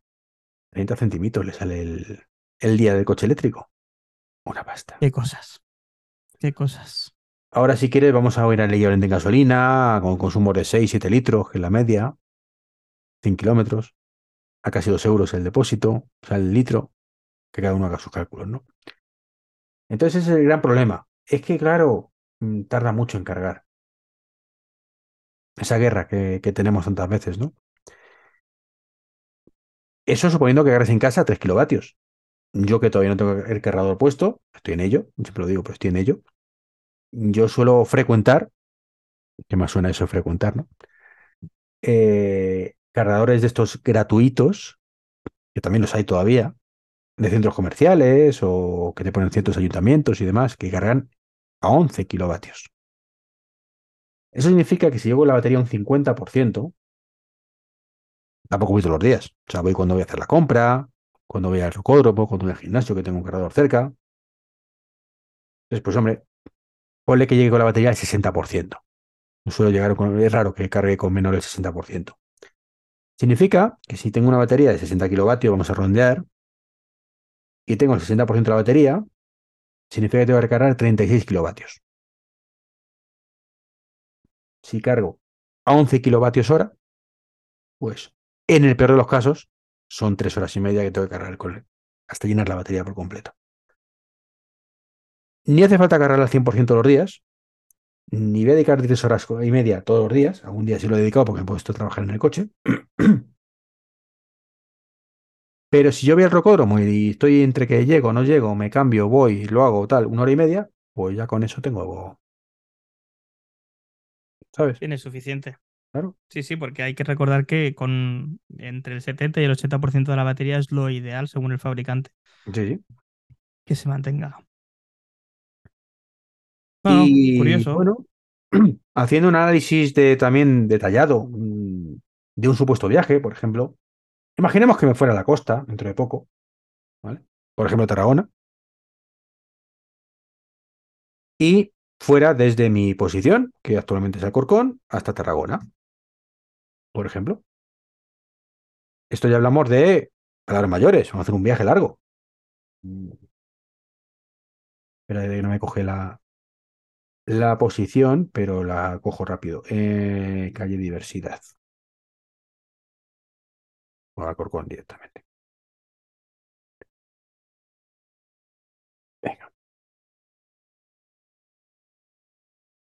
30 0.71 0.95
centimitos 0.95 1.45
le 1.45 1.53
sale 1.53 1.81
el, 1.81 2.23
el 2.59 2.77
día 2.77 2.93
del 2.93 3.05
coche 3.05 3.25
eléctrico. 3.25 3.69
Una 4.45 4.63
pasta. 4.63 4.97
Qué 4.99 5.11
cosas. 5.11 5.61
Qué 6.39 6.53
cosas. 6.53 7.16
Ahora, 7.57 7.75
si 7.75 7.89
quieres, 7.89 8.13
vamos 8.13 8.37
a 8.37 8.53
ir 8.53 8.61
al 8.61 8.71
equivalente 8.71 9.07
en 9.07 9.09
gasolina, 9.11 9.99
con 10.03 10.15
consumos 10.17 10.53
de 10.53 10.63
6-7 10.63 11.09
litros, 11.09 11.49
que 11.49 11.57
es 11.57 11.61
la 11.61 11.71
media, 11.71 12.15
100 13.23 13.35
kilómetros, 13.37 13.95
a 14.63 14.71
casi 14.71 14.91
2 14.91 15.05
euros 15.05 15.33
el 15.33 15.43
depósito, 15.43 15.91
o 15.91 16.27
sea, 16.27 16.37
el 16.37 16.53
litro, 16.53 16.91
que 17.53 17.61
cada 17.63 17.75
uno 17.75 17.87
haga 17.87 17.99
sus 17.99 18.11
cálculos, 18.13 18.47
¿no? 18.47 18.65
Entonces, 19.89 20.23
ese 20.23 20.31
es 20.33 20.37
el 20.39 20.45
gran 20.45 20.61
problema. 20.61 21.07
Es 21.25 21.41
que, 21.41 21.57
claro, 21.57 22.11
mm, 22.39 22.63
tarda 22.63 22.91
mucho 22.91 23.17
en 23.17 23.23
cargar. 23.23 23.65
Esa 25.63 25.77
guerra 25.77 26.07
que, 26.07 26.39
que 26.41 26.51
tenemos 26.53 26.85
tantas 26.85 27.09
veces, 27.09 27.37
¿no? 27.37 27.53
Eso 30.07 30.29
suponiendo 30.31 30.63
que 30.63 30.71
agarres 30.71 30.89
en 30.89 30.97
casa 30.99 31.23
3 31.25 31.37
kilovatios. 31.39 31.97
Yo 32.53 32.79
que 32.81 32.89
todavía 32.91 33.11
no 33.11 33.17
tengo 33.17 33.33
el 33.45 33.61
cargador 33.61 33.97
puesto, 33.97 34.41
estoy 34.53 34.75
en 34.75 34.81
ello, 34.81 35.07
siempre 35.15 35.43
lo 35.43 35.47
digo, 35.47 35.63
pero 35.63 35.73
estoy 35.73 35.89
en 35.91 35.97
ello. 35.97 36.21
Yo 37.11 37.49
suelo 37.49 37.83
frecuentar, 37.85 38.49
¿qué 39.47 39.55
más 39.57 39.71
suena 39.71 39.89
eso 39.89 40.07
frecuentar, 40.07 40.55
no? 40.57 40.67
Eh, 41.81 42.73
cargadores 42.91 43.41
de 43.41 43.47
estos 43.47 43.81
gratuitos, 43.83 44.79
que 45.55 45.61
también 45.61 45.81
los 45.83 45.95
hay 45.95 46.03
todavía, 46.05 46.55
de 47.17 47.29
centros 47.31 47.55
comerciales 47.55 48.39
o 48.43 48.93
que 48.95 49.05
te 49.05 49.11
ponen 49.13 49.31
ciertos 49.31 49.57
ayuntamientos 49.57 50.21
y 50.21 50.25
demás 50.25 50.57
que 50.57 50.71
cargan 50.71 51.09
a 51.61 51.69
11 51.69 52.07
kilovatios. 52.07 52.67
Eso 54.31 54.47
significa 54.47 54.89
que 54.89 54.99
si 54.99 55.09
llevo 55.09 55.25
la 55.25 55.33
batería 55.33 55.59
un 55.59 55.67
50%, 55.67 56.73
tampoco 58.49 58.73
voy 58.73 58.81
todos 58.81 58.93
los 58.95 59.03
días. 59.03 59.27
O 59.47 59.51
sea, 59.51 59.61
voy 59.61 59.73
cuando 59.73 59.95
voy 59.95 60.01
a 60.01 60.05
hacer 60.05 60.19
la 60.19 60.25
compra, 60.27 60.89
cuando 61.27 61.49
voy 61.49 61.61
al 61.61 61.73
rocódromo, 61.73 62.27
cuando 62.27 62.45
voy 62.45 62.53
al 62.53 62.59
gimnasio, 62.59 62.95
que 62.95 63.03
tengo 63.03 63.17
un 63.19 63.23
cargador 63.23 63.53
cerca. 63.53 63.93
Entonces, 65.69 65.83
pues 65.83 65.95
hombre, 65.97 66.23
ponle 67.07 67.25
que 67.25 67.37
llegue 67.37 67.49
con 67.49 67.59
la 67.59 67.65
batería 67.65 67.87
al 67.87 67.95
60%. 67.95 68.83
No 69.45 69.51
suelo 69.51 69.71
llegar 69.71 69.95
con, 69.95 70.19
es 70.21 70.29
raro 70.29 70.53
que 70.53 70.69
cargue 70.69 70.97
con 70.97 71.13
menor 71.13 71.35
del 71.35 71.41
60%. 71.41 72.17
Significa 73.17 73.79
que 73.87 73.95
si 73.95 74.11
tengo 74.11 74.27
una 74.27 74.37
batería 74.37 74.71
de 74.71 74.77
60 74.77 75.07
kilovatios, 75.07 75.51
vamos 75.51 75.69
a 75.69 75.73
rondear, 75.73 76.25
y 77.65 77.77
tengo 77.77 77.93
el 77.93 78.01
60% 78.01 78.43
de 78.43 78.49
la 78.49 78.55
batería, 78.55 79.05
significa 79.89 80.19
que 80.19 80.25
tengo 80.25 80.39
que 80.39 80.47
recargar 80.47 80.75
36 80.75 81.25
kilovatios. 81.25 81.81
Si 84.61 84.81
cargo 84.81 85.21
a 85.63 85.75
11 85.75 86.01
kilovatios 86.01 86.51
hora, 86.51 86.73
pues 87.79 88.13
en 88.47 88.65
el 88.65 88.75
peor 88.75 88.91
de 88.91 88.97
los 88.97 89.07
casos 89.07 89.49
son 89.89 90.17
3 90.17 90.35
horas 90.35 90.53
y 90.57 90.59
media 90.59 90.81
que 90.81 90.91
tengo 90.91 91.07
que 91.07 91.11
cargar 91.11 91.31
el 91.31 91.65
hasta 92.09 92.27
llenar 92.27 92.49
la 92.49 92.55
batería 92.55 92.83
por 92.83 92.95
completo. 92.95 93.33
Ni 95.47 95.63
hace 95.63 95.77
falta 95.79 95.97
cargarla 95.99 96.25
al 96.25 96.29
100% 96.29 96.73
todos 96.73 96.83
los 96.85 96.89
días, 96.91 97.23
ni 98.11 98.43
voy 98.43 98.51
a 98.51 98.55
dedicar 98.55 98.81
3 98.81 99.03
horas 99.05 99.27
y 99.43 99.51
media 99.51 99.81
todos 99.83 100.05
los 100.05 100.13
días. 100.13 100.43
Algún 100.45 100.65
día 100.65 100.79
sí 100.79 100.87
lo 100.87 100.97
he 100.97 100.99
dedicado 101.01 101.25
porque 101.25 101.41
me 101.41 101.45
he 101.45 101.47
puesto 101.47 101.71
a 101.73 101.75
trabajar 101.75 102.03
en 102.05 102.11
el 102.11 102.19
coche. 102.19 102.49
Pero 105.69 105.91
si 105.91 106.05
yo 106.07 106.15
voy 106.15 106.23
al 106.23 106.31
rocódromo 106.31 106.79
y 106.79 107.09
estoy 107.11 107.41
entre 107.41 107.67
que 107.67 107.85
llego, 107.85 108.13
no 108.13 108.23
llego, 108.23 108.55
me 108.55 108.69
cambio, 108.69 109.09
voy, 109.09 109.45
lo 109.45 109.63
hago, 109.65 109.87
tal, 109.87 110.05
una 110.05 110.21
hora 110.23 110.31
y 110.31 110.35
media, 110.35 110.69
pues 110.93 111.15
ya 111.15 111.27
con 111.27 111.43
eso 111.43 111.61
tengo. 111.61 112.17
¿Sabes? 114.55 114.79
Tiene 114.79 114.97
suficiente. 114.97 115.57
Claro. 115.91 116.15
Sí, 116.29 116.43
sí, 116.43 116.55
porque 116.55 116.83
hay 116.83 116.95
que 116.95 117.03
recordar 117.03 117.45
que 117.45 117.73
con 117.75 118.39
entre 118.57 118.93
el 118.95 119.01
70 119.01 119.41
y 119.41 119.45
el 119.45 119.51
80% 119.51 120.11
de 120.11 120.17
la 120.17 120.23
batería 120.23 120.57
es 120.57 120.71
lo 120.71 120.89
ideal 120.89 121.27
según 121.27 121.51
el 121.51 121.59
fabricante. 121.59 122.11
Sí, 122.45 122.67
sí. 122.67 122.85
Que 123.65 123.75
se 123.75 123.89
mantenga. 123.89 124.46
Y 127.05 127.37
curioso. 127.37 127.75
bueno, 127.75 128.05
haciendo 128.95 129.29
un 129.29 129.35
análisis 129.35 129.93
de, 129.93 130.15
también 130.15 130.67
detallado 130.67 131.27
mm, 131.29 131.95
de 132.35 132.49
un 132.49 132.55
supuesto 132.55 132.87
viaje, 132.87 133.19
por 133.19 133.33
ejemplo, 133.33 133.75
Imaginemos 134.37 134.77
que 134.77 134.85
me 134.85 134.93
fuera 134.93 135.13
a 135.13 135.15
la 135.15 135.23
costa 135.23 135.63
dentro 135.67 135.87
de 135.87 135.95
poco, 135.95 136.27
¿vale? 137.03 137.23
Por 137.55 137.65
ejemplo, 137.65 137.87
Tarragona. 137.87 138.29
Y 141.39 141.73
fuera 141.99 142.33
desde 142.35 142.69
mi 142.69 142.93
posición, 142.93 143.51
que 143.63 143.77
actualmente 143.77 144.19
es 144.19 144.23
Alcorcón, 144.23 144.79
hasta 144.89 145.13
Tarragona. 145.13 145.59
Por 146.93 147.07
ejemplo. 147.07 147.41
Esto 149.09 149.27
ya 149.27 149.37
hablamos 149.37 149.69
de 149.69 150.11
palabras 150.45 150.69
mayores, 150.69 151.07
vamos 151.11 151.21
a 151.21 151.23
hacer 151.23 151.35
un 151.35 151.43
viaje 151.43 151.63
largo. 151.63 151.99
Espera 155.01 155.27
que 155.27 155.41
no 155.41 155.49
me 155.49 155.59
coge 155.59 155.83
la, 155.83 156.19
la 157.27 157.57
posición, 157.59 158.27
pero 158.33 158.63
la 158.63 158.99
cojo 159.01 159.23
rápido. 159.25 159.61
Eh, 159.69 160.51
calle 160.55 160.77
Diversidad 160.77 161.41
o 164.15 164.21
Alcorcón 164.23 164.67
directamente. 164.67 165.19
Venga. 169.21 169.51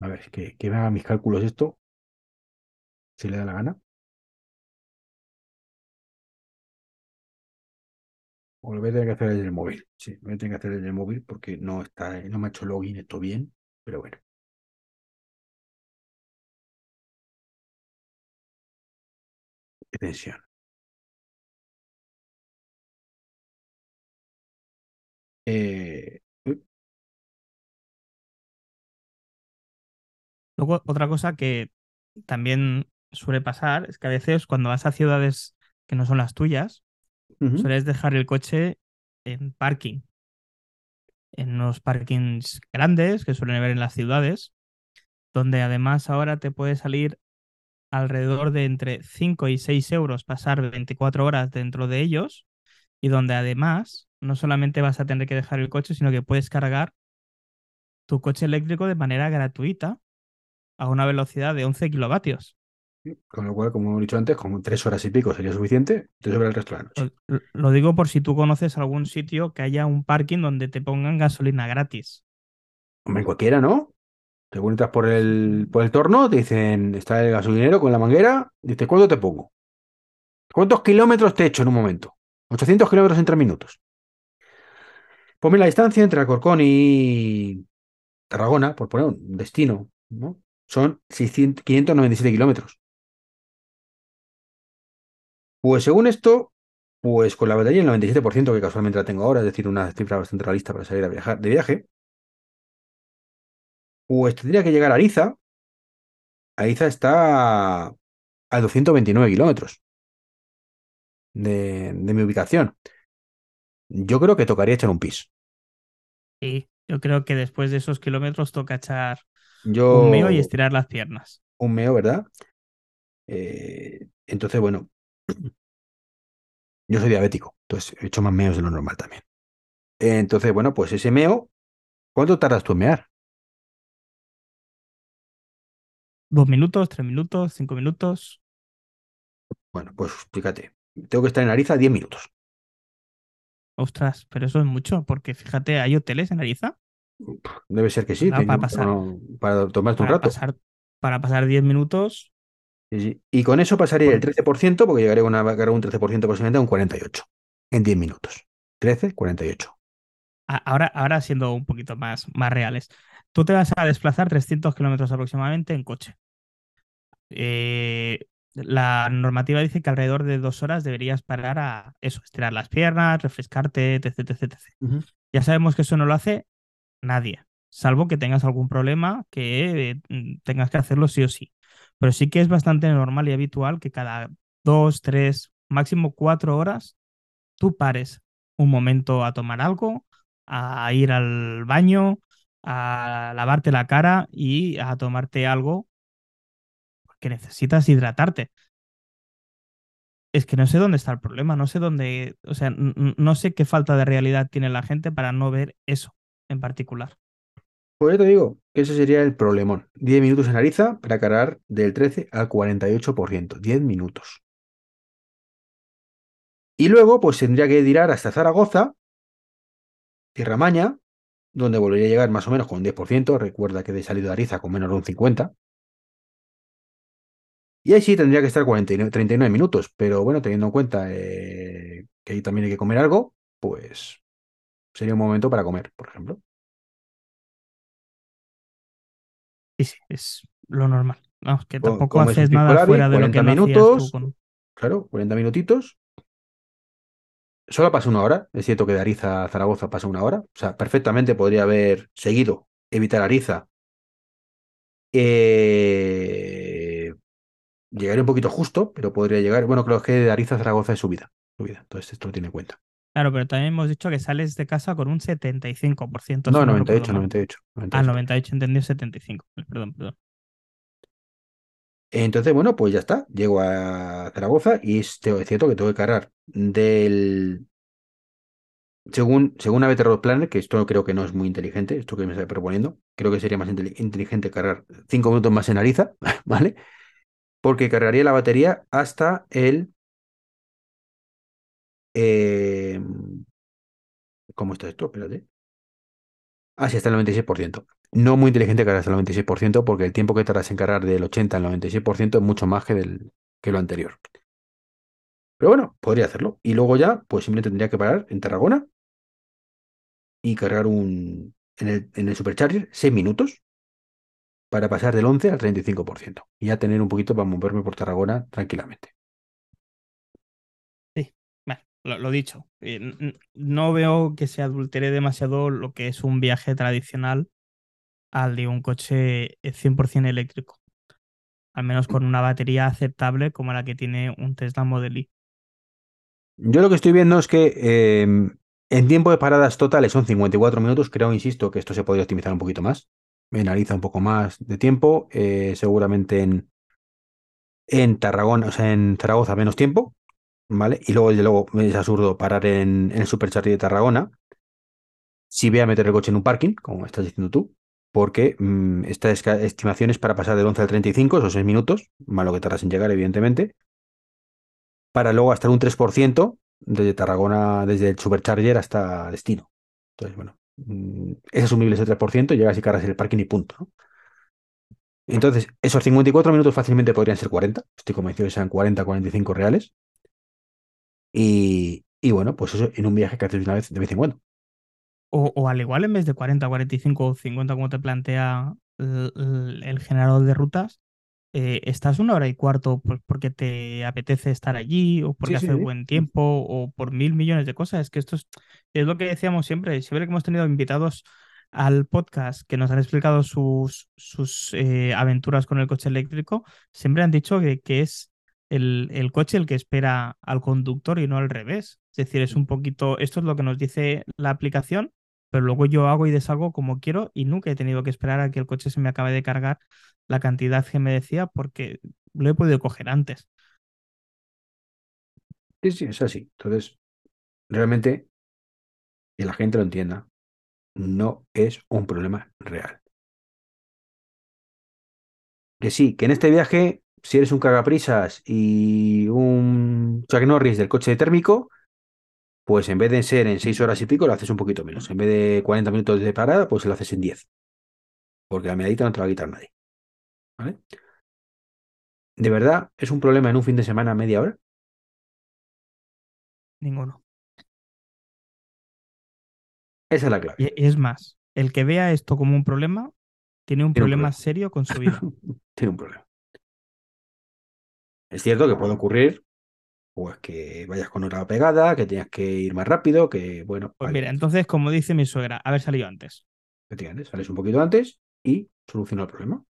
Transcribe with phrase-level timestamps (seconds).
[0.01, 1.79] A ver, que, que me haga mis cálculos esto.
[3.17, 3.77] Si le da la gana.
[8.61, 9.87] O lo voy a tener que hacer desde el móvil.
[9.97, 12.47] Sí, lo voy a tener que hacer desde el móvil porque no está, no me
[12.47, 13.53] ha hecho login esto bien,
[13.85, 14.19] pero bueno.
[19.93, 20.43] Qué tensión.
[25.47, 26.21] Eh,
[30.57, 31.71] Luego, otra cosa que
[32.27, 36.35] también suele pasar es que a veces cuando vas a ciudades que no son las
[36.35, 36.85] tuyas,
[37.55, 38.79] sueles dejar el coche
[39.25, 40.03] en parking.
[41.33, 44.53] En unos parkings grandes que suelen haber en las ciudades,
[45.35, 47.19] donde además ahora te puede salir
[47.93, 52.47] alrededor de entre 5 y 6 euros pasar 24 horas dentro de ellos
[53.01, 56.49] y donde además no solamente vas a tener que dejar el coche, sino que puedes
[56.49, 56.95] cargar
[58.07, 59.99] tu coche eléctrico de manera gratuita
[60.79, 62.57] a una velocidad de 11 kilovatios.
[63.29, 66.33] Con lo cual, como hemos dicho antes, como tres horas y pico sería suficiente, te
[66.33, 67.15] sobra el resto de la noche.
[67.53, 71.19] Lo, digo por si tú conoces algún sitio que haya un parking donde te pongan
[71.19, 72.25] gasolina gratis.
[73.05, 73.92] Hombre, en cualquiera, ¿no?
[74.53, 78.53] Te cuentas por el, por el torno, te dicen, está el gasolinero con la manguera,
[78.61, 79.51] dice, ¿cuánto te pongo?
[80.53, 82.17] ¿Cuántos kilómetros te he hecho en un momento?
[82.51, 83.81] 800 kilómetros en tres minutos.
[85.41, 87.67] Pues la distancia entre Alcorcón y
[88.29, 90.39] Tarragona, por poner un destino, ¿no?
[90.67, 92.79] son 597 kilómetros.
[95.63, 96.53] Pues según esto,
[97.01, 100.19] pues con la batería el 97% que casualmente la tengo ahora, es decir, una cifra
[100.19, 101.87] bastante realista para salir a viajar de viaje,
[104.15, 105.39] pues tendría que llegar a Ariza.
[106.55, 109.83] Ariza está a 229 kilómetros
[111.33, 112.77] de, mi ubicación.
[113.89, 115.31] Yo creo que tocaría echar un pis.
[116.43, 119.21] Sí, yo creo que después de esos kilómetros toca echar
[119.65, 121.43] un meo y estirar las piernas.
[121.57, 122.27] Un meo, ¿verdad?
[123.29, 124.91] Eh, entonces, bueno,
[126.87, 129.23] yo soy diabético, entonces he hecho más meos de lo normal también.
[129.99, 131.49] Entonces, bueno, pues ese meo,
[132.13, 133.12] ¿cuánto tardas tú en mear?
[136.33, 138.41] Dos minutos, tres minutos, cinco minutos.
[139.71, 140.73] Bueno, pues fíjate,
[141.11, 142.33] tengo que estar en Ariza 10 minutos.
[143.77, 146.79] Ostras, pero eso es mucho, porque fíjate, ¿hay hoteles en Ariza?
[147.69, 148.89] Debe ser que sí, para, pasar,
[149.39, 150.31] para, tomarte un rato.
[151.01, 152.33] para pasar 10 minutos.
[152.91, 156.67] Y con eso pasaría el 13%, porque llegaré a una, un 13% aproximadamente a un
[156.67, 157.25] 48
[157.73, 158.47] en 10 minutos.
[158.79, 159.79] 13, 48.
[160.47, 162.89] Ahora, ahora siendo un poquito más, más reales.
[163.33, 166.17] Tú te vas a desplazar 300 kilómetros aproximadamente en coche.
[167.35, 172.69] Eh, la normativa dice que alrededor de dos horas deberías parar a eso, estirar las
[172.69, 174.57] piernas, refrescarte, etc, etc, etc.
[175.33, 176.47] Ya sabemos que eso no lo hace
[177.03, 181.53] nadie, salvo que tengas algún problema que eh, mm, tengas que hacerlo sí o sí.
[181.99, 184.31] Pero sí que es bastante normal y habitual que cada
[184.65, 186.97] dos, tres, máximo cuatro horas
[187.57, 188.23] tú pares
[188.57, 190.05] un momento a tomar algo,
[190.47, 192.19] a ir al baño,
[192.63, 195.87] a lavarte la cara y a tomarte algo
[197.23, 198.51] porque necesitas hidratarte.
[200.35, 203.55] Es que no sé dónde está el problema, no sé dónde, o sea, no sé
[203.55, 206.17] qué falta de realidad tiene la gente para no ver eso
[206.49, 207.17] en particular.
[207.99, 209.89] Pues yo te digo que ese sería el problemón.
[209.95, 213.61] 10 minutos en Ariza para cargar del 13 al 48%.
[213.61, 214.43] 10 minutos.
[216.77, 218.95] Y luego, pues tendría que tirar hasta Zaragoza,
[220.35, 220.99] Tierra Maña,
[221.53, 223.39] donde volvería a llegar más o menos con un 10%.
[223.39, 225.55] Recuerda que he salido de Ariza con menos de un 50%.
[227.85, 229.93] Y ahí sí tendría que estar 49, 39 minutos.
[229.97, 234.21] Pero bueno, teniendo en cuenta eh, que ahí también hay que comer algo, pues
[234.95, 236.41] sería un momento para comer, por ejemplo.
[239.77, 241.19] Y sí, es lo normal.
[241.41, 244.11] Vamos, que Co- tampoco haces nada fuera de lo 40 que tú minutos.
[244.11, 244.35] con...
[244.75, 245.99] Claro, 40 minutitos.
[247.69, 248.49] Solo pasa una hora.
[248.53, 250.39] Es cierto que de Ariza a Zaragoza pasa una hora.
[250.41, 253.69] O sea, perfectamente podría haber seguido, evitar Ariza.
[255.15, 256.62] Eh,
[257.93, 259.67] llegaría un poquito justo, pero podría llegar.
[259.67, 261.33] Bueno, creo que de Ariza a Zaragoza es subida.
[261.59, 261.81] subida.
[261.81, 262.81] Entonces, esto lo tiene en cuenta.
[263.15, 266.75] Claro, pero también hemos dicho que sales de casa con un 75%, No, si no
[266.75, 267.29] 98, recuerdo mal.
[267.29, 267.59] 98.
[267.91, 268.05] Ah, 98.
[268.05, 269.47] 98, entendido 75.
[269.55, 270.17] Perdón, perdón.
[272.11, 273.27] Entonces, bueno, pues ya está.
[273.33, 277.67] Llego a Zaragoza y es, cierto que tengo que cargar del.
[279.13, 282.35] Según, según ABT Planner, que esto creo que no es muy inteligente, esto que me
[282.35, 286.13] está proponiendo, creo que sería más inteli- inteligente cargar 5 minutos más en Ariza,
[286.45, 286.77] ¿vale?
[287.63, 289.95] Porque cargaría la batería hasta el.
[292.15, 292.99] eh,
[294.55, 295.07] ¿Cómo está esto?
[295.07, 295.47] Espérate.
[296.77, 297.87] Ah, hasta el 96%.
[298.13, 301.23] No muy inteligente cargar hasta el 96% porque el tiempo que tardas en cargar del
[301.25, 303.33] 80 al 96% es mucho más que, del,
[303.63, 304.19] que lo anterior.
[305.57, 306.59] Pero bueno, podría hacerlo.
[306.63, 308.87] Y luego ya, pues simplemente tendría que parar en Tarragona
[310.43, 313.63] y cargar un en el, en el Supercharger 6 minutos
[314.73, 318.49] para pasar del 11 al 35% y ya tener un poquito para moverme por Tarragona
[318.51, 319.11] tranquilamente.
[321.67, 323.01] Bueno, lo, lo dicho, eh,
[323.55, 327.49] no veo que se adultere demasiado lo que es un viaje tradicional
[328.33, 330.79] al de un coche eh, 100% eléctrico.
[331.75, 335.31] Al menos con una batería aceptable como la que tiene un Tesla Model Y.
[336.57, 338.23] Yo lo que estoy viendo es que eh,
[338.91, 341.11] en tiempo de paradas totales son 54 minutos.
[341.11, 343.09] Creo, insisto, que esto se podría optimizar un poquito más.
[343.53, 345.29] Me analiza un poco más de tiempo.
[345.31, 346.69] eh, seguramente en,
[347.87, 350.15] en Tarragona, o sea, en Zaragoza menos tiempo.
[350.69, 351.01] ¿Vale?
[351.07, 354.33] Y luego, desde luego, es absurdo parar en, en el Supercharger de Tarragona.
[355.49, 357.75] Si voy a meter el coche en un parking, como estás diciendo tú,
[358.13, 362.45] porque mm, esta estimación es para pasar del 11 al 35, esos 6 minutos, más
[362.45, 363.75] lo que tardas en llegar, evidentemente,
[365.13, 369.71] para luego gastar un 3% desde Tarragona, desde el Supercharger hasta destino.
[370.17, 370.57] Entonces, bueno,
[371.53, 373.77] es asumible ese 3%, llegas y cargas el parking y punto.
[373.79, 373.89] ¿no?
[375.27, 379.93] Entonces, esos 54 minutos fácilmente podrían ser 40, estoy convencido que sean 40, 45 reales.
[381.33, 384.19] Y, y bueno, pues eso en un viaje que haces una vez de vez en
[384.19, 384.41] cuando.
[385.31, 389.83] O, o al igual en vez de 40, 45 o 50 como te plantea el-
[389.85, 391.01] el generador de rutas,
[391.53, 395.75] eh, estás una hora y cuarto porque te apetece estar allí o porque Sí, hace
[395.75, 395.79] sí.
[395.79, 398.01] buen tiempo o por mil millones de cosas.
[398.03, 398.47] Es que esto es,
[398.95, 400.01] es lo que decíamos siempre.
[400.03, 401.25] Siempre que hemos tenido invitados
[401.71, 407.23] al podcast que nos han explicado sus, sus eh, aventuras con el coche eléctrico, siempre
[407.23, 408.31] han dicho que, que es
[408.69, 412.01] el, el coche el que espera al conductor y no al revés.
[412.11, 415.13] Es decir, es un poquito, esto es lo que nos dice la aplicación,
[415.53, 418.53] pero luego yo hago y deshago como quiero y nunca he tenido que esperar a
[418.53, 419.81] que el coche se me acabe de cargar
[420.29, 422.01] la cantidad que me decía porque
[422.35, 423.49] lo he podido coger antes.
[425.83, 426.39] Sí, sí, es así.
[426.59, 426.99] Entonces,
[427.71, 428.29] realmente,
[429.37, 430.27] que la gente lo entienda,
[430.95, 433.01] no es un problema real.
[435.81, 440.89] Que sí, que en este viaje, si eres un cagaprisas y un Chuck Norris del
[440.89, 441.71] coche térmico,
[442.65, 445.11] pues en vez de ser en 6 horas y pico, lo haces un poquito menos.
[445.11, 447.49] En vez de 40 minutos de parada, pues lo haces en 10.
[448.49, 449.73] Porque la medallita no te la va a quitar nadie.
[450.59, 450.79] ¿Vale?
[452.37, 454.59] ¿De verdad es un problema en un fin de semana media hora?
[456.83, 457.23] Ninguno.
[460.11, 460.59] Esa es la clave.
[460.59, 463.11] Y es más, el que vea esto como un problema,
[463.67, 464.33] tiene un Tiene un problema problema.
[464.33, 465.21] serio con su vida.
[465.75, 466.27] Tiene un problema.
[468.31, 469.45] Es cierto que puede ocurrir,
[470.15, 473.95] pues que vayas con otra pegada, que tengas que ir más rápido, que bueno.
[473.97, 476.47] Pues mira, entonces, como dice mi suegra, haber salido antes.
[476.89, 479.65] Efectivamente, sales un poquito antes y soluciona el problema.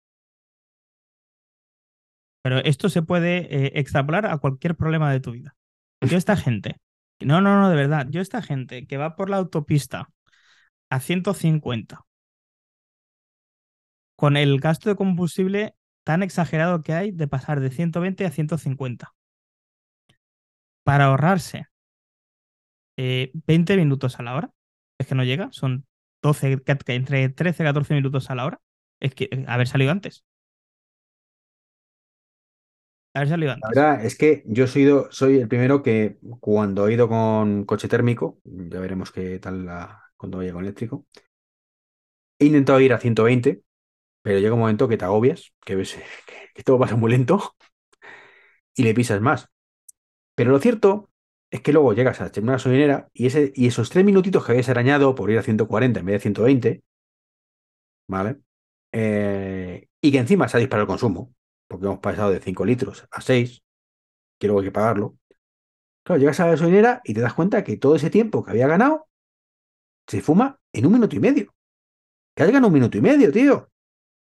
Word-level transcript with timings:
Pero 2.44 2.58
esto 2.60 2.90
se 2.90 3.04
puede 3.04 3.66
eh, 3.66 3.72
extrapolar 3.76 4.26
a 4.26 4.38
cualquier 4.40 4.76
problema 4.76 5.12
de 5.12 5.20
tu 5.20 5.32
vida. 5.32 5.56
Yo 6.02 6.18
esta 6.18 6.36
gente, 6.36 6.78
no, 7.20 7.42
no, 7.42 7.60
no, 7.60 7.70
de 7.70 7.76
verdad, 7.76 8.08
yo 8.10 8.22
esta 8.22 8.42
gente 8.42 8.88
que 8.88 8.98
va 8.98 9.16
por 9.16 9.30
la 9.30 9.38
autopista 9.38 10.10
a 10.90 11.00
150 11.00 12.02
con 14.16 14.38
el 14.38 14.60
gasto 14.60 14.90
de 14.90 14.96
combustible 14.96 15.76
tan 16.04 16.24
exagerado 16.24 16.82
que 16.82 16.94
hay 16.94 17.12
de 17.12 17.28
pasar 17.28 17.60
de 17.60 17.70
120 17.70 18.26
a 18.26 18.32
150 18.32 19.14
para 20.84 21.06
ahorrarse 21.06 21.68
20 22.98 23.74
eh, 23.74 23.78
minutos 23.78 24.20
a 24.20 24.24
la 24.24 24.36
hora, 24.36 24.52
es 25.00 25.08
que 25.08 25.16
no 25.16 25.24
llega, 25.24 25.50
son 25.52 25.86
12, 26.22 26.62
entre 26.88 27.30
13 27.30 27.64
y 27.64 27.66
14 27.66 27.94
minutos 27.94 28.30
a 28.30 28.36
la 28.36 28.46
hora, 28.46 28.62
es 29.00 29.16
que 29.16 29.30
eh, 29.32 29.46
haber 29.48 29.68
salido 29.68 29.92
antes. 29.92 30.24
Haber 33.14 33.30
salido 33.30 33.52
antes. 33.54 33.70
La 33.74 33.82
verdad 33.82 34.06
es 34.06 34.18
que 34.18 34.44
yo 34.46 34.68
soy, 34.68 34.88
soy 35.10 35.40
el 35.40 35.48
primero 35.48 35.84
que 35.84 36.18
cuando 36.40 36.88
he 36.88 36.94
ido 36.94 37.10
con 37.10 37.66
coche 37.66 37.88
térmico, 37.88 38.40
ya 38.44 38.80
veremos 38.80 39.12
qué 39.12 39.40
tal 39.40 39.66
la, 39.66 40.04
cuando 40.16 40.38
vaya 40.38 40.54
con 40.54 40.64
eléctrico, 40.64 41.06
he 42.40 42.46
intentado 42.46 42.80
ir 42.80 42.94
a 42.94 43.00
120, 43.00 43.64
pero 44.22 44.40
llega 44.40 44.54
un 44.54 44.62
momento 44.62 44.88
que 44.88 44.98
te 44.98 45.06
agobias, 45.06 45.54
que 45.66 45.76
ves 45.76 45.98
que 46.56 46.64
todo 46.64 46.80
pasa 46.80 46.96
muy 46.96 47.12
lento 47.12 47.56
y 48.76 48.84
le 48.84 48.94
pisas 48.94 49.22
más. 49.22 49.51
Pero 50.36 50.52
lo 50.52 50.60
cierto 50.60 51.10
es 51.52 51.62
que 51.62 51.74
luego 51.74 51.94
llegas 51.94 52.22
a 52.22 52.32
una 52.42 52.54
gasolinera 52.54 53.10
y, 53.14 53.28
ese, 53.28 53.52
y 53.56 53.68
esos 53.68 53.90
tres 53.90 54.06
minutitos 54.06 54.46
que 54.46 54.54
habías 54.54 54.70
arañado 54.70 55.16
por 55.16 55.30
ir 55.30 55.38
a 55.38 55.44
140 55.44 56.00
en 56.00 56.06
vez 56.06 56.14
de 56.16 56.20
120, 56.20 56.84
¿vale? 58.08 58.38
Eh, 58.94 59.88
y 60.02 60.12
que 60.12 60.18
encima 60.18 60.48
se 60.48 60.58
ha 60.58 60.60
disparado 60.60 60.84
el 60.84 60.88
consumo, 60.88 61.34
porque 61.68 61.86
hemos 61.86 62.00
pasado 62.00 62.32
de 62.32 62.40
5 62.40 62.66
litros 62.66 63.08
a 63.12 63.22
6, 63.22 63.64
que 64.40 64.48
luego 64.48 64.62
hay 64.62 64.68
que 64.68 64.72
pagarlo. 64.72 65.18
Claro, 66.04 66.20
llegas 66.20 66.40
a 66.40 66.46
la 66.46 66.52
gasolinera 66.52 67.02
y 67.04 67.14
te 67.14 67.22
das 67.22 67.34
cuenta 67.34 67.64
que 67.64 67.78
todo 67.78 67.96
ese 67.96 68.10
tiempo 68.10 68.44
que 68.44 68.52
había 68.52 68.68
ganado 68.68 69.08
se 70.08 70.22
fuma 70.22 70.60
en 70.74 70.86
un 70.86 70.94
minuto 70.94 71.16
y 71.16 71.20
medio. 71.20 71.54
Que 72.36 72.44
has 72.44 72.50
ganado 72.50 72.68
un 72.68 72.74
minuto 72.74 72.98
y 72.98 73.02
medio, 73.02 73.32
tío. 73.32 73.71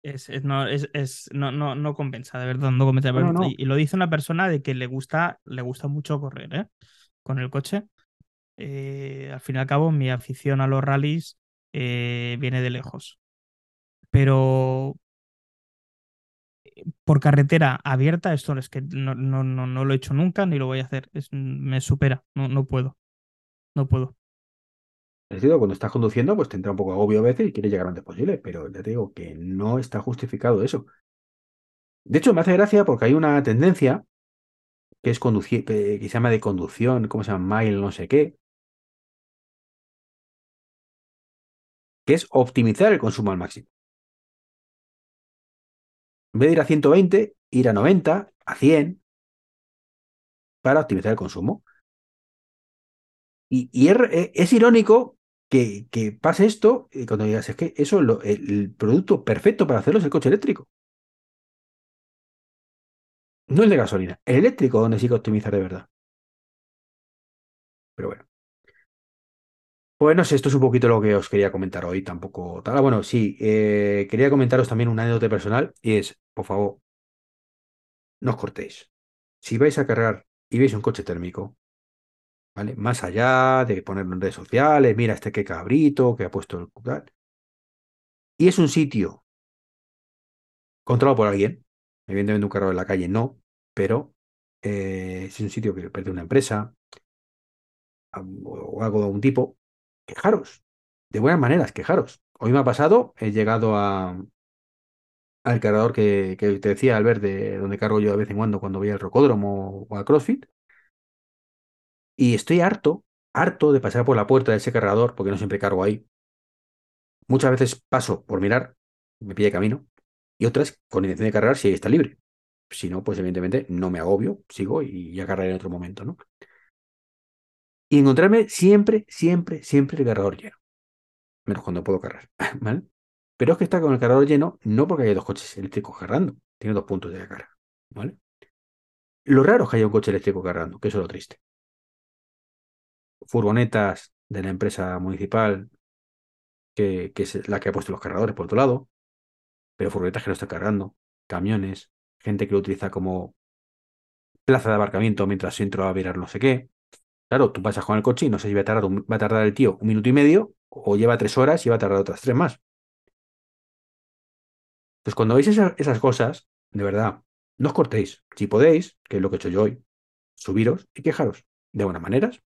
Es, 0.02 0.30
no, 0.43 0.66
es, 0.66 1.30
no, 1.34 1.52
no, 1.52 1.76
no, 1.76 1.93
compensa, 1.93 2.39
de 2.39 2.45
verdad, 2.45 2.72
no 2.72 2.86
compensa. 2.86 3.12
Y, 3.58 3.66
lo 3.66 3.76
dice 3.76 3.95
una 3.95 4.10
persona 4.10 4.47
de 4.47 4.62
que 4.62 4.74
le 4.74 4.88
gusta, 4.88 5.39
le 5.43 5.62
gusta 5.62 5.88
mucho 5.88 6.20
correr, 6.22 6.56
¿eh? 6.56 6.68
Con 7.22 7.39
el 7.39 7.50
coche. 7.50 7.84
Eh, 8.56 9.30
al 9.34 9.41
fin 9.41 9.58
y 9.58 9.60
al 9.60 9.68
cabo, 9.68 9.91
mi 9.91 10.10
afición 10.10 10.62
a 10.62 10.68
los 10.68 10.84
rallies 10.84 11.38
eh, 11.74 12.38
viene 12.39 12.62
de 12.62 12.70
lejos. 12.70 13.20
Pero 14.10 14.95
por 17.04 17.20
carretera 17.20 17.80
abierta, 17.84 18.34
esto 18.34 18.58
es 18.58 18.70
que 18.70 18.82
no, 18.82 19.16
no, 19.16 19.43
no, 19.43 19.68
no 19.68 19.86
lo 19.86 19.93
he 19.93 19.97
hecho 19.97 20.14
nunca 20.14 20.45
ni 20.45 20.58
lo 20.58 20.68
voy 20.68 20.80
a 20.80 20.84
hacer. 20.86 21.10
Es, 21.14 21.30
me 21.32 21.82
supera, 21.82 22.24
no, 22.36 22.47
no 22.47 22.66
puedo. 22.66 22.97
No 23.76 23.88
puedo. 23.88 24.18
Cuando 25.30 25.73
estás 25.73 25.91
conduciendo, 25.91 26.36
pues 26.36 26.49
te 26.49 26.55
entra 26.57 26.71
un 26.71 26.77
poco 26.77 26.91
agobio 26.91 27.19
a 27.19 27.21
veces 27.21 27.47
y 27.47 27.53
quieres 27.53 27.71
llegar 27.71 27.88
antes 27.88 28.03
posible, 28.03 28.38
pero 28.39 28.67
ya 28.71 28.82
te 28.82 28.89
digo 28.89 29.13
que 29.13 29.36
no 29.36 29.77
está 29.77 29.99
justificado 30.01 30.63
eso. 30.63 30.88
De 32.03 32.17
hecho, 32.19 32.34
me 32.34 32.41
hace 32.41 32.51
gracia 32.53 32.84
porque 32.86 33.05
hay 33.05 33.13
una 33.13 33.41
tendencia 33.43 34.03
que 35.03 35.11
es 35.11 35.19
conducir, 35.19 35.65
que 35.65 35.99
se 36.01 36.09
llama 36.09 36.30
de 36.32 36.39
conducción, 36.39 37.07
¿cómo 37.07 37.23
se 37.23 37.32
llama? 37.32 37.61
Mile, 37.61 37.77
no 37.82 37.91
sé 37.91 38.07
qué. 38.07 38.38
Que 42.05 42.13
es 42.15 42.27
optimizar 42.32 42.91
el 42.91 42.99
consumo 42.99 43.32
al 43.32 43.38
máximo. 43.38 43.67
En 46.34 46.39
vez 46.39 46.47
de 46.49 46.53
ir 46.53 46.61
a 46.61 46.65
120, 46.65 47.36
ir 47.51 47.69
a 47.69 47.73
90, 47.73 48.32
a 48.45 48.55
100, 48.55 49.01
para 50.61 50.80
optimizar 50.82 51.11
el 51.11 51.17
consumo. 51.17 51.63
Y, 53.49 53.69
e, 53.89 54.32
es, 54.36 54.53
irónico 54.53 55.17
que, 55.50 55.88
pase 56.22 56.45
esto 56.45 56.89
y 56.91 57.06
cuando 57.06 57.26
digas, 57.26 57.50
es 57.50 57.56
que 57.56 57.74
eso, 57.78 58.02
lo, 58.02 58.22
el 58.24 58.74
producto 58.76 59.24
perfecto 59.26 59.68
para 59.68 59.80
hacerlo 59.80 60.00
es 60.00 60.06
el 60.06 60.12
coche 60.12 60.30
eléctrico. 60.30 60.68
No 63.50 63.64
el 63.64 63.70
de 63.70 63.76
gasolina, 63.76 64.22
el 64.26 64.38
eléctrico 64.38 64.80
donde 64.80 64.97
sí 64.97 65.10
que 65.10 65.16
optimizar 65.16 65.52
de 65.54 65.60
verdad. 65.62 65.89
Pero 67.95 68.10
bueno. 68.10 68.26
Pues 69.97 70.16
no 70.16 70.22
esto 70.24 70.47
es 70.50 70.56
un 70.56 70.62
poquito 70.62 70.88
lo 70.88 71.02
que 71.02 71.14
os 71.16 71.28
quería 71.30 71.52
comentar 71.52 71.84
hoy, 71.86 72.02
tampoco 72.04 72.62
tal. 72.64 72.78
Ah, 72.78 72.82
bueno, 72.82 73.04
sí, 73.04 73.36
eh, 73.41 74.08
quería 74.10 74.30
comentaros 74.30 74.70
también 74.70 74.88
una 74.89 75.04
anécdota 75.04 75.28
personal 75.30 75.74
y 75.82 75.97
es, 75.97 76.18
por 76.34 76.45
favor, 76.45 76.80
no 78.26 78.32
os 78.34 78.39
cortéis. 78.41 78.76
Si 79.45 79.54
vais 79.62 79.78
a 79.78 79.88
cargar 79.89 80.16
y 80.54 80.56
veis 80.62 80.74
un 80.78 80.86
coche 80.88 81.04
térmico, 81.10 81.41
más 82.78 83.04
allá 83.04 83.66
de 83.66 83.82
ponerlo 83.82 84.14
en 84.14 84.22
redes 84.22 84.36
sociales, 84.36 84.95
mira 84.97 85.14
este 85.14 85.32
qué 85.32 85.43
cabrito 85.45 86.16
que 86.16 86.26
ha 86.26 86.32
puesto 86.32 86.60
el 86.60 86.68
Y 88.38 88.47
es 88.47 88.58
un 88.60 88.70
sitio 88.70 89.24
controlado 90.84 91.18
por 91.18 91.28
alguien. 91.28 91.66
Evidentemente 92.08 92.45
un 92.45 92.50
carro 92.50 92.72
en 92.72 92.78
la 92.78 92.86
calle 92.86 93.08
no, 93.08 93.39
pero 93.74 94.14
eh, 94.62 95.26
es 95.28 95.39
un 95.39 95.50
sitio 95.50 95.76
que 95.76 95.84
pertenece 95.84 96.12
una 96.12 96.22
empresa 96.22 96.74
o 98.43 98.84
algo 98.84 99.00
de 99.00 99.06
algún 99.06 99.22
tipo. 99.22 99.58
Quejaros. 100.06 100.64
De 101.10 101.20
buenas 101.20 101.39
maneras, 101.39 101.72
quejaros. 101.72 102.22
Hoy 102.39 102.52
me 102.52 102.60
ha 102.60 102.64
pasado, 102.64 103.14
he 103.18 103.32
llegado 103.32 103.76
a, 103.76 104.18
al 105.43 105.60
cargador 105.60 105.93
que, 105.93 106.36
que, 106.39 106.60
te 106.60 106.70
decía, 106.70 106.97
al 106.97 107.04
ver 107.04 107.20
de 107.22 107.58
donde 107.58 107.78
cargo 107.78 108.00
yo 108.00 108.12
de 108.12 108.18
vez 108.18 108.30
en 108.30 108.38
cuando 108.38 108.60
cuando 108.60 108.80
voy 108.80 108.89
al 108.89 109.00
rocódromo 109.00 109.88
o 109.89 109.97
al 109.97 110.06
CrossFit. 110.06 110.45
Y 112.22 112.36
estoy 112.36 112.59
harto, 112.59 113.05
harto 113.34 113.72
de 113.72 113.80
pasar 113.80 114.03
por 114.03 114.17
la 114.17 114.28
puerta 114.28 114.51
de 114.51 114.57
ese 114.57 114.74
cargador, 114.74 115.15
porque 115.15 115.32
no 115.32 115.38
siempre 115.38 115.57
cargo 115.57 115.86
ahí. 115.86 116.05
Muchas 117.28 117.51
veces 117.51 117.82
paso 117.88 118.26
por 118.26 118.41
mirar, 118.41 118.76
me 119.22 119.36
pide 119.36 119.53
camino, 119.53 119.88
y 120.38 120.45
otras 120.45 120.82
con 120.89 121.05
intención 121.05 121.28
de 121.28 121.32
cargar 121.32 121.55
si 121.55 121.70
está 121.70 121.88
libre. 121.88 122.17
Si 122.70 122.89
no, 122.89 123.05
pues 123.05 123.20
evidentemente 123.20 123.65
no 123.70 123.89
me 123.89 123.99
agobio, 123.99 124.43
sigo 124.49 124.82
y 124.84 125.13
ya 125.15 125.26
cargaré 125.26 125.51
en 125.51 125.55
otro 125.55 125.70
momento, 125.70 126.03
¿no? 126.03 126.17
Y 127.88 127.99
encontrarme 127.99 128.49
siempre, 128.49 129.05
siempre, 129.07 129.63
siempre 129.63 129.99
el 129.99 130.05
cargador 130.05 130.36
lleno. 130.36 130.57
Menos 131.45 131.63
cuando 131.63 131.86
puedo 131.86 132.01
cargar, 132.01 132.30
¿vale? 132.59 132.84
Pero 133.38 133.53
es 133.53 133.57
que 133.59 133.63
está 133.63 133.80
con 133.80 133.93
el 133.93 133.99
cargador 133.99 134.28
lleno 134.28 134.59
no 134.63 134.88
porque 134.89 135.03
haya 135.03 135.15
dos 135.15 135.24
coches 135.24 135.57
eléctricos 135.57 135.97
cargando, 135.97 136.36
tiene 136.57 136.74
dos 136.74 136.84
puntos 136.84 137.13
de 137.13 137.26
carga, 137.26 137.57
¿vale? 137.91 138.17
Lo 139.24 139.43
raro 139.43 139.63
es 139.63 139.70
que 139.70 139.78
haya 139.78 139.86
un 139.86 139.93
coche 139.93 140.11
eléctrico 140.11 140.43
cargando, 140.43 140.80
que 140.80 140.89
eso 140.89 140.97
es 140.97 141.03
lo 141.03 141.07
triste 141.07 141.39
furgonetas 143.30 144.11
de 144.27 144.41
la 144.43 144.49
empresa 144.49 144.97
municipal, 144.97 145.69
que, 146.73 147.13
es 147.15 147.47
la 147.47 147.59
que 147.59 147.69
ha 147.69 147.71
puesto 147.71 147.91
los 147.91 148.01
cargadores 148.01 148.36
por 148.36 148.45
otro 148.45 148.57
lado, 148.57 148.89
pero 149.75 149.91
furgonetas 149.91 150.23
que 150.23 150.30
no 150.32 150.34
están 150.34 150.49
cargando, 150.49 150.95
camiones, 151.27 151.91
gente 152.19 152.47
que 152.47 152.53
lo 152.53 152.59
utiliza 152.59 152.89
como 152.89 153.36
plaza 154.45 154.69
de 154.69 154.75
abarcamiento 154.75 155.27
mientras 155.27 155.59
entro 155.59 155.88
a 155.88 155.93
mirar 155.93 156.17
no 156.17 156.27
sé 156.27 156.39
qué. 156.39 156.69
Claro, 157.30 157.51
tú 157.51 157.61
pasas 157.61 157.86
con 157.86 157.97
el 157.97 158.03
coche 158.03 158.25
y 158.25 158.30
no 158.30 158.39
sé 158.39 158.47
si 158.47 158.55
va 158.55 158.61
a 158.61 158.65
tardar, 159.19 159.45
el 159.45 159.53
tío 159.53 159.77
un 159.80 159.88
minuto 159.88 160.09
y 160.09 160.13
medio 160.13 160.55
o 160.69 160.97
lleva 160.97 161.17
tres 161.19 161.38
horas 161.38 161.63
y 161.65 161.69
va 161.69 161.75
a 161.75 161.80
tardar 161.80 161.99
otras 161.99 162.21
tres 162.21 162.36
más. 162.36 162.59
Entonces, 165.01 165.15
cuando 165.15 165.36
veis 165.36 165.47
esas 165.47 165.99
cosas, 165.99 166.49
de 166.71 166.84
verdad, 166.84 167.21
no 167.59 167.69
os 167.69 167.73
cortéis. 167.75 168.23
Si 168.36 168.47
podéis, 168.47 168.97
que 169.07 169.17
es 169.17 169.21
lo 169.21 169.30
que 169.30 169.36
he 169.36 169.38
hecho 169.38 169.49
yo 169.49 169.63
hoy, 169.63 169.84
subiros 170.36 170.89
y 170.95 171.03
quejaros 171.03 171.45
de 171.71 171.84
buenas 171.84 172.01
maneras, 172.01 172.41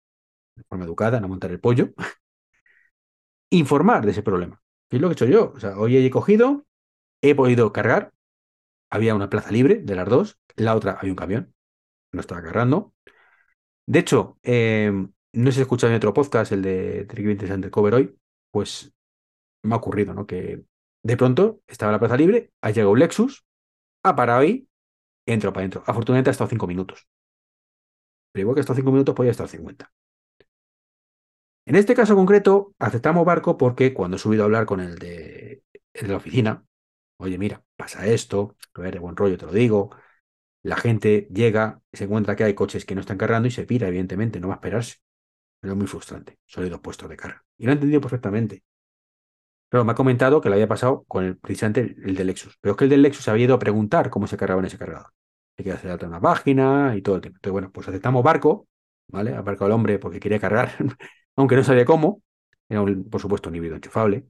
de 0.56 0.64
forma 0.64 0.86
educada, 0.86 1.20
no 1.20 1.28
montar 1.28 1.52
el 1.52 1.60
pollo, 1.60 1.90
informar 3.52 4.06
de 4.06 4.12
ese 4.12 4.24
problema. 4.24 4.62
¿Qué 4.90 4.98
es 4.98 5.02
lo 5.02 5.08
que 5.08 5.14
he 5.14 5.16
hecho 5.16 5.26
yo? 5.26 5.54
O 5.56 5.60
sea, 5.60 5.78
hoy 5.78 5.98
he 5.98 6.10
cogido, 6.10 6.66
he 7.22 7.36
podido 7.36 7.74
cargar, 7.74 8.14
había 8.92 9.16
una 9.16 9.30
plaza 9.30 9.52
libre 9.52 9.78
de 9.78 9.96
las 9.96 10.10
dos, 10.10 10.40
la 10.56 10.76
otra 10.76 10.94
había 10.94 11.14
un 11.14 11.18
camión, 11.18 11.54
no 12.14 12.22
estaba 12.22 12.44
cargando. 12.44 12.94
De 13.88 14.00
hecho, 14.00 14.38
em, 14.44 15.12
no 15.34 15.52
sé 15.52 15.58
si 15.58 15.62
escuchado 15.62 15.92
en 15.92 15.98
otro 15.98 16.14
podcast, 16.14 16.52
el 16.52 16.62
de 16.62 17.06
Tricky 17.06 17.70
Cover 17.72 17.96
hoy, 17.96 18.18
pues 18.52 18.94
me 19.64 19.76
ha 19.76 19.78
ocurrido, 19.78 20.14
¿no? 20.14 20.28
Que 20.28 20.64
de 21.04 21.18
pronto 21.18 21.62
estaba 21.68 21.92
la 21.92 22.00
plaza 22.00 22.18
libre, 22.18 22.52
ha 22.62 22.72
llegado 22.72 22.92
un 22.92 23.00
Lexus, 23.00 23.46
ha 24.04 24.16
parado 24.16 24.42
ahí, 24.42 24.68
entro 25.28 25.54
para 25.54 25.64
adentro. 25.64 25.84
Afortunadamente 25.88 26.30
ha 26.32 26.34
estado 26.34 26.50
cinco 26.50 26.68
minutos. 26.68 27.08
Pero 28.32 28.42
igual 28.44 28.56
que 28.56 28.62
estos 28.62 28.76
cinco 28.76 28.92
minutos 28.92 29.16
podía 29.16 29.32
estar 29.32 29.48
50. 29.48 29.90
En 31.66 31.76
este 31.76 31.96
caso 31.96 32.16
concreto, 32.16 32.74
aceptamos 32.80 33.26
barco 33.26 33.58
porque 33.58 33.94
cuando 33.94 34.18
he 34.18 34.20
subido 34.20 34.44
a 34.44 34.46
hablar 34.46 34.66
con 34.66 34.80
el 34.80 34.98
de, 34.98 35.64
la 36.02 36.16
oficina, 36.18 36.66
oye, 37.18 37.38
mira, 37.38 37.64
pasa 37.78 38.06
esto, 38.08 38.58
a 38.74 38.82
ver, 38.82 38.94
de 38.96 39.00
buen 39.00 39.16
rollo 39.16 39.38
te 39.38 39.46
lo 39.46 39.52
digo, 39.52 39.92
La 40.64 40.78
gente 40.78 41.28
llega, 41.34 41.82
se 41.94 42.06
encuentra 42.06 42.36
que 42.36 42.46
hay 42.46 42.56
coches 42.56 42.86
que 42.86 42.96
no 42.96 43.02
están 43.02 43.18
cargando 43.20 43.48
y 43.48 43.52
se 43.52 43.66
pira, 43.66 43.88
evidentemente, 43.90 44.40
no 44.40 44.50
va 44.50 44.56
a 44.56 44.58
esperarse. 44.58 44.98
Pero 45.62 45.74
es 45.74 45.78
muy 45.80 45.88
frustrante. 45.88 46.40
Solo 46.46 46.66
hay 46.66 46.72
dos 46.72 46.82
puestos 46.82 47.10
de 47.10 47.18
carga. 47.18 47.46
Y 47.58 47.66
lo 47.66 47.72
ha 47.72 47.76
entendido 47.76 48.02
perfectamente. 48.02 48.64
Pero 49.70 49.86
me 49.86 49.94
ha 49.94 49.96
comentado 49.96 50.42
que 50.42 50.50
lo 50.50 50.56
había 50.56 50.68
pasado 50.68 51.06
con 51.08 51.24
el, 51.24 51.38
precisamente 51.38 51.96
el, 52.04 52.16
del 52.16 52.28
Lexus. 52.28 52.58
Pero 52.60 52.74
es 52.74 52.78
que 52.78 52.84
el 52.86 52.90
del 52.90 53.02
Lexus 53.02 53.28
había 53.28 53.46
ido 53.46 53.56
a 53.56 53.60
preguntar 53.60 54.10
cómo 54.10 54.28
se 54.28 54.38
cargaba 54.38 54.60
en 54.60 54.66
ese 54.66 54.78
cargador. 54.78 55.14
Hay 55.58 55.66
que 55.66 55.72
hacer 55.72 56.06
una 56.06 56.20
página 56.22 56.96
y 56.98 57.02
todo 57.02 57.16
el 57.16 57.22
tiempo. 57.22 57.38
Entonces, 57.38 57.54
bueno, 57.54 57.72
pues 57.72 57.88
aceptamos 57.88 58.24
barco, 58.24 58.68
¿vale? 59.08 59.32
Barco 59.42 59.66
al 59.66 59.72
hombre 59.72 60.00
porque 60.00 60.20
quería 60.20 60.40
cargar, 60.40 60.72
aunque 61.36 61.56
no 61.56 61.64
sabía 61.64 61.86
cómo. 61.86 62.22
Era, 62.70 62.84
por 63.10 63.22
supuesto, 63.22 63.50
un 63.50 63.56
híbrido 63.56 63.76
enchufable. 63.76 64.26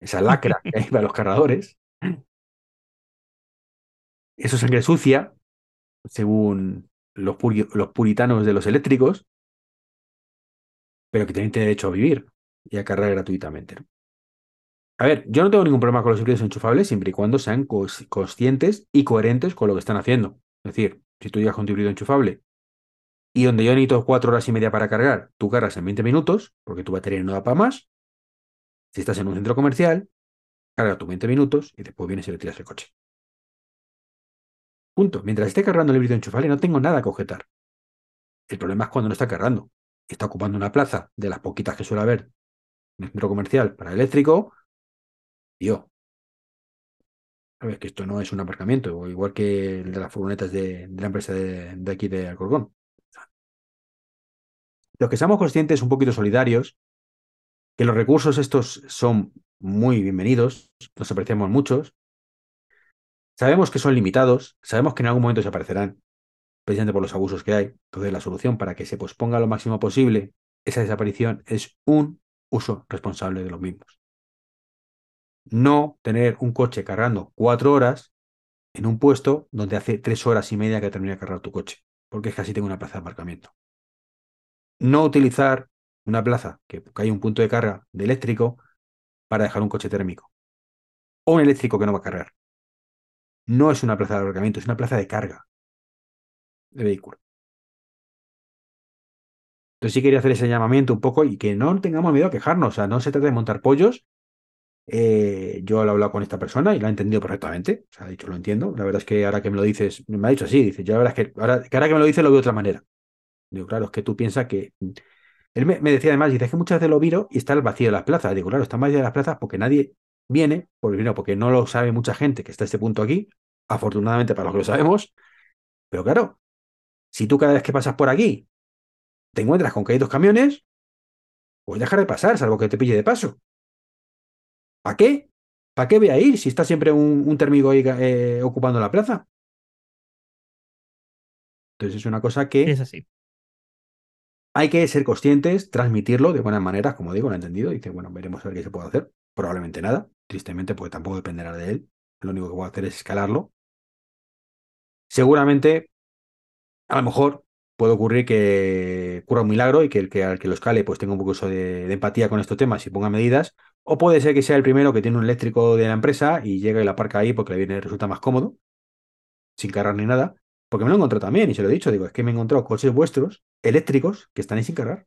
Esa 0.00 0.20
lacra 0.20 0.60
que 0.64 0.78
hay 0.78 0.84
para 0.84 1.02
los 1.02 1.12
cargadores. 1.12 1.76
Eso 4.36 4.56
es 4.56 4.60
sangre 4.60 4.82
sucia, 4.82 5.34
según 6.04 6.90
los, 7.14 7.36
los 7.74 7.88
puritanos 7.88 8.46
de 8.46 8.52
los 8.52 8.66
eléctricos, 8.66 9.26
pero 11.10 11.26
que 11.26 11.32
tienen 11.32 11.52
derecho 11.52 11.88
a 11.88 11.90
vivir 11.90 12.26
y 12.64 12.76
a 12.78 12.84
cargar 12.84 13.10
gratuitamente. 13.10 13.76
A 14.98 15.06
ver, 15.06 15.24
yo 15.28 15.42
no 15.44 15.50
tengo 15.50 15.64
ningún 15.64 15.80
problema 15.80 16.02
con 16.02 16.12
los 16.12 16.20
híbridos 16.20 16.42
enchufables 16.42 16.88
siempre 16.88 17.10
y 17.10 17.12
cuando 17.12 17.38
sean 17.38 17.64
conscientes 17.64 18.88
y 18.92 19.04
coherentes 19.04 19.54
con 19.54 19.68
lo 19.68 19.74
que 19.74 19.80
están 19.80 19.96
haciendo. 19.96 20.40
Es 20.64 20.74
decir, 20.74 21.02
si 21.20 21.30
tú 21.30 21.38
llegas 21.38 21.54
con 21.54 21.66
tu 21.66 21.72
híbrido 21.72 21.90
enchufable 21.90 22.42
y 23.38 23.44
donde 23.44 23.62
yo 23.62 23.70
necesito 23.70 24.04
cuatro 24.04 24.32
horas 24.32 24.48
y 24.48 24.52
media 24.52 24.72
para 24.72 24.88
cargar, 24.88 25.30
tú 25.38 25.48
cargas 25.48 25.76
en 25.76 25.84
20 25.84 26.02
minutos, 26.02 26.52
porque 26.64 26.82
tu 26.82 26.90
batería 26.90 27.22
no 27.22 27.30
da 27.30 27.44
para 27.44 27.54
más. 27.54 27.88
Si 28.92 29.02
estás 29.02 29.16
en 29.18 29.28
un 29.28 29.34
centro 29.34 29.54
comercial, 29.54 30.08
carga 30.76 30.98
tus 30.98 31.06
20 31.06 31.28
minutos 31.28 31.72
y 31.76 31.84
después 31.84 32.08
vienes 32.08 32.26
y 32.26 32.32
le 32.32 32.38
tiras 32.38 32.58
el 32.58 32.64
coche. 32.64 32.88
Punto. 34.92 35.22
Mientras 35.22 35.46
esté 35.46 35.62
cargando 35.62 35.92
el 35.92 35.98
híbrido 35.98 36.16
enchufable, 36.16 36.48
no 36.48 36.58
tengo 36.58 36.80
nada 36.80 37.00
que 37.00 37.08
objetar. 37.08 37.46
El 38.48 38.58
problema 38.58 38.86
es 38.86 38.90
cuando 38.90 39.08
no 39.08 39.12
está 39.12 39.28
cargando. 39.28 39.70
Está 40.08 40.26
ocupando 40.26 40.56
una 40.56 40.72
plaza 40.72 41.12
de 41.14 41.28
las 41.28 41.38
poquitas 41.38 41.76
que 41.76 41.84
suele 41.84 42.02
haber 42.02 42.32
en 42.98 43.04
el 43.04 43.10
centro 43.12 43.28
comercial 43.28 43.76
para 43.76 43.92
eléctrico. 43.92 44.52
Yo. 45.60 45.88
Sabes 47.60 47.78
que 47.78 47.86
esto 47.86 48.04
no 48.04 48.20
es 48.20 48.32
un 48.32 48.40
aparcamiento, 48.40 49.06
igual 49.06 49.32
que 49.32 49.82
el 49.82 49.92
de 49.92 50.00
las 50.00 50.12
furgonetas 50.12 50.50
de, 50.50 50.88
la 50.90 51.06
empresa 51.06 51.32
de, 51.32 51.76
de, 51.76 51.92
aquí 51.92 52.08
de 52.08 52.26
Alcorcón. 52.26 52.72
Los 54.98 55.10
que 55.10 55.16
seamos 55.16 55.38
conscientes, 55.38 55.82
un 55.82 55.88
poquito 55.88 56.12
solidarios, 56.12 56.76
que 57.76 57.84
los 57.84 57.94
recursos 57.94 58.38
estos 58.38 58.82
son 58.88 59.32
muy 59.60 60.02
bienvenidos, 60.02 60.72
los 60.96 61.10
apreciamos 61.12 61.48
muchos. 61.48 61.94
Sabemos 63.38 63.70
que 63.70 63.78
son 63.78 63.94
limitados, 63.94 64.58
sabemos 64.62 64.94
que 64.94 65.02
en 65.02 65.06
algún 65.06 65.22
momento 65.22 65.40
desaparecerán, 65.40 66.02
precisamente 66.64 66.92
por 66.92 67.02
los 67.02 67.14
abusos 67.14 67.44
que 67.44 67.54
hay. 67.54 67.64
Entonces, 67.66 68.12
la 68.12 68.20
solución 68.20 68.58
para 68.58 68.74
que 68.74 68.86
se 68.86 68.96
posponga 68.96 69.38
lo 69.38 69.46
máximo 69.46 69.78
posible 69.78 70.32
esa 70.64 70.80
desaparición 70.80 71.44
es 71.46 71.78
un 71.84 72.20
uso 72.50 72.84
responsable 72.88 73.44
de 73.44 73.50
los 73.50 73.60
mismos. 73.60 74.00
No 75.44 75.98
tener 76.02 76.36
un 76.40 76.52
coche 76.52 76.82
cargando 76.82 77.32
cuatro 77.36 77.72
horas 77.72 78.12
en 78.74 78.86
un 78.86 78.98
puesto 78.98 79.48
donde 79.52 79.76
hace 79.76 79.98
tres 79.98 80.26
horas 80.26 80.50
y 80.50 80.56
media 80.56 80.80
que 80.80 80.90
termina 80.90 81.14
de 81.14 81.20
cargar 81.20 81.40
tu 81.40 81.52
coche, 81.52 81.78
porque 82.08 82.30
es 82.30 82.34
que 82.34 82.42
así 82.42 82.52
tengo 82.52 82.66
una 82.66 82.78
plaza 82.78 82.94
de 82.94 83.00
aparcamiento. 83.00 83.54
No 84.80 85.04
utilizar 85.04 85.68
una 86.04 86.24
plaza 86.24 86.60
que 86.66 86.82
hay 86.96 87.10
un 87.10 87.20
punto 87.20 87.42
de 87.42 87.48
carga 87.48 87.86
de 87.92 88.04
eléctrico 88.04 88.58
para 89.28 89.44
dejar 89.44 89.62
un 89.62 89.68
coche 89.70 89.88
térmico. 89.90 90.30
O 91.26 91.34
un 91.34 91.42
eléctrico 91.42 91.78
que 91.78 91.86
no 91.86 91.92
va 91.94 92.00
a 92.00 92.02
cargar. 92.02 92.32
No 93.48 93.72
es 93.72 93.82
una 93.82 93.96
plaza 93.98 94.14
de 94.14 94.20
aparcamiento, 94.20 94.60
es 94.60 94.66
una 94.66 94.76
plaza 94.76 94.96
de 94.96 95.08
carga 95.08 95.48
de 96.70 96.84
vehículo. 96.84 97.18
Entonces 99.76 99.94
sí 99.94 100.02
quería 100.02 100.18
hacer 100.18 100.32
ese 100.32 100.48
llamamiento 100.48 100.92
un 100.92 101.00
poco 101.00 101.24
y 101.24 101.36
que 101.38 101.54
no 101.54 101.80
tengamos 101.80 102.12
miedo 102.12 102.26
a 102.26 102.30
quejarnos. 102.30 102.68
O 102.70 102.72
sea, 102.74 102.86
no 102.88 103.00
se 103.00 103.12
trata 103.12 103.26
de 103.26 103.32
montar 103.32 103.60
pollos. 103.62 104.04
Eh, 104.86 105.60
yo 105.64 105.84
lo 105.84 105.90
he 105.90 105.94
hablado 105.94 106.12
con 106.12 106.22
esta 106.24 106.38
persona 106.38 106.74
y 106.76 106.80
lo 106.80 106.86
ha 106.88 106.90
entendido 106.90 107.20
perfectamente. 107.22 107.86
O 107.90 107.94
sea, 107.94 108.06
ha 108.06 108.10
dicho, 108.10 108.28
lo 108.28 108.36
entiendo. 108.36 108.74
La 108.76 108.84
verdad 108.84 109.00
es 109.02 109.06
que 109.06 109.26
ahora 109.26 109.42
que 109.42 109.50
me 109.50 109.56
lo 109.56 109.62
dices, 109.64 110.04
me 110.08 110.26
ha 110.28 110.32
dicho 110.32 110.46
así. 110.46 110.62
Dice, 110.64 110.84
yo 110.84 110.94
la 110.94 110.98
verdad 111.00 111.18
es 111.20 111.26
que 111.34 111.40
ahora 111.40 111.62
que, 111.62 111.76
ahora 111.76 111.88
que 111.88 111.94
me 111.94 112.00
lo 112.00 112.06
dices 112.06 112.24
lo 112.24 112.30
veo 112.30 112.36
de 112.38 112.40
otra 112.40 112.52
manera. 112.52 112.84
Digo, 113.50 113.66
claro, 113.66 113.86
es 113.86 113.90
que 113.90 114.02
tú 114.02 114.16
piensas 114.16 114.46
que 114.46 114.72
él 115.54 115.66
me, 115.66 115.80
decía 115.80 116.10
además, 116.10 116.30
dice, 116.30 116.44
es 116.44 116.50
que 116.50 116.56
muchas 116.56 116.78
veces 116.78 116.90
lo 116.90 117.00
viro 117.00 117.28
y 117.30 117.38
está 117.38 117.52
el 117.52 117.62
vacío 117.62 117.88
de 117.88 117.92
las 117.92 118.04
plazas. 118.04 118.34
Digo, 118.34 118.48
claro, 118.48 118.62
está 118.62 118.76
el 118.76 118.80
vacío 118.80 118.98
de 118.98 119.02
las 119.02 119.12
plazas 119.12 119.38
porque 119.40 119.58
nadie 119.58 119.94
viene, 120.28 120.68
porque, 120.80 121.02
no, 121.02 121.14
porque 121.14 121.36
no 121.36 121.50
lo 121.50 121.66
sabe 121.66 121.92
mucha 121.92 122.14
gente 122.14 122.44
que 122.44 122.52
está 122.52 122.64
a 122.64 122.66
este 122.66 122.78
punto 122.78 123.02
aquí, 123.02 123.28
afortunadamente 123.68 124.34
para 124.34 124.44
los 124.44 124.52
que 124.52 124.58
lo 124.58 124.64
sabemos. 124.64 125.14
Pero 125.88 126.04
claro, 126.04 126.40
si 127.10 127.26
tú 127.26 127.38
cada 127.38 127.54
vez 127.54 127.62
que 127.62 127.72
pasas 127.72 127.94
por 127.96 128.08
aquí 128.08 128.48
te 129.34 129.42
encuentras 129.42 129.72
con 129.72 129.84
que 129.84 129.92
hay 129.94 129.98
dos 129.98 130.08
camiones, 130.08 130.64
pues 131.64 131.80
dejar 131.80 132.00
de 132.00 132.06
pasar, 132.06 132.38
salvo 132.38 132.58
que 132.58 132.68
te 132.68 132.78
pille 132.78 132.94
de 132.96 133.04
paso. 133.04 133.38
¿Para 134.82 134.96
qué? 134.96 135.30
¿Para 135.74 135.88
qué 135.88 135.98
voy 135.98 136.08
a 136.10 136.18
ir 136.18 136.38
si 136.38 136.48
está 136.48 136.64
siempre 136.64 136.90
un, 136.92 137.36
térmico 137.38 137.70
ahí 137.70 137.82
eh, 137.84 138.40
ocupando 138.42 138.80
la 138.80 138.90
plaza? 138.90 139.26
Entonces 141.78 142.00
es 142.00 142.06
una 142.06 142.20
cosa 142.20 142.48
que 142.48 142.70
es 142.70 142.80
así. 142.80 143.06
Hay 144.58 144.70
que 144.70 144.88
ser 144.88 145.04
conscientes, 145.04 145.70
transmitirlo 145.70 146.32
de 146.32 146.40
buenas 146.40 146.60
maneras, 146.60 146.96
como 146.96 147.12
digo, 147.12 147.28
lo 147.28 147.34
he 147.34 147.36
entendido. 147.36 147.70
Dice, 147.70 147.90
bueno, 147.90 148.10
veremos 148.10 148.44
a 148.44 148.48
ver 148.48 148.56
qué 148.56 148.64
se 148.64 148.70
puede 148.72 148.88
hacer. 148.88 149.12
Probablemente 149.32 149.80
nada, 149.80 150.08
tristemente, 150.26 150.74
porque 150.74 150.90
tampoco 150.90 151.14
dependerá 151.14 151.52
de 151.56 151.70
él. 151.70 151.88
Lo 152.20 152.32
único 152.32 152.48
que 152.48 152.54
puedo 152.56 152.68
hacer 152.68 152.84
es 152.84 152.96
escalarlo. 152.96 153.52
Seguramente, 155.08 155.90
a 156.88 156.96
lo 156.96 157.02
mejor 157.04 157.44
puede 157.76 157.92
ocurrir 157.92 158.26
que 158.26 159.22
ocurra 159.24 159.42
un 159.42 159.48
milagro 159.48 159.84
y 159.84 159.88
que 159.88 160.00
el 160.00 160.08
que 160.08 160.24
al 160.24 160.38
que 160.40 160.48
lo 160.48 160.54
escale 160.54 160.84
pues 160.84 160.98
tenga 160.98 161.12
un 161.12 161.20
poco 161.20 161.34
de, 161.46 161.86
de, 161.86 161.92
empatía 161.92 162.28
con 162.28 162.40
estos 162.40 162.56
temas 162.56 162.86
y 162.86 162.90
ponga 162.90 163.10
medidas. 163.10 163.54
O 163.84 163.98
puede 163.98 164.20
ser 164.20 164.34
que 164.34 164.42
sea 164.42 164.56
el 164.56 164.64
primero 164.64 164.92
que 164.92 165.02
tiene 165.02 165.18
un 165.18 165.24
eléctrico 165.24 165.76
de 165.76 165.86
la 165.86 165.92
empresa 165.92 166.40
y 166.44 166.60
llega 166.60 166.82
y 166.82 166.84
la 166.84 166.92
aparca 166.92 167.20
ahí 167.20 167.32
porque 167.32 167.52
le 167.52 167.58
viene 167.58 167.80
resulta 167.80 168.08
más 168.08 168.20
cómodo, 168.20 168.56
sin 169.56 169.70
cargar 169.70 169.94
ni 169.94 170.06
nada. 170.06 170.34
Porque 170.68 170.84
me 170.84 170.90
lo 170.90 170.96
encontrado 170.96 171.20
también, 171.20 171.50
y 171.50 171.54
se 171.54 171.62
lo 171.62 171.68
he 171.70 171.72
dicho, 171.72 171.90
digo, 171.90 172.06
es 172.06 172.12
que 172.12 172.22
me 172.22 172.30
he 172.30 172.34
encontrado 172.34 172.64
coches 172.64 172.92
vuestros, 172.92 173.42
eléctricos, 173.62 174.30
que 174.34 174.42
están 174.42 174.58
ahí 174.58 174.64
sin 174.64 174.74
cargar. 174.74 175.06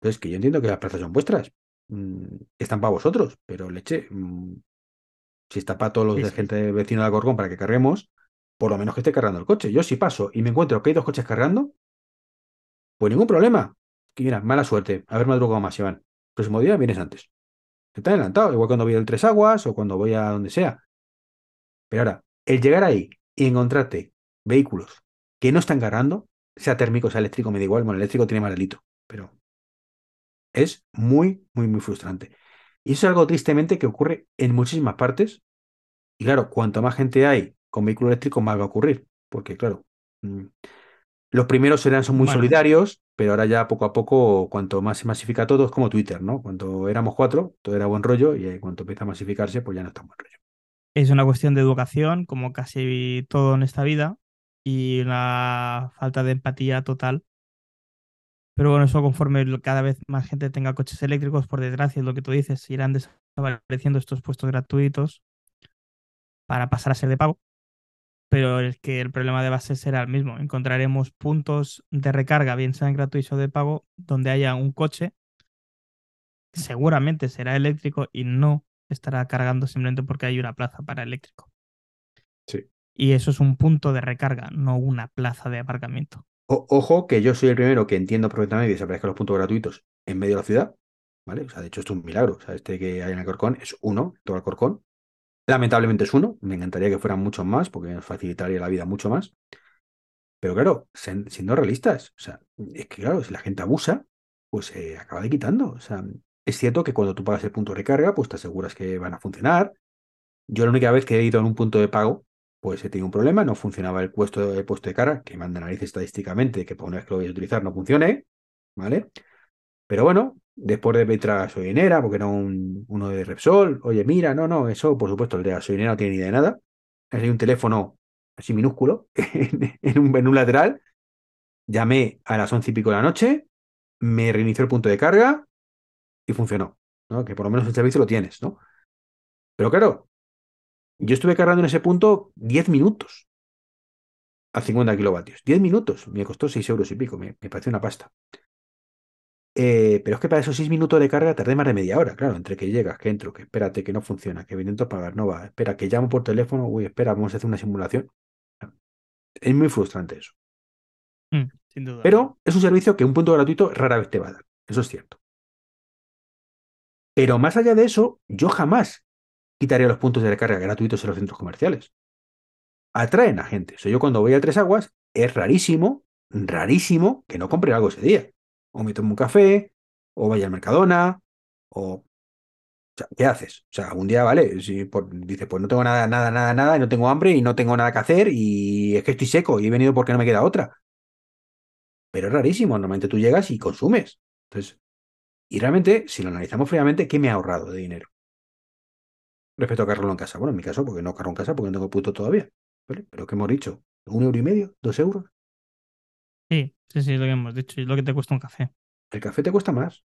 Entonces, 0.00 0.18
que 0.18 0.28
yo 0.28 0.36
entiendo 0.36 0.60
que 0.60 0.68
las 0.68 0.78
plazas 0.78 1.00
son 1.00 1.12
vuestras, 1.12 1.52
mm, 1.88 2.24
están 2.58 2.80
para 2.80 2.90
vosotros, 2.90 3.38
pero 3.46 3.70
leche, 3.70 4.08
mm, 4.10 4.54
si 5.50 5.58
está 5.58 5.78
para 5.78 5.92
todos 5.92 6.06
los 6.06 6.16
de 6.16 6.30
gente 6.30 6.72
vecino 6.72 7.02
de 7.02 7.06
Alcorcón 7.06 7.36
para 7.36 7.48
que 7.48 7.56
carguemos, 7.56 8.10
por 8.58 8.70
lo 8.70 8.78
menos 8.78 8.94
que 8.94 9.00
esté 9.00 9.12
cargando 9.12 9.38
el 9.38 9.46
coche. 9.46 9.72
Yo 9.72 9.82
si 9.82 9.96
paso 9.96 10.30
y 10.32 10.42
me 10.42 10.50
encuentro 10.50 10.82
que 10.82 10.90
hay 10.90 10.94
dos 10.94 11.04
coches 11.04 11.24
cargando, 11.24 11.72
pues 12.98 13.10
ningún 13.10 13.26
problema. 13.26 13.76
Que 14.14 14.24
mira, 14.24 14.40
mala 14.40 14.64
suerte, 14.64 15.04
haber 15.08 15.26
madrugado 15.26 15.60
más, 15.60 15.78
Iván. 15.78 15.96
El 15.96 16.34
próximo 16.34 16.60
día 16.60 16.76
vienes 16.76 16.98
antes. 16.98 17.30
Te 17.92 18.00
está 18.00 18.10
adelantado, 18.10 18.52
igual 18.52 18.66
cuando 18.66 18.84
voy 18.84 18.94
al 18.94 19.04
Tres 19.04 19.24
Aguas 19.24 19.66
o 19.66 19.74
cuando 19.74 19.96
voy 19.96 20.14
a 20.14 20.30
donde 20.30 20.50
sea. 20.50 20.82
Pero 21.88 22.02
ahora, 22.02 22.24
el 22.44 22.60
llegar 22.60 22.84
ahí 22.84 23.10
y 23.36 23.46
encontrarte 23.46 24.12
vehículos 24.44 25.04
que 25.38 25.52
no 25.52 25.58
están 25.58 25.80
cargando, 25.80 26.28
sea 26.56 26.76
térmico, 26.76 27.10
sea 27.10 27.20
eléctrico, 27.20 27.50
me 27.50 27.58
da 27.58 27.64
igual, 27.64 27.84
bueno, 27.84 27.96
el 27.96 28.02
eléctrico 28.02 28.26
tiene 28.26 28.40
más 28.40 28.50
delito, 28.50 28.82
pero 29.06 29.30
es 30.52 30.84
muy, 30.92 31.46
muy, 31.52 31.68
muy 31.68 31.80
frustrante. 31.80 32.30
Y 32.82 32.92
eso 32.92 33.06
es 33.06 33.10
algo 33.10 33.26
tristemente 33.26 33.78
que 33.78 33.86
ocurre 33.86 34.26
en 34.38 34.54
muchísimas 34.54 34.94
partes. 34.94 35.42
Y 36.18 36.24
claro, 36.24 36.50
cuanto 36.50 36.82
más 36.82 36.94
gente 36.94 37.26
hay 37.26 37.54
con 37.70 37.84
vehículo 37.84 38.10
eléctrico, 38.10 38.40
más 38.40 38.58
va 38.58 38.62
a 38.62 38.66
ocurrir. 38.66 39.06
Porque, 39.28 39.56
claro, 39.56 39.84
mm, 40.22 40.46
los 41.32 41.46
primeros 41.46 41.80
serán, 41.82 42.04
son 42.04 42.16
muy 42.16 42.28
solidarios, 42.28 43.02
pero 43.16 43.32
ahora 43.32 43.46
ya 43.46 43.68
poco 43.68 43.84
a 43.84 43.92
poco, 43.92 44.48
cuanto 44.50 44.82
más 44.82 44.98
se 44.98 45.06
masifica 45.06 45.46
todo, 45.46 45.66
es 45.66 45.70
como 45.70 45.90
Twitter, 45.90 46.22
¿no? 46.22 46.42
Cuando 46.42 46.88
éramos 46.88 47.14
cuatro, 47.14 47.54
todo 47.62 47.76
era 47.76 47.86
buen 47.86 48.02
rollo, 48.02 48.34
y 48.36 48.58
cuando 48.60 48.82
empieza 48.82 49.04
a 49.04 49.08
masificarse, 49.08 49.62
pues 49.62 49.76
ya 49.76 49.82
no 49.82 49.88
está 49.88 50.02
buen 50.02 50.18
rollo. 50.18 50.36
Es 50.96 51.10
una 51.10 51.26
cuestión 51.26 51.54
de 51.54 51.60
educación, 51.60 52.24
como 52.24 52.54
casi 52.54 53.26
todo 53.28 53.54
en 53.54 53.62
esta 53.62 53.84
vida, 53.84 54.16
y 54.64 55.00
una 55.02 55.92
falta 55.98 56.22
de 56.22 56.32
empatía 56.32 56.82
total. 56.84 57.22
Pero 58.54 58.70
bueno, 58.70 58.86
eso 58.86 59.02
conforme 59.02 59.44
cada 59.60 59.82
vez 59.82 59.98
más 60.08 60.26
gente 60.26 60.48
tenga 60.48 60.74
coches 60.74 61.02
eléctricos, 61.02 61.46
por 61.46 61.60
desgracia, 61.60 62.00
es 62.00 62.06
lo 62.06 62.14
que 62.14 62.22
tú 62.22 62.30
dices, 62.30 62.70
irán 62.70 62.94
desapareciendo 62.94 63.98
estos 63.98 64.22
puestos 64.22 64.50
gratuitos 64.50 65.22
para 66.46 66.70
pasar 66.70 66.92
a 66.92 66.94
ser 66.94 67.10
de 67.10 67.18
pago. 67.18 67.38
Pero 68.30 68.60
es 68.60 68.78
que 68.80 69.00
el 69.02 69.12
problema 69.12 69.42
de 69.42 69.50
base 69.50 69.76
será 69.76 70.00
el 70.02 70.08
mismo. 70.08 70.38
Encontraremos 70.38 71.10
puntos 71.12 71.84
de 71.90 72.10
recarga, 72.12 72.56
bien 72.56 72.74
sean 72.74 72.94
gratuitos 72.94 73.32
o 73.32 73.36
de 73.36 73.50
pago, 73.50 73.86
donde 73.96 74.30
haya 74.30 74.54
un 74.54 74.72
coche, 74.72 75.12
seguramente 76.54 77.28
será 77.28 77.54
eléctrico 77.56 78.08
y 78.12 78.24
no 78.24 78.65
estará 78.88 79.26
cargando 79.26 79.66
simplemente 79.66 80.02
porque 80.02 80.26
hay 80.26 80.38
una 80.38 80.54
plaza 80.54 80.82
para 80.82 81.02
eléctrico. 81.02 81.50
Sí. 82.46 82.66
Y 82.94 83.12
eso 83.12 83.30
es 83.30 83.40
un 83.40 83.56
punto 83.56 83.92
de 83.92 84.00
recarga, 84.00 84.48
no 84.52 84.76
una 84.76 85.08
plaza 85.08 85.50
de 85.50 85.58
aparcamiento. 85.58 86.24
ojo, 86.46 87.06
que 87.06 87.22
yo 87.22 87.34
soy 87.34 87.50
el 87.50 87.56
primero 87.56 87.86
que 87.86 87.96
entiendo 87.96 88.28
perfectamente 88.28 88.68
que 88.68 88.74
desaparezcan 88.74 89.08
los 89.08 89.16
puntos 89.16 89.36
gratuitos 89.36 89.84
en 90.06 90.18
medio 90.18 90.36
de 90.36 90.40
la 90.40 90.46
ciudad. 90.46 90.74
¿Vale? 91.26 91.42
O 91.42 91.48
sea, 91.48 91.60
de 91.60 91.66
hecho, 91.66 91.80
esto 91.80 91.92
es 91.92 91.98
un 91.98 92.04
milagro. 92.04 92.36
O 92.36 92.40
sea, 92.40 92.54
este 92.54 92.78
que 92.78 93.02
hay 93.02 93.12
en 93.12 93.18
Alcorcón 93.18 93.58
es 93.60 93.76
uno, 93.80 94.14
todo 94.22 94.36
Alcorcón. 94.36 94.84
Lamentablemente 95.48 96.04
es 96.04 96.14
uno, 96.14 96.38
me 96.40 96.54
encantaría 96.54 96.88
que 96.88 96.98
fueran 96.98 97.20
muchos 97.20 97.44
más 97.44 97.68
porque 97.68 97.92
nos 97.92 98.04
facilitaría 98.04 98.60
la 98.60 98.68
vida 98.68 98.84
mucho 98.84 99.10
más. 99.10 99.34
Pero 100.40 100.54
claro, 100.54 100.88
siendo 100.94 101.56
realistas, 101.56 102.10
o 102.10 102.20
sea, 102.20 102.40
es 102.74 102.86
que 102.86 103.02
claro, 103.02 103.22
si 103.24 103.32
la 103.32 103.40
gente 103.40 103.62
abusa, 103.62 104.06
pues 104.50 104.66
se 104.66 104.98
acaba 104.98 105.22
de 105.22 105.30
quitando. 105.30 105.70
O 105.70 105.80
sea, 105.80 106.04
es 106.46 106.58
cierto 106.58 106.84
que 106.84 106.94
cuando 106.94 107.14
tú 107.14 107.24
pagas 107.24 107.44
el 107.44 107.50
punto 107.52 107.72
de 107.72 107.78
recarga, 107.78 108.14
pues 108.14 108.28
te 108.28 108.36
aseguras 108.36 108.74
que 108.74 108.98
van 108.98 109.14
a 109.14 109.20
funcionar. 109.20 109.74
Yo 110.48 110.64
la 110.64 110.70
única 110.70 110.92
vez 110.92 111.04
que 111.04 111.18
he 111.18 111.22
ido 111.24 111.40
en 111.40 111.46
un 111.46 111.54
punto 111.56 111.80
de 111.80 111.88
pago, 111.88 112.24
pues 112.60 112.84
he 112.84 112.90
tenido 112.90 113.06
un 113.06 113.12
problema, 113.12 113.44
no 113.44 113.54
funcionaba 113.56 114.02
el 114.02 114.12
puesto, 114.12 114.52
de 114.52 114.64
puesto 114.64 114.88
de 114.88 114.94
carga, 114.94 115.22
que 115.22 115.36
manda 115.36 115.60
nariz 115.60 115.82
estadísticamente 115.82 116.64
que 116.64 116.76
por 116.76 116.88
una 116.88 116.98
vez 116.98 117.06
que 117.06 117.10
lo 117.12 117.18
voy 117.18 117.26
a 117.28 117.30
utilizar 117.30 117.64
no 117.64 117.72
funcione, 117.74 118.26
¿vale? 118.76 119.10
Pero 119.86 120.04
bueno, 120.04 120.38
después 120.54 120.96
de 120.96 121.06
pedir 121.06 121.30
a 121.30 121.38
gasolinera, 121.38 122.02
porque 122.02 122.22
un, 122.24 122.84
uno 122.88 123.08
de 123.08 123.24
Repsol, 123.24 123.80
oye, 123.84 124.04
mira, 124.04 124.34
no, 124.34 124.48
no, 124.48 124.68
eso 124.68 124.96
por 124.98 125.10
supuesto 125.10 125.36
el 125.36 125.42
de 125.42 125.50
gasolinera 125.50 125.92
no 125.92 125.96
tiene 125.96 126.12
ni 126.12 126.16
idea 126.18 126.26
de 126.26 126.32
nada. 126.32 126.60
Hay 127.10 127.28
un 127.28 127.38
teléfono 127.38 127.98
así 128.36 128.52
minúsculo 128.54 129.08
en, 129.14 129.98
un, 129.98 130.10
menú 130.12 130.32
lateral. 130.32 130.80
Llamé 131.66 132.20
a 132.24 132.38
las 132.38 132.52
once 132.52 132.70
y 132.70 132.74
pico 132.74 132.90
de 132.90 132.96
la 132.96 133.02
noche, 133.02 133.46
me 134.00 134.32
reinició 134.32 134.62
el 134.62 134.68
punto 134.68 134.88
de 134.88 134.98
carga 134.98 135.45
y 136.26 136.32
funcionó. 136.32 136.78
¿no? 137.08 137.24
Que 137.24 137.34
por 137.34 137.46
lo 137.46 137.50
menos 137.50 137.66
el 137.66 137.74
servicio 137.74 137.98
lo 137.98 138.06
tienes, 138.06 138.42
¿no? 138.42 138.58
Pero 139.56 139.70
claro, 139.70 140.08
yo 140.98 141.14
estuve 141.14 141.36
cargando 141.36 141.60
en 141.60 141.66
ese 141.66 141.80
punto 141.80 142.32
10 142.36 142.68
minutos 142.68 143.28
a 144.52 144.60
50 144.60 144.96
kilovatios. 144.96 145.42
10 145.44 145.60
minutos. 145.60 146.08
Me 146.08 146.24
costó 146.24 146.48
6 146.48 146.68
euros 146.70 146.90
y 146.90 146.96
pico. 146.96 147.18
Me, 147.18 147.36
me 147.40 147.50
pareció 147.50 147.70
una 147.70 147.80
pasta. 147.80 148.10
Eh, 149.58 150.02
pero 150.04 150.16
es 150.16 150.20
que 150.20 150.28
para 150.28 150.40
esos 150.40 150.56
6 150.56 150.68
minutos 150.68 151.00
de 151.00 151.08
carga 151.08 151.34
tardé 151.34 151.54
más 151.54 151.66
de 151.66 151.72
media 151.72 151.98
hora, 151.98 152.14
claro, 152.14 152.36
entre 152.36 152.58
que 152.58 152.70
llegas, 152.70 152.98
que 152.98 153.08
entro, 153.08 153.32
que 153.32 153.42
espérate, 153.42 153.82
que 153.82 153.92
no 153.92 154.02
funciona, 154.02 154.44
que 154.44 154.54
intento 154.54 154.86
pagar, 154.86 155.16
no 155.16 155.26
va, 155.26 155.46
espera, 155.46 155.78
que 155.78 155.86
llamo 155.86 156.10
por 156.10 156.22
teléfono, 156.22 156.68
uy, 156.68 156.84
espera, 156.84 157.14
vamos 157.14 157.32
a 157.32 157.38
hacer 157.38 157.48
una 157.48 157.56
simulación. 157.56 158.10
Es 159.34 159.54
muy 159.54 159.70
frustrante 159.70 160.18
eso. 160.18 160.32
Mm, 161.30 161.44
sin 161.68 161.84
duda. 161.86 162.02
Pero 162.02 162.38
es 162.44 162.54
un 162.54 162.60
servicio 162.60 162.96
que 162.96 163.04
un 163.06 163.14
punto 163.14 163.32
gratuito 163.32 163.70
rara 163.70 163.96
vez 163.96 164.10
te 164.10 164.18
va 164.18 164.28
a 164.28 164.32
dar, 164.32 164.44
eso 164.66 164.82
es 164.82 164.88
cierto. 164.88 165.18
Pero 167.16 167.38
más 167.38 167.56
allá 167.56 167.74
de 167.74 167.84
eso, 167.84 168.20
yo 168.28 168.50
jamás 168.50 169.02
quitaría 169.58 169.88
los 169.88 169.98
puntos 169.98 170.22
de 170.22 170.30
recarga 170.30 170.58
gratuitos 170.58 171.02
en 171.02 171.08
los 171.08 171.18
centros 171.18 171.38
comerciales. 171.38 171.92
Atraen 172.92 173.38
a 173.38 173.44
gente. 173.44 173.74
O 173.76 173.78
sea, 173.78 173.90
yo 173.92 173.98
cuando 173.98 174.20
voy 174.20 174.34
a 174.34 174.40
Tres 174.40 174.58
Aguas, 174.58 174.92
es 175.14 175.32
rarísimo, 175.34 176.04
rarísimo 176.30 177.24
que 177.28 177.38
no 177.38 177.48
compre 177.48 177.72
algo 177.72 177.88
ese 177.88 178.00
día. 178.02 178.30
O 178.72 178.84
me 178.84 178.92
tomo 178.92 179.10
un 179.10 179.16
café, 179.16 179.72
o 180.14 180.28
vaya 180.28 180.46
al 180.46 180.52
Mercadona, 180.52 181.20
o... 181.70 182.04
¿qué 183.16 183.24
haces? 183.26 183.60
O 183.70 183.72
sea, 183.72 183.92
un 183.94 184.06
día, 184.06 184.24
vale, 184.24 184.60
si 184.60 184.88
dice, 185.12 185.46
pues 185.46 185.62
no 185.62 185.68
tengo 185.68 185.84
nada, 185.84 186.06
nada, 186.06 186.30
nada, 186.30 186.54
nada, 186.54 186.76
y 186.76 186.80
no 186.80 186.88
tengo 186.88 187.08
hambre, 187.08 187.32
y 187.32 187.42
no 187.42 187.54
tengo 187.54 187.76
nada 187.76 187.92
que 187.92 187.98
hacer, 187.98 188.28
y 188.32 188.96
es 188.96 189.04
que 189.04 189.12
estoy 189.12 189.26
seco, 189.26 189.60
y 189.60 189.66
he 189.66 189.70
venido 189.70 189.94
porque 189.94 190.12
no 190.12 190.18
me 190.18 190.24
queda 190.24 190.42
otra. 190.42 190.76
Pero 192.10 192.28
es 192.28 192.32
rarísimo, 192.32 192.74
normalmente 192.74 193.08
tú 193.08 193.18
llegas 193.18 193.50
y 193.50 193.58
consumes. 193.58 194.18
Entonces, 194.50 194.78
y 195.48 195.58
realmente, 195.60 196.04
si 196.08 196.22
lo 196.22 196.28
analizamos 196.30 196.68
fríamente, 196.68 197.08
¿qué 197.08 197.18
me 197.18 197.30
ha 197.30 197.34
ahorrado 197.34 197.70
de 197.70 197.78
dinero? 197.78 198.08
respecto 199.56 199.82
a 199.82 199.86
cargarlo 199.86 200.10
en 200.10 200.16
casa. 200.16 200.38
Bueno, 200.38 200.50
en 200.50 200.56
mi 200.56 200.62
caso, 200.62 200.84
porque 200.84 201.02
no 201.02 201.14
cargo 201.14 201.30
en 201.30 201.36
casa 201.36 201.54
porque 201.54 201.70
no 201.70 201.78
tengo 201.78 201.90
puto 201.90 202.12
todavía. 202.12 202.48
Pero 202.86 203.26
¿qué 203.26 203.34
hemos 203.34 203.48
dicho? 203.48 203.82
¿Un 204.06 204.24
euro 204.24 204.38
y 204.38 204.42
medio? 204.42 204.76
¿Dos 204.80 204.98
euros? 204.98 205.24
Sí, 206.50 206.74
sí, 206.88 207.02
sí, 207.02 207.16
lo 207.16 207.24
que 207.24 207.30
hemos 207.30 207.54
dicho. 207.54 207.80
Y 207.80 207.86
lo 207.86 207.96
que 207.96 208.02
te 208.02 208.14
cuesta 208.14 208.34
un 208.34 208.40
café. 208.40 208.70
El 209.10 209.20
café 209.20 209.42
te 209.42 209.52
cuesta 209.52 209.72
más. 209.72 210.04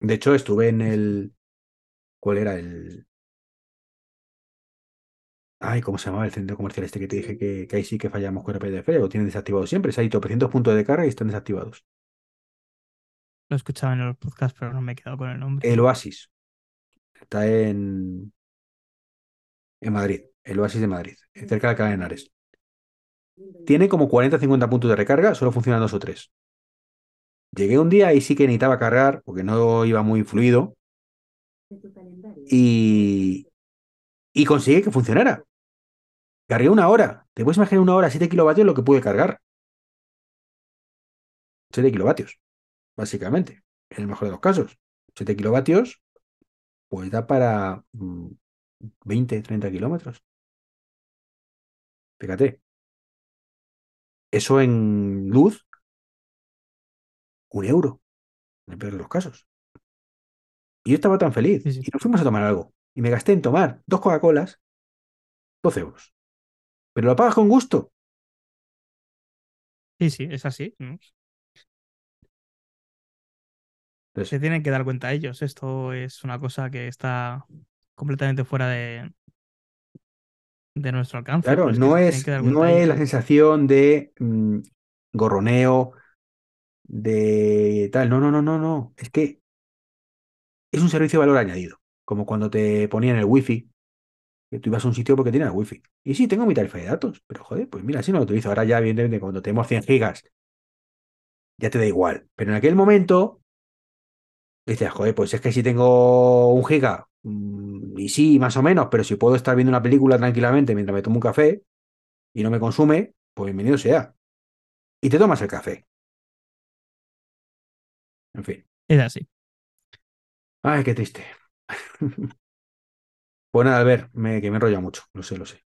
De 0.00 0.14
hecho, 0.14 0.34
estuve 0.34 0.68
en 0.68 0.80
el. 0.80 1.34
¿Cuál 2.20 2.38
era 2.38 2.54
el.? 2.54 3.06
Ay, 5.66 5.80
¿cómo 5.80 5.96
se 5.96 6.06
llamaba 6.06 6.26
el 6.26 6.32
centro 6.32 6.56
comercial 6.56 6.84
este 6.84 7.00
que 7.00 7.08
te 7.08 7.16
dije 7.16 7.38
que, 7.38 7.68
ahí 7.72 7.84
sí 7.84 7.96
que 7.96 8.10
fallamos 8.10 8.44
con 8.44 8.54
el 8.54 8.60
PDF? 8.60 8.98
Lo 8.98 9.08
tienen 9.08 9.26
desactivado 9.26 9.66
siempre. 9.66 9.92
Se 9.92 10.00
ha 10.00 10.04
ido 10.04 10.20
300 10.20 10.50
puntos 10.50 10.74
de 10.74 10.84
carga 10.84 11.06
y 11.06 11.08
están 11.08 11.28
desactivados. 11.28 11.84
Lo 13.48 13.54
he 13.54 13.56
escuchado 13.56 13.94
en 13.94 14.00
el 14.00 14.14
podcast, 14.14 14.56
pero 14.58 14.72
no 14.72 14.82
me 14.82 14.92
he 14.92 14.94
quedado 14.94 15.16
con 15.16 15.30
el 15.30 15.40
nombre. 15.40 15.70
El 15.70 15.80
Oasis. 15.80 16.30
Está 17.18 17.46
en, 17.46 18.32
en 19.80 19.92
Madrid. 19.92 20.20
El 20.42 20.60
Oasis 20.60 20.80
de 20.82 20.86
Madrid, 20.86 21.14
cerca 21.32 21.68
de 21.68 21.70
Alcalá 21.70 21.88
de 21.88 21.94
Henares. 21.94 22.30
Tiene 23.64 23.88
como 23.88 24.08
40-50 24.08 24.68
puntos 24.68 24.90
de 24.90 24.96
recarga, 24.96 25.34
solo 25.34 25.50
funcionan 25.50 25.80
dos 25.80 25.94
o 25.94 25.98
tres. 25.98 26.30
Llegué 27.56 27.78
un 27.78 27.88
día 27.88 28.12
y 28.12 28.20
sí 28.20 28.34
que 28.34 28.44
necesitaba 28.44 28.78
cargar 28.78 29.22
porque 29.24 29.42
no 29.42 29.84
iba 29.86 30.02
muy 30.02 30.24
fluido. 30.24 30.74
Y, 32.50 33.48
y 34.34 34.44
conseguí 34.44 34.82
que 34.82 34.90
funcionara. 34.90 35.44
Cargué 36.46 36.68
una 36.68 36.88
hora. 36.88 37.26
¿Te 37.34 37.44
puedes 37.44 37.56
imaginar 37.56 37.82
una 37.82 37.96
hora, 37.96 38.10
7 38.10 38.28
kilovatios 38.28 38.66
lo 38.66 38.74
que 38.74 38.82
pude 38.82 39.00
cargar? 39.00 39.40
7 41.72 41.90
kilovatios 41.92 42.38
básicamente, 42.96 43.64
en 43.90 44.02
el 44.02 44.06
mejor 44.08 44.28
de 44.28 44.32
los 44.32 44.40
casos. 44.40 44.78
7 45.16 45.36
kilovatios, 45.36 46.02
pues 46.88 47.10
da 47.10 47.26
para 47.26 47.84
20, 47.92 49.38
mm, 49.40 49.42
30 49.42 49.70
kilómetros. 49.70 50.22
Fíjate. 52.18 52.60
Eso 54.30 54.60
en 54.60 55.28
luz, 55.30 55.66
un 57.50 57.64
euro, 57.64 58.02
en 58.66 58.74
el 58.74 58.78
peor 58.78 58.92
de 58.92 58.98
los 58.98 59.08
casos. 59.08 59.46
Y 60.84 60.90
yo 60.90 60.94
estaba 60.96 61.18
tan 61.18 61.32
feliz. 61.32 61.64
Y 61.66 61.90
nos 61.92 62.02
fuimos 62.02 62.20
a 62.20 62.24
tomar 62.24 62.42
algo. 62.42 62.72
Y 62.94 63.00
me 63.00 63.10
gasté 63.10 63.32
en 63.32 63.42
tomar 63.42 63.82
dos 63.86 64.00
Coca-Colas, 64.00 64.60
12 65.62 65.80
euros. 65.80 66.13
Pero 66.94 67.08
lo 67.08 67.16
pagas 67.16 67.34
con 67.34 67.48
gusto. 67.48 67.90
Sí, 69.98 70.10
sí, 70.10 70.28
es 70.30 70.44
así. 70.46 70.74
Se 74.22 74.38
tienen 74.38 74.62
que 74.62 74.70
dar 74.70 74.84
cuenta 74.84 75.12
ellos. 75.12 75.42
Esto 75.42 75.92
es 75.92 76.22
una 76.24 76.38
cosa 76.38 76.70
que 76.70 76.88
está 76.88 77.46
completamente 77.94 78.44
fuera 78.44 78.68
de, 78.68 79.12
de 80.74 80.92
nuestro 80.92 81.18
alcance. 81.18 81.46
Claro, 81.46 81.64
pues 81.64 81.78
no, 81.78 81.96
es, 81.96 82.26
no 82.42 82.64
es 82.66 82.88
la 82.88 82.96
sensación 82.96 83.66
de 83.66 84.12
mm, 84.18 84.58
gorroneo, 85.12 85.92
de 86.84 87.90
tal. 87.92 88.10
No, 88.10 88.20
no, 88.20 88.30
no, 88.30 88.42
no, 88.42 88.58
no. 88.58 88.94
Es 88.96 89.10
que 89.10 89.40
es 90.72 90.80
un 90.82 90.90
servicio 90.90 91.20
de 91.20 91.26
valor 91.26 91.38
añadido. 91.38 91.78
Como 92.04 92.26
cuando 92.26 92.50
te 92.50 92.88
ponían 92.88 93.16
el 93.16 93.24
wifi, 93.24 93.70
que 94.54 94.60
tú 94.60 94.70
ibas 94.70 94.84
a 94.84 94.88
un 94.88 94.94
sitio 94.94 95.16
porque 95.16 95.30
tiene 95.32 95.50
wifi. 95.50 95.82
Y 96.04 96.14
sí, 96.14 96.28
tengo 96.28 96.46
mi 96.46 96.54
tarifa 96.54 96.78
de 96.78 96.84
datos, 96.86 97.22
pero 97.26 97.44
joder, 97.44 97.68
pues 97.68 97.84
mira, 97.84 98.02
si 98.02 98.12
no 98.12 98.18
lo 98.18 98.24
utilizo. 98.24 98.48
Ahora 98.48 98.64
ya, 98.64 98.78
evidentemente, 98.78 99.20
cuando 99.20 99.42
tenemos 99.42 99.66
100 99.68 99.82
gigas, 99.82 100.24
ya 101.58 101.70
te 101.70 101.78
da 101.78 101.86
igual. 101.86 102.28
Pero 102.36 102.50
en 102.50 102.56
aquel 102.56 102.74
momento 102.76 103.40
Dices, 104.66 104.90
joder, 104.90 105.14
pues 105.14 105.34
es 105.34 105.40
que 105.40 105.52
si 105.52 105.62
tengo 105.62 106.52
un 106.54 106.64
giga, 106.64 107.06
mm, 107.22 107.98
y 107.98 108.08
sí, 108.08 108.38
más 108.38 108.56
o 108.56 108.62
menos, 108.62 108.88
pero 108.90 109.04
si 109.04 109.16
puedo 109.16 109.36
estar 109.36 109.54
viendo 109.56 109.70
una 109.70 109.82
película 109.82 110.16
tranquilamente 110.16 110.74
mientras 110.74 110.94
me 110.94 111.02
tomo 111.02 111.16
un 111.16 111.20
café 111.20 111.62
y 112.34 112.42
no 112.42 112.50
me 112.50 112.60
consume, 112.60 113.14
pues 113.34 113.46
bienvenido 113.46 113.78
sea. 113.78 114.14
Y 115.02 115.10
te 115.10 115.18
tomas 115.18 115.42
el 115.42 115.48
café. 115.48 115.86
En 118.34 118.44
fin. 118.44 118.64
Es 118.88 119.00
así. 119.00 119.26
Ay, 120.62 120.82
qué 120.84 120.94
triste. 120.94 121.24
nada, 123.62 123.80
a 123.80 123.84
ver, 123.84 124.10
me, 124.14 124.40
que 124.40 124.50
me 124.50 124.56
enrolla 124.56 124.80
mucho, 124.80 125.02
lo 125.12 125.22
sé, 125.22 125.36
lo 125.36 125.46
sé. 125.46 125.64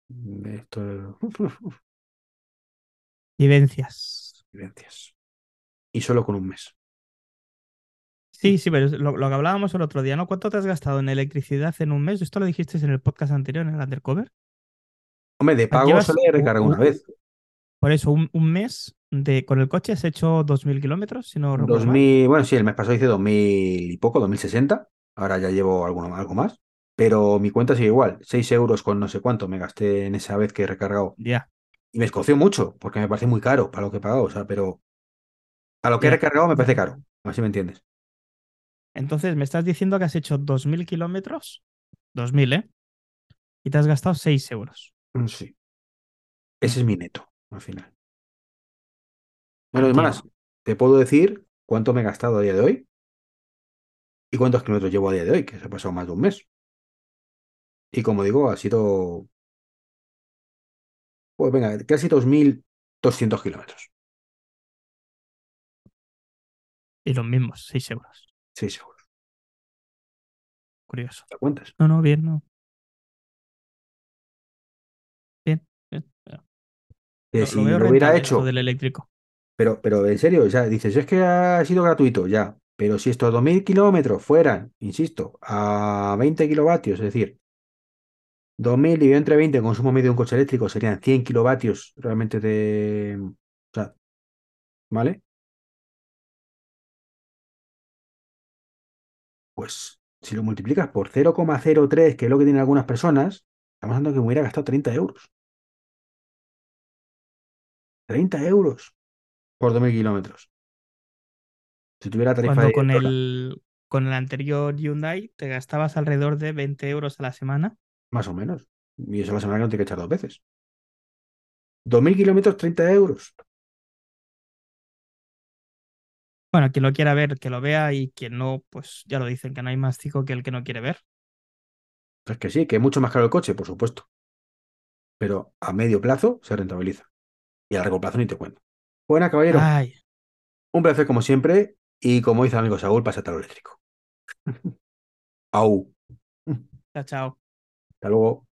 Esto... 0.47 1.19
Vivencias. 3.39 4.47
Vivencias. 4.53 5.15
Y 5.93 6.01
solo 6.01 6.25
con 6.25 6.37
un 6.37 6.49
mes. 6.49 6.75
Sí, 8.31 8.59
sí, 8.59 8.71
pero 8.71 8.89
lo, 8.89 9.29
que 9.29 9.35
hablábamos 9.35 9.75
el 9.75 9.83
otro 9.83 10.03
día, 10.03 10.17
¿no? 10.17 10.27
¿Cuánto 10.27 10.51
te 10.51 10.57
has 10.57 10.67
gastado 10.67 11.01
en 11.01 11.09
electricidad 11.09 11.75
en 11.79 11.93
un 11.93 12.03
mes? 12.03 12.21
Esto 12.21 12.41
lo 12.41 12.47
dijiste 12.47 12.79
en 12.79 12.91
el 12.91 13.01
podcast 13.01 13.33
anterior, 13.33 13.67
en 13.67 13.75
el 13.75 13.81
Undercover. 13.81 14.31
Hombre, 15.41 15.57
de 15.57 15.69
pago 15.69 16.01
solo 16.03 16.21
he 16.27 16.33
recargado 16.33 16.65
una 16.65 16.77
vez. 16.77 17.05
Por 17.81 17.93
eso, 17.93 18.13
un, 18.13 18.53
mes 18.53 18.97
de, 19.11 19.45
con 19.45 19.61
el 19.61 19.69
coche 19.69 19.93
has 19.93 20.05
hecho 20.05 20.45
2.000 20.45 20.81
kilómetros, 20.81 21.29
si 21.29 21.39
no 21.39 21.57
recuerdo 21.57 21.85
2000, 21.85 22.29
Bueno, 22.29 22.45
sí, 22.45 22.57
el 22.57 22.65
mes 22.65 22.75
pasado 22.75 22.95
hice 22.95 23.07
2.000 23.07 23.93
y 23.93 23.97
poco, 23.99 24.21
2.060. 24.21 24.89
Ahora 25.17 25.39
ya 25.39 25.51
llevo 25.51 25.85
alguno, 25.85 26.15
algo 26.15 26.35
más. 26.35 26.61
Pero 26.97 27.39
mi 27.39 27.51
cuenta 27.51 27.75
sigue 27.75 27.89
igual. 27.89 28.19
6 28.23 28.53
euros 28.53 28.83
con 28.83 29.01
no 29.01 29.09
sé 29.09 29.21
cuánto 29.21 29.49
me 29.49 29.59
gasté 29.59 30.07
en 30.07 30.15
esa 30.15 30.37
vez 30.37 30.53
que 30.53 30.63
he 30.63 30.67
recargado. 30.67 31.15
Ya. 31.19 31.51
Y 31.91 31.99
me 31.99 32.05
escoció 32.05 32.37
mucho, 32.37 32.77
porque 32.79 33.01
me 33.01 33.09
parece 33.09 33.27
muy 33.27 33.41
caro 33.41 33.71
para 33.71 33.87
lo 33.87 33.91
que 33.91 33.99
he 33.99 34.01
pagado. 34.01 34.25
O 34.25 34.31
sea, 34.31 34.47
pero 34.47 34.81
a 35.83 35.91
lo 35.91 36.01
que 36.01 36.07
he 36.07 36.11
recargado 36.11 36.49
me 36.49 36.57
parece 36.57 36.77
caro. 36.77 37.03
Así 37.25 37.41
me 37.41 37.49
entiendes. 37.49 37.85
Entonces, 38.95 39.35
me 39.35 39.45
estás 39.45 39.65
diciendo 39.65 39.99
que 39.99 40.05
has 40.05 40.15
hecho 40.15 40.39
2.000 40.39 40.87
kilómetros, 40.87 41.65
2.000, 42.15 42.53
¿eh? 42.53 42.71
Y 43.65 43.71
te 43.71 43.79
has 43.79 43.87
gastado 43.87 44.15
6 44.15 44.51
euros. 44.53 44.95
Mm, 45.15 45.27
sí. 45.27 45.57
Ese 46.61 46.81
es 46.81 46.87
mi 46.87 46.97
neto, 46.97 47.29
al 47.51 47.61
final. 47.61 47.93
Bueno, 49.73 49.89
además, 49.89 50.23
te 50.63 50.77
puedo 50.77 50.97
decir 50.97 51.45
cuánto 51.67 51.93
me 51.93 52.03
he 52.03 52.05
gastado 52.05 52.39
a 52.39 52.43
día 52.43 52.55
de 52.55 52.61
hoy. 52.61 52.89
¿Y 54.31 54.37
cuántos 54.37 54.63
kilómetros 54.63 54.93
llevo 54.93 55.11
a 55.11 55.13
día 55.13 55.25
de 55.25 55.33
hoy? 55.33 55.45
Que 55.45 55.59
se 55.59 55.67
ha 55.67 55.69
pasado 55.69 55.93
más 55.93 56.07
de 56.07 56.13
un 56.13 56.21
mes. 56.21 56.47
Y 57.97 58.03
como 58.03 58.25
digo, 58.25 58.51
ha 58.51 58.57
sido, 58.57 59.29
pues 61.37 61.53
venga, 61.53 61.79
casi 61.87 62.09
2.200 62.09 63.43
kilómetros. 63.43 63.91
Y 67.05 67.15
los 67.15 67.25
mismos, 67.25 67.67
6 67.67 67.91
euros. 67.93 68.35
Sí, 68.55 68.69
seguro. 68.71 68.97
Curioso. 70.87 71.25
¿Te 71.29 71.37
cuentas? 71.37 71.75
No, 71.79 71.89
no, 71.89 72.01
bien, 72.03 72.25
no. 72.25 72.43
Bien, 75.45 75.61
bien. 75.91 76.05
Que 77.33 77.41
Lo, 77.41 77.47
si 77.47 77.57
lo 77.57 77.89
hubiera 77.89 78.17
hecho, 78.17 78.43
del 78.43 78.59
eléctrico. 78.59 79.11
pero, 79.57 79.81
pero 79.81 80.07
en 80.07 80.19
serio, 80.19 80.47
ya 80.47 80.65
dices, 80.67 80.97
es 80.97 81.07
que 81.07 81.23
ha 81.23 81.65
sido 81.65 81.83
gratuito, 81.83 82.27
ya. 82.27 82.57
Pero 82.77 82.99
si 82.99 83.11
estos 83.11 83.33
2.000 83.33 83.63
kilómetros 83.65 84.23
fueran, 84.23 84.73
insisto, 84.81 85.39
a 85.43 86.17
20 86.19 86.49
kilovatios, 86.49 86.99
es 86.99 87.05
decir, 87.07 87.39
2.000 88.59 88.99
dividido 88.99 89.19
entre 89.19 89.37
20 89.37 89.61
consumo 89.63 89.93
medio 89.93 90.05
de 90.07 90.11
un 90.11 90.17
coche 90.17 90.37
eléctrico 90.37 90.69
serían 90.69 91.01
100 91.01 91.25
kilovatios 91.25 91.93
realmente 91.97 92.41
de... 92.41 93.19
O 93.21 93.35
sea, 93.75 93.95
¿vale? 94.91 95.23
Pues 99.55 100.01
si 100.21 100.35
lo 100.37 100.43
multiplicas 100.43 100.89
por 100.89 101.11
0,03, 101.11 102.17
que 102.17 102.27
es 102.27 102.31
lo 102.31 102.39
que 102.39 102.45
tienen 102.45 102.61
algunas 102.61 102.85
personas, 102.85 103.45
estamos 103.75 103.97
hablando 103.97 104.13
que 104.13 104.21
me 104.21 104.27
hubiera 104.27 104.43
gastado 104.43 104.65
30 104.65 104.95
euros. 104.95 105.31
30 108.07 108.47
euros 108.47 108.95
por 109.59 109.73
2.000 109.73 109.93
kilómetros. 109.93 110.51
Si 112.01 112.11
tuviera 112.11 112.35
tarifa 112.35 112.55
Cuando 112.55 112.69
de 112.69 112.73
con 112.73 112.91
el, 112.91 113.63
con 113.89 114.07
el 114.07 114.13
anterior 114.13 114.77
Hyundai 114.77 115.33
te 115.37 115.49
gastabas 115.49 115.97
alrededor 115.97 116.37
de 116.37 116.53
20 116.53 116.89
euros 116.91 117.19
a 117.19 117.23
la 117.23 117.33
semana. 117.33 117.79
Más 118.11 118.29
o 118.29 118.35
menos. 118.35 118.69
Y 118.97 119.21
eso 119.23 119.33
la 119.35 119.41
semana 119.41 119.59
que 119.59 119.63
no 119.65 119.69
tiene 119.69 119.85
que 119.85 119.89
echar 119.89 119.99
dos 119.99 120.09
veces. 120.09 120.43
2.000 121.85 122.17
kilómetros, 122.17 122.57
30 122.57 122.91
euros. 122.93 123.35
Bueno, 126.53 126.71
quien 126.73 126.85
lo 126.85 126.93
quiera 126.93 127.13
ver, 127.15 127.39
que 127.39 127.51
lo 127.51 127.61
vea 127.61 127.93
y 127.93 128.11
quien 128.13 128.39
no, 128.39 128.63
pues 128.71 129.03
ya 129.07 129.19
lo 129.19 129.27
dicen, 129.27 129.53
que 129.55 129.63
no 129.63 129.71
hay 129.71 129.77
más 129.77 129.99
cico 129.99 130.25
que 130.25 130.33
el 130.33 130.43
que 130.43 130.53
no 130.53 130.63
quiere 130.65 130.81
ver. 130.81 130.99
Es 132.27 132.37
que 132.37 132.51
sí, 132.51 132.67
que 132.67 132.77
es 132.77 132.83
mucho 132.83 133.01
más 133.01 133.11
caro 133.11 133.25
el 133.25 133.31
coche, 133.31 133.55
por 133.55 133.67
supuesto. 133.67 134.09
Pero 135.19 135.55
a 135.61 135.73
medio 135.73 136.01
plazo 136.01 136.41
se 136.43 136.57
rentabiliza. 136.57 137.05
Y 137.71 137.77
a 137.77 137.81
largo 137.81 138.01
plazo 138.01 138.19
ni 138.19 138.27
te 138.27 138.37
cuento. 138.37 138.63
Buena, 139.09 139.31
caballero. 139.31 139.61
Ay, 139.61 139.95
Un 140.73 140.83
placer 140.83 141.07
como 141.07 141.23
siempre. 141.23 141.77
Y 142.01 142.21
como 142.21 142.45
dice 142.45 142.57
el 142.57 142.61
amigo 142.61 142.79
Saúl, 142.79 143.03
pásate 143.03 143.31
a 143.31 143.33
lo 143.33 143.39
eléctrico. 143.39 143.81
Au. 145.53 145.93
chao, 146.95 147.03
chao. 147.05 147.39
Hasta 148.05 148.11
luego. 148.11 148.45